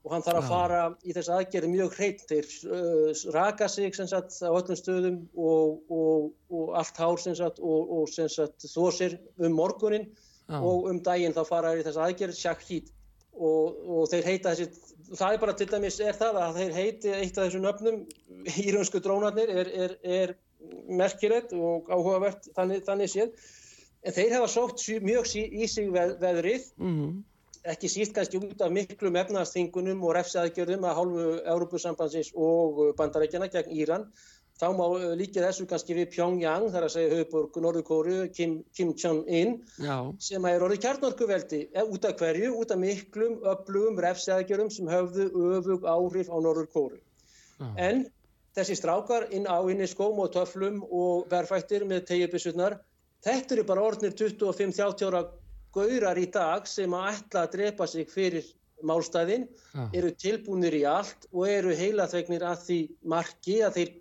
og 0.00 0.14
hann 0.14 0.24
þarf 0.24 0.38
að 0.40 0.48
fara 0.48 0.78
í 1.04 1.12
þess 1.16 1.32
aðgerði 1.34 1.72
mjög 1.74 1.98
hreitt. 1.98 2.24
Þeir 2.28 2.48
uh, 2.68 3.10
raka 3.36 3.68
sig 3.68 3.96
sagt, 3.96 4.38
á 4.44 4.52
öllum 4.52 4.80
stöðum 4.80 5.20
og, 5.36 5.80
og, 5.92 6.32
og 6.52 6.72
allt 6.80 7.00
hár 7.00 7.20
sagt, 7.20 7.60
og, 7.60 7.94
og 7.96 8.12
þó 8.12 8.88
sér 8.96 9.16
um 9.40 9.56
morgunin 9.56 10.08
og 10.58 10.88
um 10.90 10.98
daginn 11.02 11.36
þá 11.36 11.44
fara 11.46 11.76
í 11.78 11.84
þess 11.86 12.00
aðgerð 12.00 12.38
Shahid 12.38 12.90
og, 13.36 13.78
og 13.86 14.10
þeir 14.10 14.26
heita 14.26 14.54
þessi, 14.54 14.96
það 15.14 15.34
er 15.34 15.40
bara 15.44 15.56
til 15.58 15.68
dæmis 15.70 16.00
er 16.02 16.18
það 16.18 16.38
að 16.42 16.60
þeir 16.60 16.76
heiti 16.76 17.14
eitt 17.14 17.38
af 17.38 17.46
þessum 17.46 17.64
nöfnum, 17.64 18.02
íraunsku 18.64 19.02
drónarnir 19.04 19.52
er, 19.62 19.72
er, 19.84 19.96
er 20.02 20.34
merkilegt 20.90 21.54
og 21.56 21.88
áhugavert 21.90 22.50
þannig, 22.56 22.84
þannig 22.88 23.12
séð, 23.12 23.50
en 24.04 24.16
þeir 24.16 24.36
hefa 24.36 24.50
sótt 24.50 24.86
mjög 25.04 25.34
í 25.40 25.68
sig 25.70 25.90
veð, 25.94 26.16
veðrið, 26.20 26.66
mm 26.80 26.92
-hmm. 26.96 27.14
ekki 27.72 27.92
síst 27.92 28.14
kannski 28.16 28.40
út 28.40 28.60
af 28.64 28.74
miklum 28.74 29.16
efnaðsþingunum 29.22 30.04
og 30.04 30.14
refsaðgjörðum 30.18 30.84
að 30.84 30.96
hálfu 30.98 31.30
Európusambansins 31.54 32.32
og 32.34 32.94
bandarækjana 32.98 33.48
gegn 33.52 33.74
Íran 33.76 34.06
Þá 34.60 34.66
má 34.76 34.84
eh, 34.98 35.12
líka 35.16 35.40
þessu 35.40 35.64
kannski 35.68 35.96
við 35.96 36.10
Pyongyang, 36.12 36.66
þar 36.74 36.86
að 36.86 36.92
segja 36.92 37.12
höfuborg 37.14 37.54
Norðurkóru, 37.64 38.16
Kim, 38.36 38.58
Kim 38.76 38.92
Jong-un, 38.92 39.54
sem 40.20 40.48
er 40.50 40.64
orðið 40.66 40.82
kjarnorkuveldi, 40.84 41.60
eh, 41.72 41.86
út 41.86 42.04
af 42.04 42.18
hverju, 42.20 42.50
út 42.60 42.74
af 42.74 42.80
miklum, 42.82 43.38
öflugum 43.54 44.00
refsæðgjörum 44.04 44.72
sem 44.74 44.90
höfðu 44.90 45.30
öfug 45.56 45.86
áhrif 45.88 46.28
á 46.28 46.36
Norðurkóru. 46.36 47.00
En 47.80 48.04
þessi 48.56 48.76
strákar 48.76 49.28
inn 49.36 49.48
á 49.48 49.60
inni 49.72 49.88
skóm 49.88 50.20
og 50.20 50.32
töflum 50.34 50.82
og 50.84 51.26
verfættir 51.32 51.86
með 51.88 52.04
tegjubissurnar, 52.12 52.78
þetta 53.24 53.56
eru 53.56 53.66
bara 53.68 53.84
orðnir 53.88 54.12
25-30 54.16 55.08
ára 55.08 55.24
gaurar 55.72 56.18
í 56.18 56.26
dag 56.32 56.68
sem 56.68 56.92
að 56.96 57.10
ætla 57.14 57.46
að 57.46 57.52
drepa 57.56 57.88
sig 57.88 58.08
fyrir 58.10 58.44
málstæðin, 58.84 59.48
eru 59.92 60.12
tilbúinir 60.16 60.76
í 60.80 60.84
allt 60.88 61.28
og 61.32 61.48
eru 61.48 61.74
heilaþvegnir 61.76 62.44
að 62.48 62.62
því 62.66 62.78
marki 63.12 63.60
að 63.64 63.76
þeir 63.76 63.92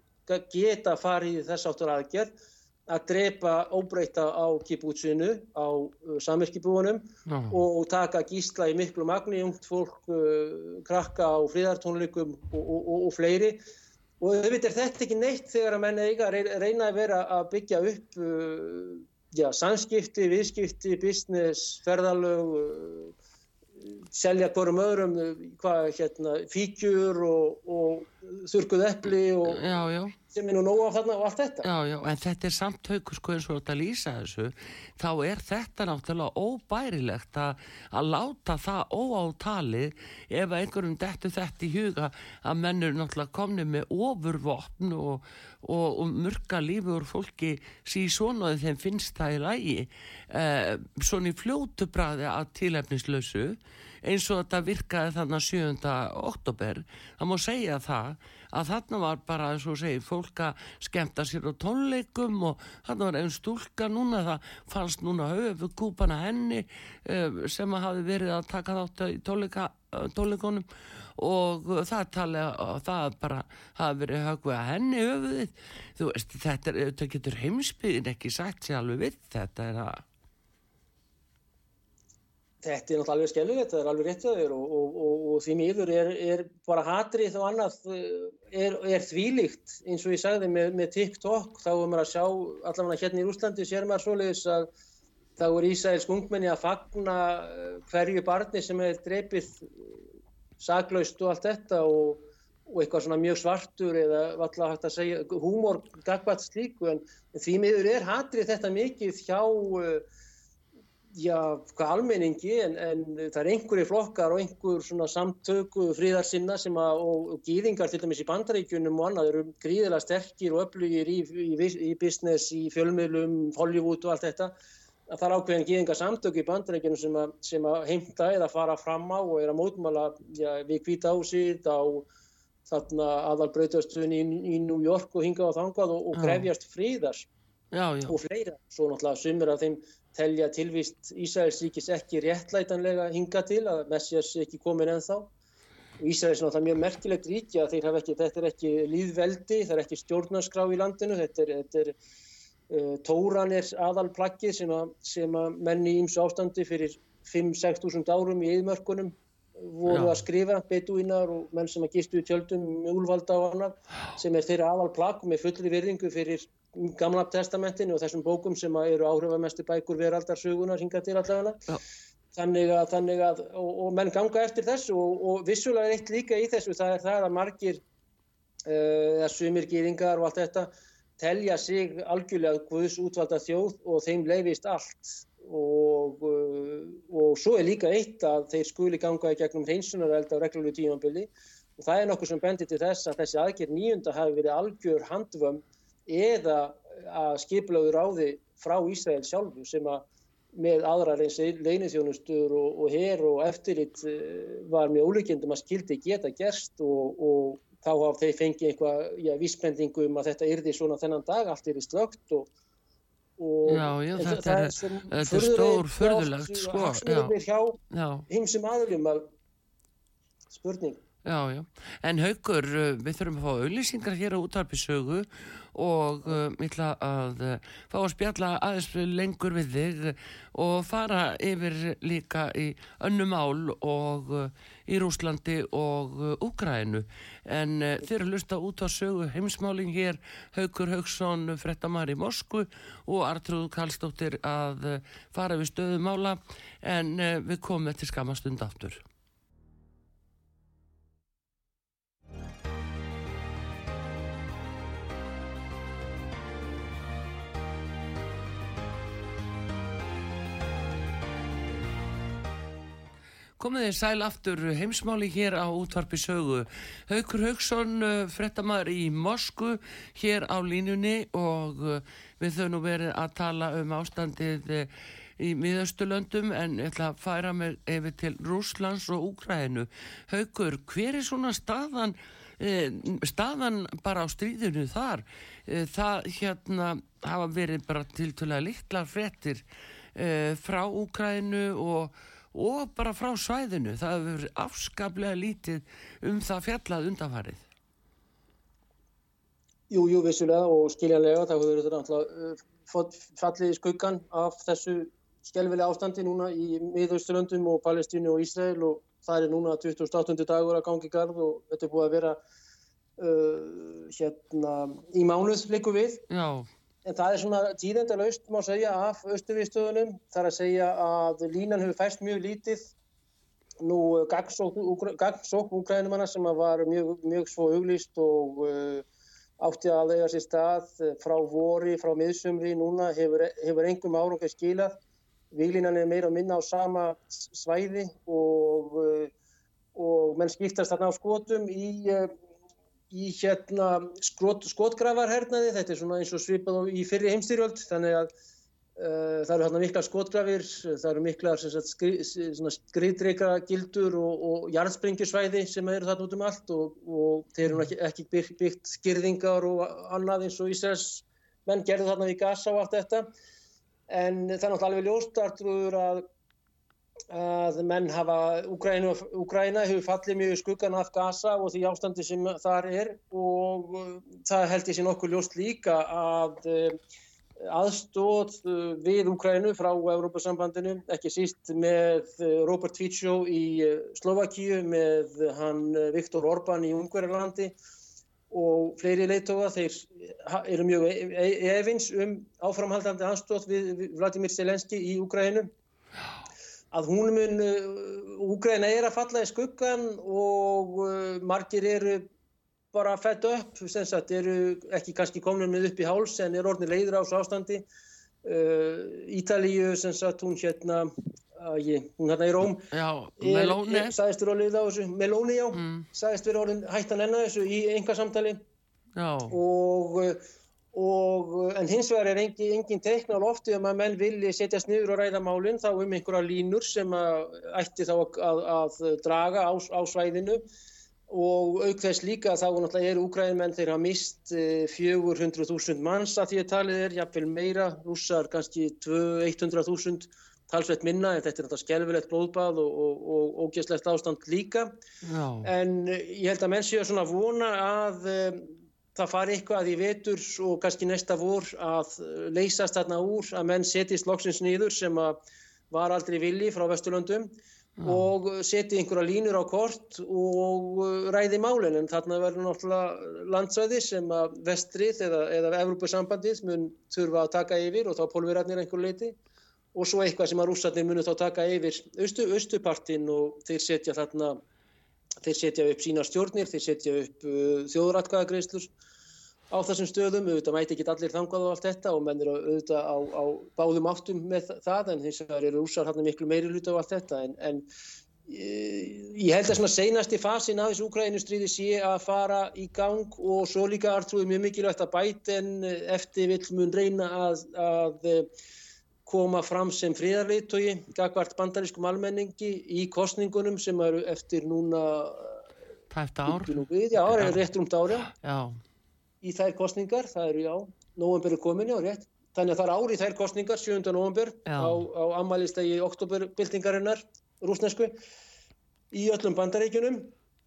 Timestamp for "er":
14.72-14.78, 30.50-30.58, 32.50-32.54, 35.26-35.44, 76.72-76.80, 79.74-79.82, 82.76-83.00, 83.80-83.90, 85.96-86.10, 86.34-86.42, 87.96-88.76, 88.84-89.06, 91.72-91.86, 95.48-95.70, 98.84-99.00, 107.96-108.06, 113.42-113.50, 125.28-125.36, 129.42-129.50, 146.40-146.48, 148.40-148.50, 149.76-149.82, 151.44-151.50, 151.82-151.90, 153.52-153.68, 164.36-164.48, 175.90-175.98, 176.98-177.06, 187.58-187.66, 192.02-192.10, 214.58-214.98, 215.12-215.22, 215.22-215.46, 281.20-281.28, 309.46-309.54, 311.88-311.94, 317.34-317.42, 320.42-320.48, 335.98-336.06, 345.96-346.00, 364.58-364.74, 372.92-373.16, 398.88-399.06, 406.58-406.70, 422.32-422.40, 437.04-437.18, 441.62-441.68, 511.56-511.64, 512.88-512.94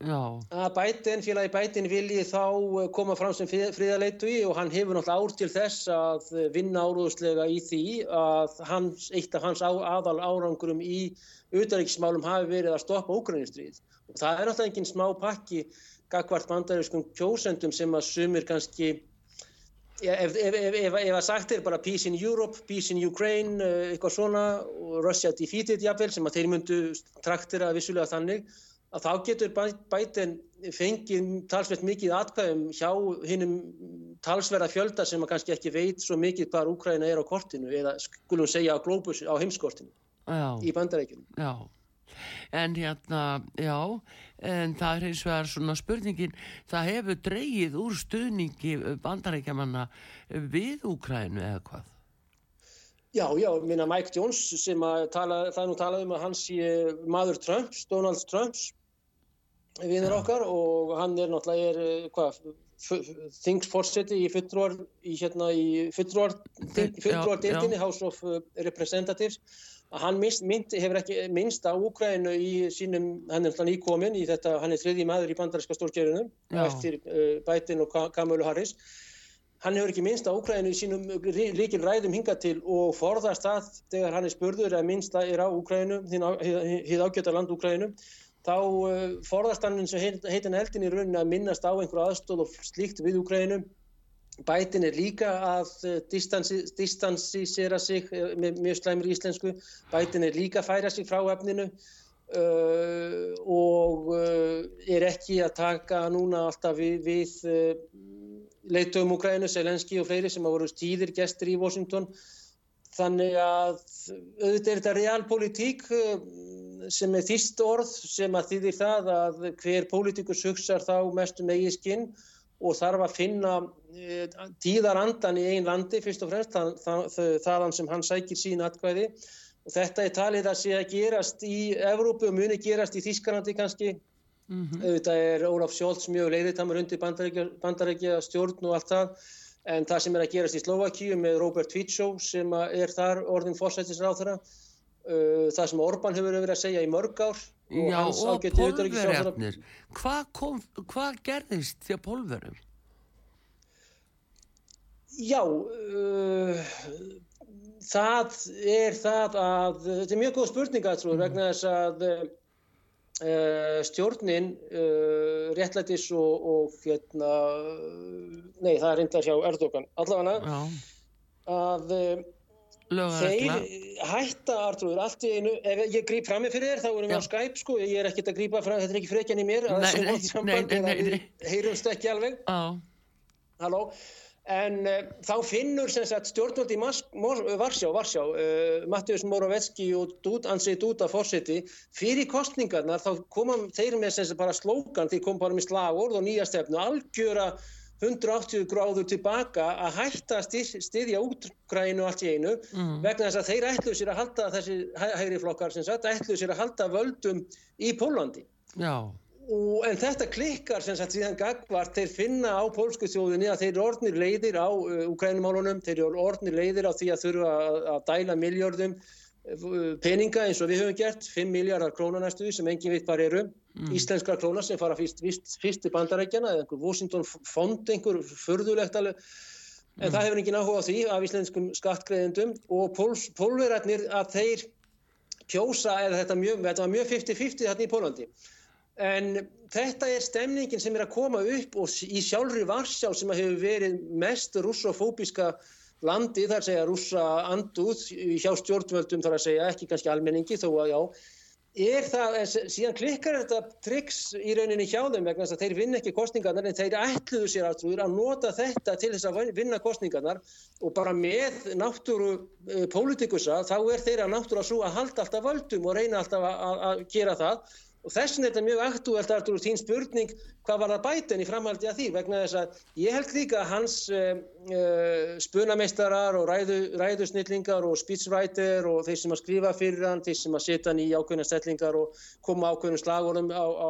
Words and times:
Að 0.03 0.73
bætin, 0.75 1.21
félagi 1.23 1.51
bætin 1.53 1.87
vilji 1.91 2.25
þá 2.27 2.43
eh, 2.83 2.89
koma 2.97 3.15
fram 3.19 3.35
sem 3.37 3.47
fríðarleitui 3.47 4.41
og 4.49 4.57
hann 4.59 4.73
hefur 4.73 4.99
náttúrulega 4.99 5.23
ár 5.23 5.37
til 5.39 5.49
þess 5.53 5.91
að 5.95 6.33
vinna 6.57 6.83
áróðslega 6.83 7.47
í 7.47 7.61
því 7.63 7.85
að 8.11 8.59
hans, 8.67 9.11
eitt 9.15 9.37
af 9.39 9.47
hans 9.47 9.63
á, 9.63 9.71
aðal 9.71 10.19
árangurum 10.19 10.83
í 10.83 11.13
auðaríkismálum 11.55 12.27
hafi 12.27 12.51
verið 12.51 12.75
að 12.75 12.83
stoppa 12.83 13.15
ógrænistrið. 13.15 13.79
Og 14.11 14.19
það 14.19 14.43
er 14.43 14.51
náttúrulega 14.51 14.73
enginn 14.73 14.91
smá 14.91 15.07
pakki 15.23 15.63
gagvart 16.13 16.51
bandarískum 16.51 17.07
kjósendum 17.15 17.73
sem 17.73 17.95
að 17.95 18.09
sumir 18.09 18.49
kannski 18.49 18.91
ja, 20.03 20.17
ef, 20.17 20.35
ef, 20.35 20.59
ef, 20.59 20.99
ef 20.99 21.15
að 21.15 21.25
sagt 21.29 21.55
er 21.55 21.63
bara 21.63 21.79
peace 21.79 22.11
in 22.11 22.19
Europe, 22.19 22.59
peace 22.67 22.91
in 22.91 23.01
Ukraine 23.07 23.63
eh, 23.63 23.95
eitthvað 23.95 24.17
svona 24.19 24.45
Russia 25.05 25.31
defeated 25.39 25.85
jafnvel 25.85 26.11
sem 26.11 26.27
að 26.27 26.41
þeir 26.41 26.53
myndu 26.57 26.83
traktira 27.23 27.71
vissulega 27.77 28.11
þannig 28.17 28.51
að 28.93 29.05
þá 29.07 29.13
getur 29.27 29.53
bæten 29.91 30.35
fengið 30.77 31.29
talsveit 31.51 31.85
mikið 31.87 32.15
atkvæðum 32.17 32.65
hjá 32.77 32.91
hinnum 33.27 33.55
talsverða 34.23 34.69
fjölda 34.71 35.07
sem 35.09 35.23
að 35.25 35.33
kannski 35.33 35.55
ekki 35.55 35.73
veit 35.75 36.03
svo 36.05 36.19
mikið 36.21 36.51
hvað 36.53 36.73
Úkræna 36.75 37.09
er 37.09 37.23
á 37.23 37.25
kortinu 37.27 37.73
eða 37.73 37.97
skulum 38.03 38.51
segja 38.51 38.77
á 38.77 38.85
glóbus 38.85 39.23
á 39.25 39.35
heimskortinu 39.41 39.91
já, 40.29 40.61
í 40.63 40.75
bandarækjum. 40.77 41.25
Já, 41.41 41.55
en 42.53 42.77
hérna, 42.77 43.23
já 43.57 43.79
en 44.43 44.77
það 44.77 44.99
er 44.99 45.09
eins 45.09 45.23
og 45.25 45.31
það 45.31 45.39
er 45.39 45.51
svona 45.55 45.79
spurningin 45.79 46.37
það 46.71 46.93
hefur 46.93 47.19
dreyið 47.31 47.81
úr 47.81 47.97
stuðningi 47.97 48.77
bandarækjamanna 49.03 49.87
við 50.29 50.85
Úkrænu 50.93 51.41
eða 51.41 51.65
hvað? 51.71 51.89
Já, 53.13 53.27
já, 53.37 53.51
minna 53.61 53.85
Mike 53.85 54.13
Jones 54.15 54.39
sem 54.63 54.85
að 54.85 55.11
tala, 55.13 55.43
það 55.53 55.67
nú 55.69 55.75
talað 55.77 56.07
um 56.07 56.15
að 56.17 56.23
hans 56.25 56.47
sé 56.47 56.69
maður 57.05 57.41
Trumps, 57.45 57.83
Donald 57.91 58.23
Trumps 58.31 58.71
viður 59.81 60.19
okkar 60.19 60.45
og 60.45 60.93
hann 60.99 61.17
er 61.21 61.31
náttúrulega 61.33 61.81
eh, 61.81 62.55
þingsforseti 63.43 64.19
í 64.25 64.31
fulltrúar 64.33 64.75
í 65.07 65.17
hérna 65.21 65.51
fulltrúar 65.95 66.35
House 67.81 68.03
of 68.05 68.19
eh, 68.25 68.41
Representatives. 68.67 69.39
Hann 69.93 70.17
minnst, 70.23 70.41
mynd, 70.49 70.73
hefur 70.73 70.97
ekki 71.03 71.19
minnst 71.37 71.67
á 71.69 71.77
Úkrænu 71.77 72.33
í 72.33 72.53
sínum, 72.73 73.27
hann 73.29 73.45
er 73.45 73.53
þannig 73.53 73.83
íkomin 73.83 74.17
í 74.17 74.25
þetta, 74.29 74.55
hann 74.63 74.73
er 74.73 74.81
þriði 74.81 75.05
maður 75.09 75.35
í 75.35 75.37
bandaríska 75.37 75.77
stórkjörunum 75.77 76.31
eftir 76.65 76.97
uh, 77.03 77.43
Biden 77.45 77.85
og 77.85 77.93
Kamala 78.15 78.47
Harris. 78.49 78.73
Hann 79.61 79.77
hefur 79.77 79.93
ekki 79.93 80.07
minnst 80.07 80.25
á 80.25 80.33
Úkrænu 80.33 80.73
í 80.73 80.79
sínum 80.79 81.05
líkil 81.29 81.83
ræðum 81.85 82.17
hinga 82.17 82.39
til 82.41 82.55
og 82.65 82.97
forðast 82.97 83.45
það 83.45 83.69
þegar 83.93 84.17
hann 84.17 84.31
er 84.31 84.33
spurður 84.33 84.79
að 84.81 84.89
minnst 84.89 85.21
er 85.21 85.45
á 85.45 85.49
Úkrænu, 85.53 86.01
hið 86.09 87.05
ágjöta 87.05 87.37
land 87.37 87.53
Úkrænu 87.53 87.93
þá 88.47 88.57
uh, 88.59 89.05
forðast 89.27 89.65
hann 89.67 89.79
eins 89.79 89.95
og 89.95 90.03
heitin 90.03 90.59
eldin 90.59 90.89
í 90.89 90.91
rauninni 90.93 91.21
að 91.21 91.31
minnast 91.31 91.65
á 91.67 91.73
einhverju 91.73 92.09
aðstóð 92.09 92.45
og 92.47 92.59
slíkt 92.67 93.05
við 93.05 93.21
Úkrænu 93.23 93.63
Bætin 94.41 94.87
er 94.89 94.97
líka 94.97 95.33
að 95.45 95.73
eh, 95.85 95.99
distansísera 96.79 97.79
sig 97.79 98.09
eh, 98.17 98.33
með 98.41 98.63
mjög 98.65 98.79
slæmur 98.81 99.11
íslensku. 99.13 99.53
Bætin 99.93 100.25
er 100.25 100.39
líka 100.39 100.63
að 100.63 100.71
færa 100.71 100.91
sig 100.91 101.07
frá 101.09 101.21
efninu 101.35 101.67
uh, 101.69 103.35
og 103.45 104.09
uh, 104.17 104.63
er 104.89 105.05
ekki 105.11 105.43
að 105.45 105.53
taka 105.59 106.07
núna 106.15 106.47
alltaf 106.49 106.79
við, 106.79 107.03
við 107.05 107.35
uh, 107.45 107.75
leitum 108.73 109.13
Ukraínu, 109.13 109.51
Selenski 109.53 110.01
og 110.01 110.09
fleiri 110.09 110.33
sem 110.33 110.43
hafa 110.43 110.57
voru 110.57 110.71
tíðir 110.73 111.13
gestur 111.13 111.53
í 111.53 111.59
Washington. 111.61 112.09
Þannig 112.93 113.37
að 113.41 113.79
auðvitað 114.43 114.73
er 114.73 114.81
þetta 114.81 114.93
realpolitík 114.99 115.85
sem 116.93 117.15
er 117.17 117.25
þýst 117.25 117.63
orð 117.65 117.89
sem 117.89 118.35
að 118.37 118.51
þýðir 118.51 118.77
það 118.77 119.11
að 119.15 119.47
hver 119.63 119.87
pólítikus 119.89 120.43
hugsa 120.45 120.77
þá 120.83 120.97
mestum 121.17 121.53
eigið 121.55 121.77
skinn 121.79 122.05
og 122.63 122.77
þarf 122.79 123.07
að 123.07 123.15
finna 123.17 123.55
e, 123.91 124.27
tíðarandan 124.63 125.41
í 125.41 125.47
einn 125.55 125.67
landi 125.67 126.03
fyrst 126.05 126.23
og 126.27 126.31
fremst, 126.31 126.53
það, 126.55 126.75
það, 127.15 127.33
þaðan 127.47 127.77
sem 127.79 127.91
hann 127.91 128.05
sækir 128.07 128.39
sín 128.39 128.63
atkvæði 128.67 129.09
og 129.09 129.75
þetta 129.75 130.05
er 130.05 130.15
talið 130.19 130.49
að 130.51 130.59
sé 130.61 130.75
að 130.77 130.93
gerast 130.93 131.45
í 131.47 131.59
Evrópu 131.93 132.29
og 132.29 132.37
muni 132.39 132.59
gerast 132.63 132.99
í 132.99 133.03
Þískanandi 133.05 133.55
kannski. 133.59 133.93
Mm 134.51 134.65
-hmm. 134.69 134.81
Þetta 134.83 135.13
er 135.17 135.45
Ólaf 135.47 135.73
Sjólds 135.73 136.09
mjög 136.11 136.35
er 136.35 136.79
undir 136.83 136.99
bandarækja 137.63 138.21
stjórn 138.21 138.67
og 138.67 138.75
allt 138.75 138.91
það 138.91 139.15
en 139.71 139.87
það 139.87 140.05
sem 140.05 140.17
er 140.17 140.25
að 140.25 140.35
gerast 140.35 140.59
í 140.59 140.63
Slovakíu 140.63 141.17
með 141.19 141.39
Robert 141.43 141.73
Fico 141.75 142.13
sem 142.23 142.53
er 142.59 142.93
þar 142.93 143.23
orðin 143.31 143.59
fórsættisráð 143.59 144.19
þeirra 144.21 144.37
uh, 144.39 145.49
það 145.55 145.71
sem 145.73 145.85
Orban 145.85 146.19
hefur 146.19 146.39
verið 146.39 146.55
að 146.57 146.63
segja 146.65 146.83
í 146.83 146.91
mörg 146.91 147.23
ár 147.23 147.39
og 147.73 147.89
Já, 147.89 147.97
hans 147.97 148.23
ágætti 148.27 148.67
auðvitaðurikisráð 148.67 149.61
Hvað 150.01 150.85
hva 150.93 151.09
gerðist 151.25 151.81
því 151.87 151.97
að 151.97 152.05
pólverum? 152.09 152.61
Já 155.23 155.43
uh, 155.45 156.61
það 157.87 158.39
er 158.75 158.97
það 158.99 159.41
að 159.47 159.83
þetta 159.89 160.15
er 160.15 160.23
mjög 160.25 160.39
góð 160.39 160.53
spurninga 160.55 160.97
mm. 160.99 161.19
vegna 161.23 161.51
þess 161.53 161.69
að 161.71 162.07
Uh, 162.09 162.29
stjórnin 163.21 164.53
uh, 164.73 165.53
réttlætis 165.57 166.09
og, 166.17 166.47
og 166.53 166.77
hérna, 166.83 167.33
nei 168.65 168.77
það 168.81 168.89
er 168.91 168.97
reyndar 169.03 169.27
hjá 169.27 169.35
Erdogan. 169.51 169.87
Allavega 170.01 170.63
að 171.53 171.93
uh, 171.97 172.23
þeir 172.93 173.53
hætta 174.09 174.57
Artrúður 174.69 175.03
allt 175.05 175.27
í 175.27 175.35
einu, 175.39 175.53
ef 175.65 175.85
ég 175.93 176.09
grýp 176.09 176.27
fram 176.29 176.43
með 176.47 176.57
fyrir 176.57 176.73
þér 176.73 176.83
þá 176.85 176.91
erum 176.91 177.11
við 177.11 177.21
á 177.21 177.29
Skype 177.29 177.63
sko, 177.63 177.79
ég 177.83 177.95
er 178.01 178.11
ekkert 178.11 178.33
að 178.33 178.41
grýpa 178.41 178.65
fram, 178.65 178.81
þetta 178.83 178.97
er 178.97 179.01
ekki 179.03 179.13
frekjan 179.13 179.43
í 179.43 179.47
mér, 179.49 179.69
samband 180.27 180.75
en 180.77 180.89
við 180.91 181.15
heyrumst 181.53 181.89
ekki 181.93 182.13
alveg. 182.13 182.43
Halló 183.63 183.87
En 184.51 184.81
uh, 184.91 185.03
þá 185.23 185.35
finnur 185.47 185.91
stjórnvöld 185.93 186.73
í 186.75 186.79
Varsjá, 186.81 187.91
Varsjá 187.95 188.25
uh, 188.27 188.89
Mattius 188.91 189.23
Moravetski 189.23 189.93
og 189.95 190.17
Dúd, 190.27 190.49
Ansei 190.51 190.75
Dúda 190.75 191.07
fórseti 191.11 191.61
fyrir 191.95 192.27
kostningarnar 192.31 192.99
þá 193.05 193.23
koma 193.31 193.61
þeir 193.77 194.01
með 194.03 194.17
sagt, 194.17 194.41
bara 194.41 194.57
slókan, 194.57 195.13
þeir 195.13 195.23
kom 195.23 195.39
bara 195.39 195.55
með 195.55 195.69
slagord 195.69 196.19
og 196.19 196.27
nýja 196.27 196.49
stefnu, 196.49 196.81
algjöra 196.83 197.53
180 198.03 198.67
gráður 198.67 199.07
tilbaka 199.07 199.69
að 199.87 199.99
hætta 200.01 200.41
að 200.41 200.81
styðja 200.83 201.23
útgrænu 201.23 202.03
allt 202.03 202.25
í 202.27 202.33
einu 202.35 202.57
mm. 202.59 202.97
vegna 203.05 203.29
þess 203.29 203.39
að 203.39 203.51
þeir 203.53 203.67
ætlu 203.71 203.95
sér 203.95 204.11
að 204.11 204.23
halda 204.25 204.49
þessi 204.57 204.79
hægri 204.99 205.39
flokkar 205.45 205.75
sem 205.75 205.87
sagt, 205.87 206.09
ætlu 206.11 206.35
sér 206.39 206.51
að 206.51 206.65
halda 206.65 206.89
völdum 206.91 207.45
í 207.79 207.93
Pólandi. 208.01 208.43
Já. 208.75 209.07
Og, 209.51 209.83
en 209.89 209.97
þetta 209.99 210.29
klikkar 210.31 210.85
sem 210.85 210.95
sagt 210.99 211.17
síðan 211.17 211.35
gagvart, 211.39 211.97
þeir 211.97 212.11
finna 212.13 212.53
á 212.55 212.65
pólsku 212.75 213.09
þjóðinni 213.11 213.49
að 213.51 213.65
þeir 213.65 213.71
eru 213.73 213.83
orðnir 213.89 214.19
leiðir 214.21 214.59
á 214.61 214.71
uh, 214.71 215.01
Ukrænumálunum, 215.11 215.81
þeir 215.83 216.05
eru 216.05 216.23
orðnir 216.23 216.55
leiðir 216.61 216.87
á 216.87 216.93
því 216.95 217.09
að 217.11 217.25
þurfa 217.25 217.57
að, 217.95 218.05
dæla 218.07 218.37
miljardum 218.39 218.95
uh, 218.95 219.89
peninga 220.05 220.47
eins 220.47 220.63
og 220.63 220.71
við 220.71 220.85
höfum 220.85 221.01
gert, 221.01 221.27
5 221.35 221.51
miljardar 221.57 221.95
krónar 221.97 222.23
næstuði 222.23 222.55
sem 222.55 222.71
engin 222.71 222.95
veit 222.95 223.09
hvað 223.09 223.25
eru, 223.27 223.43
mm. 223.81 223.91
íslenskar 223.99 224.39
krónar 224.39 224.69
sem 224.69 224.79
fara 224.79 224.99
fyrst, 225.01 225.25
fyrst, 225.27 225.59
fyrst 225.65 225.83
til 225.83 225.95
bandarækjana 225.97 226.55
eða 226.55 226.63
einhver 226.63 226.85
Washington 226.87 227.27
fond, 227.27 227.83
einhver 227.91 228.23
förðulegt 228.23 229.03
alveg, 229.03 229.27
en 229.99 230.07
mm. 230.07 230.15
það 230.15 230.27
hefur 230.29 230.43
engin 230.45 230.63
áhuga 230.63 230.87
á 230.87 230.87
því 230.87 230.99
af 231.19 231.31
íslenskum 231.33 231.71
skattgreðendum 231.83 232.55
og 232.71 232.95
pólverarnir 232.95 234.07
að 234.07 234.35
þeir 234.39 234.67
kjósa, 235.51 235.99
eða 236.07 236.23
þetta, 236.23 236.43
mjög, 236.47 236.67
þetta 236.71 236.87
var 236.87 236.99
mjög 237.01 237.17
50-50 237.19 237.67
þarna 237.67 237.91
í 237.91 237.91
Pólandi 237.91 238.33
En 239.03 239.35
þetta 239.73 240.09
er 240.15 240.23
stemningin 240.23 240.83
sem 240.83 240.95
er 240.97 241.07
að 241.07 241.15
koma 241.17 241.43
upp 241.43 241.79
og 241.83 241.95
í 242.07 242.23
sjálfri 242.23 242.65
Varsjá 242.69 243.13
sem 243.17 243.33
hefur 243.35 243.61
verið 243.63 244.01
mest 244.23 244.59
russofóbiska 244.63 245.53
landi, 246.07 246.49
þar 246.51 246.67
segja 246.67 246.89
russa 246.89 247.23
anduð 247.51 248.09
hjá 248.13 248.51
stjórnvöldum 248.59 249.23
þar 249.25 249.39
að 249.39 249.47
segja 249.47 249.71
ekki 249.71 249.89
kannski 249.91 250.11
almenningi 250.13 250.59
þó 250.59 250.69
að 250.83 250.91
já, 250.91 251.01
er 251.87 252.05
það, 252.05 252.37
síðan 252.69 252.97
klikkar 252.99 253.39
þetta 253.41 253.61
triks 253.87 254.19
í 254.37 254.57
rauninni 254.59 254.85
hjá 254.91 255.07
þeim 255.07 255.25
vegna 255.25 255.47
þess 255.47 255.55
að 255.57 255.63
þeir 255.63 255.75
vinna 255.79 256.01
ekki 256.03 256.15
kostningarnar 256.17 256.69
en 256.69 256.77
þeir 256.77 256.97
ætluðu 257.01 257.53
sér 257.55 257.69
aftur 257.71 258.03
að 258.05 258.17
nota 258.19 258.51
þetta 258.57 258.97
til 259.01 259.13
þess 259.15 259.29
að 259.31 259.55
vinna 259.57 259.79
kostningarnar 259.85 260.43
og 260.83 260.93
bara 260.99 261.15
með 261.17 261.73
náttúru 261.81 262.35
e, 262.69 262.85
pólitikusa 262.93 263.63
þá 263.69 263.79
er 263.79 264.05
þeirra 264.05 264.29
náttúra 264.29 264.67
svo 264.67 264.83
að 264.85 264.99
halda 264.99 265.25
alltaf 265.25 265.47
völdum 265.47 265.89
og 265.89 265.97
reyna 265.97 266.21
alltaf 266.21 266.45
að, 266.51 266.85
að 266.91 267.07
gera 267.15 267.39
það 267.41 267.81
Og 268.03 268.11
þess 268.11 268.35
vegna 268.35 268.49
er 268.49 268.51
þetta 268.51 268.63
mjög 268.67 268.81
aktúelt 268.83 269.31
Artur 269.31 269.55
úr 269.55 269.63
þín 269.63 269.77
spurning 269.79 270.31
hvað 270.67 270.81
var 270.83 270.91
það 270.93 271.03
bæten 271.05 271.43
í 271.43 271.47
framhaldi 271.47 271.87
að 271.87 271.99
því 272.01 272.07
vegna 272.17 272.41
þess 272.43 272.57
að 272.59 272.81
ég 272.99 273.15
held 273.15 273.35
líka 273.37 273.61
að 273.61 273.69
hans 273.71 273.95
uh, 274.11 275.37
spunameistarar 275.45 276.39
og 276.41 276.49
ræðu, 276.51 276.79
ræðusnillingar 276.99 277.87
og 277.87 277.95
speechwriter 278.01 278.89
og 278.91 279.05
þeir 279.07 279.21
sem 279.23 279.37
að 279.37 279.41
skrifa 279.43 279.73
fyrir 279.79 280.09
hann, 280.09 280.25
þeir 280.27 280.39
sem 280.41 280.59
að 280.59 280.65
setja 280.67 280.91
hann 280.91 281.03
í 281.05 281.07
ákveðna 281.15 281.47
stellingar 281.47 282.01
og 282.01 282.25
koma 282.43 282.73
ákveðnum 282.75 283.03
slagurum 283.05 283.55
á, 283.55 283.65
á, 283.71 283.89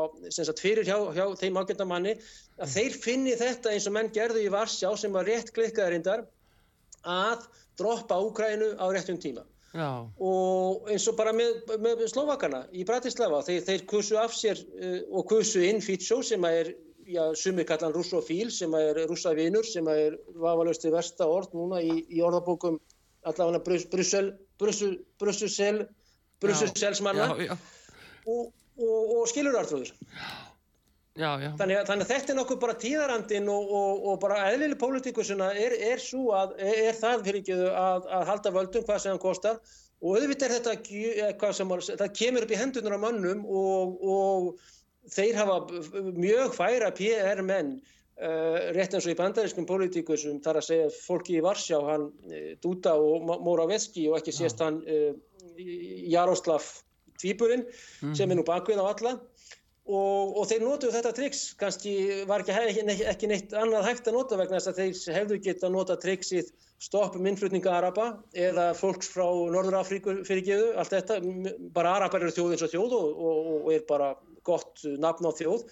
fyrir 0.60 0.84
hjá, 0.84 0.98
hjá 1.16 1.24
þeim 1.40 1.62
ákveðna 1.62 1.88
manni, 1.88 2.14
að 2.60 2.76
þeir 2.76 3.00
finni 3.06 3.38
þetta 3.40 3.72
eins 3.72 3.88
og 3.88 3.96
menn 3.96 4.12
gerðu 4.12 4.44
í 4.44 4.52
Varsjá 4.52 4.92
sem 5.00 5.16
var 5.16 5.28
rétt 5.28 5.54
klikkaðarindar 5.56 6.26
að 7.08 7.48
droppa 7.80 8.20
Úkrænu 8.20 8.74
á 8.76 8.86
réttum 8.92 9.16
tíma. 9.16 9.48
Já. 9.72 10.04
og 10.20 10.88
eins 10.92 11.06
og 11.08 11.16
bara 11.16 11.32
með, 11.32 11.62
með 11.80 12.02
Slovakana 12.12 12.66
í 12.76 12.84
Bratislava 12.84 13.38
þeir, 13.46 13.62
þeir 13.64 13.84
kursu 13.88 14.18
af 14.20 14.34
sér 14.36 14.60
uh, 14.60 14.98
og 15.16 15.24
kursu 15.30 15.62
inn 15.64 15.80
Fitsó 15.80 16.18
sem 16.26 16.44
er 16.44 16.74
já, 17.08 17.34
sumir 17.34 17.64
kallan 17.68 17.94
russofíl 17.96 18.50
sem 18.52 18.74
er 18.76 19.00
russavinur 19.08 19.64
sem 19.64 19.88
er 19.88 20.18
vafalauðst 20.36 20.84
í 20.84 20.92
versta 20.92 21.24
orð 21.24 21.56
núna 21.56 21.80
í, 21.80 22.04
í 22.12 22.20
orðabókum 22.20 22.76
allavega 23.24 23.62
Brussel 23.64 24.32
Brussel 24.60 24.98
Brusselsmanna 26.42 27.30
og, 27.32 27.40
og, 28.28 28.52
og 28.84 29.28
skilurartrúður 29.32 29.90
Já, 29.92 30.51
já. 31.42 31.48
Þannig, 31.60 31.76
að, 31.76 31.86
þannig 31.90 32.06
að 32.06 32.12
þetta 32.14 32.32
er 32.32 32.38
nokkuð 32.38 32.60
bara 32.62 32.80
tíðarandin 32.80 33.48
og, 33.52 33.72
og, 33.78 34.04
og 34.08 34.20
bara 34.22 34.42
eðlileg 34.48 34.78
pólitíkusuna 34.80 35.50
er, 35.52 35.74
er 35.92 36.04
að, 36.38 36.54
er 36.58 36.98
það 36.98 37.24
fyrir 37.26 37.40
ekki 37.42 37.56
að, 37.68 38.06
að 38.18 38.28
halda 38.30 38.52
völdum 38.56 38.86
hvað 38.86 39.02
sem 39.02 39.12
hann 39.12 39.22
kostar 39.22 39.58
og 40.02 40.18
auðvitað 40.18 40.48
er 40.48 40.54
þetta 40.58 41.52
sem, 41.54 41.74
það 41.92 42.14
kemur 42.18 42.46
upp 42.46 42.54
í 42.54 42.60
hendunar 42.60 42.96
á 42.96 43.04
mannum 43.04 43.42
og, 43.46 43.98
og 44.02 45.10
þeir 45.12 45.38
hafa 45.38 45.58
mjög 46.16 46.54
færa 46.56 46.88
PR 46.96 47.42
menn 47.46 47.74
uh, 47.76 48.70
rétt 48.74 48.96
eins 48.96 49.06
og 49.06 49.12
í 49.12 49.18
bandarískum 49.18 49.66
pólitíkusum 49.68 50.40
þar 50.44 50.60
að 50.60 50.68
segja 50.70 50.88
fólki 50.96 51.36
í 51.38 51.44
Varsjá 51.44 51.80
hann 51.86 52.08
uh, 52.08 52.54
Dúta 52.64 52.96
og 52.98 53.28
Moravetski 53.44 54.08
og 54.10 54.18
ekki 54.20 54.34
sést 54.34 54.62
hann 54.64 54.80
uh, 54.86 55.12
Jaroslav 55.58 56.66
Tvíburinn 57.20 57.62
mm 57.62 57.68
-hmm. 58.08 58.16
sem 58.16 58.30
er 58.30 58.36
nú 58.36 58.44
bakvið 58.46 58.82
á 58.82 58.86
alla 58.88 59.12
Og, 59.91 60.37
og 60.39 60.45
þeir 60.47 60.61
notuðu 60.62 60.93
þetta 60.95 61.11
triks, 61.16 61.39
kannski 61.59 61.93
var 62.30 62.45
ekki, 62.45 62.85
ekki, 63.12 63.26
neitt 63.30 63.55
annað 63.59 63.89
hægt 63.89 64.07
að 64.07 64.14
nota 64.14 64.37
vegna 64.39 64.61
þess 64.61 64.70
að 64.70 64.76
þeir 64.78 65.16
hefðu 65.16 65.39
gett 65.47 65.64
að 65.66 65.72
nota 65.74 65.97
triksið 66.05 66.53
stoppum 66.87 67.26
innflutninga 67.26 67.72
Araba 67.80 68.07
eða 68.47 68.68
fólks 68.78 69.11
frá 69.11 69.24
Norður 69.26 69.80
Afríku 69.80 70.14
fyrirgeðu, 70.28 70.68
allt 70.78 70.95
þetta, 70.95 71.18
bara 71.74 71.97
Arabar 71.99 72.22
eru 72.22 72.35
þjóð 72.37 72.55
eins 72.55 72.62
og 72.68 72.72
þjóð 72.76 72.95
og, 73.01 73.11
og, 73.11 73.51
og 73.57 73.68
er 73.74 73.83
bara 73.91 74.12
gott 74.47 74.87
nafn 75.03 75.26
á 75.26 75.33
þjóð 75.43 75.66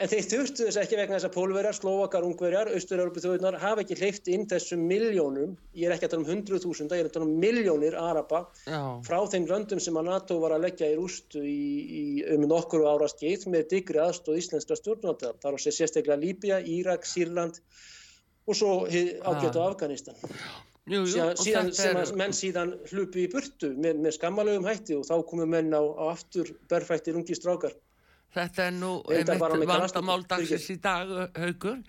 En 0.00 0.08
þeir 0.08 0.24
þurftu 0.30 0.64
þess 0.64 0.78
ekki 0.80 0.96
vegna 0.96 1.18
þess 1.18 1.26
að 1.28 1.34
pólverjar, 1.34 1.76
slóvakar, 1.76 2.24
ungverjar, 2.24 2.70
austur-európu 2.72 3.20
þjóðunar 3.20 3.58
hafa 3.60 3.82
ekki 3.82 3.98
hleyft 3.98 4.30
inn 4.32 4.46
þessum 4.48 4.86
miljónum, 4.88 5.50
ég 5.76 5.90
er 5.90 5.92
ekki 5.92 6.06
að 6.08 6.14
tala 6.14 6.24
um 6.24 6.30
hundruð 6.30 6.62
þúsunda, 6.64 6.96
ég 6.96 7.04
er 7.04 7.10
að 7.10 7.16
tala 7.18 7.26
um 7.28 7.34
miljónir 7.42 7.96
Araba 8.00 8.40
Já. 8.64 8.80
frá 9.04 9.18
þeim 9.34 9.44
löndum 9.50 9.82
sem 9.84 9.98
að 10.00 10.08
NATO 10.08 10.38
var 10.40 10.54
að 10.56 10.64
leggja 10.64 10.88
í 10.88 10.96
rústu 10.96 11.42
í, 11.44 11.60
í 12.00 12.04
um 12.32 12.46
nokkur 12.48 12.86
ára 12.88 13.10
skeið 13.12 13.44
með 13.52 13.68
digri 13.74 14.00
aðstóð 14.00 14.40
íslenska 14.40 14.80
stjórnvölda. 14.80 15.34
Það 15.42 15.50
er 15.50 15.60
á 15.60 15.64
sérstaklega 15.66 16.18
Líbia, 16.24 16.62
Írak, 16.64 17.04
Sýrland 17.04 17.60
og 18.48 18.56
svo 18.56 18.72
ágjötu 18.88 19.60
Afganistan. 19.66 20.16
Jú, 20.88 21.04
jú, 21.04 21.28
síðan, 21.38 21.74
sem 21.76 22.00
er... 22.00 22.16
menn 22.16 22.32
síðan 22.34 22.72
hlupi 22.88 23.26
í 23.26 23.30
burtu 23.30 23.74
með, 23.76 24.00
með 24.00 24.16
skammalögum 24.16 24.66
hætti 24.66 24.96
og 24.96 25.04
þá 25.06 25.20
komum 25.28 25.52
menn 25.52 25.76
á, 25.76 25.84
á 25.84 26.16
aftur 26.16 26.56
berfættir 26.72 27.20
ungi 27.20 27.36
strákar. 27.36 27.76
Þetta 28.30 28.66
er 28.68 28.74
nú 28.76 28.92
vandamál 29.66 30.22
dagsins 30.30 30.68
í 30.70 30.76
dag, 30.82 31.08
haugur, 31.34 31.80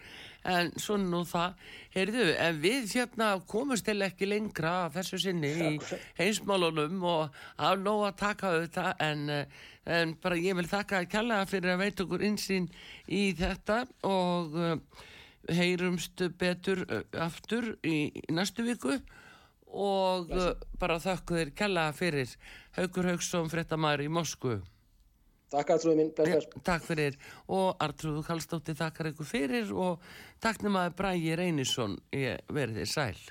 en 0.50 0.72
svona 0.82 1.06
nú 1.12 1.20
það, 1.30 1.60
heyrðu, 1.94 2.24
en 2.42 2.58
við 2.64 2.96
hérna 2.96 3.28
komumst 3.52 3.86
til 3.86 4.00
ekki 4.02 4.26
lengra 4.26 4.90
þessu 4.96 5.20
sinni 5.22 5.52
í 5.52 5.70
heimsmálunum 6.18 7.06
og 7.06 7.38
af 7.62 7.78
nóg 7.84 8.08
að 8.08 8.18
taka 8.24 8.56
auðvitað, 8.56 8.90
en, 9.06 9.24
en 9.86 10.16
bara 10.24 10.42
ég 10.42 10.58
vil 10.58 10.66
þakka 10.72 11.04
kjallaða 11.14 11.50
fyrir 11.54 11.76
að 11.76 11.86
veit 11.86 12.04
okkur 12.08 12.26
insýn 12.26 12.72
í 13.06 13.24
þetta 13.38 13.84
og 14.10 14.58
uh, 14.58 14.76
heyrumst 15.54 16.26
betur 16.42 16.88
uh, 16.88 17.06
aftur 17.22 17.76
í, 17.86 18.10
næstu 18.34 18.66
viku. 18.66 18.98
Og 19.72 20.34
bara 20.82 20.98
þakku 21.00 21.38
þér 21.38 21.52
kjallaða 21.56 21.94
fyrir 21.96 22.32
Haugur 22.76 23.08
Haugsson, 23.08 23.48
frettamæri 23.48 24.10
í 24.10 24.12
Moskvu. 24.12 24.58
Takk 25.52 25.74
að 25.74 25.84
trúið 25.84 25.98
mín, 26.00 26.14
bless. 26.16 26.48
Ja, 26.48 26.62
takk 26.64 26.86
fyrir 26.88 27.18
og 27.52 27.82
Artrúðu 27.84 28.24
Kallstóttir 28.24 28.78
þakkar 28.80 29.12
ykkur 29.12 29.28
fyrir 29.28 29.74
og 29.76 30.00
takk 30.44 30.64
nemaður 30.64 30.96
Brægi 31.02 31.36
Reynisson, 31.36 31.98
verði 32.12 32.86
þér 32.86 32.92
sæl. 32.94 33.22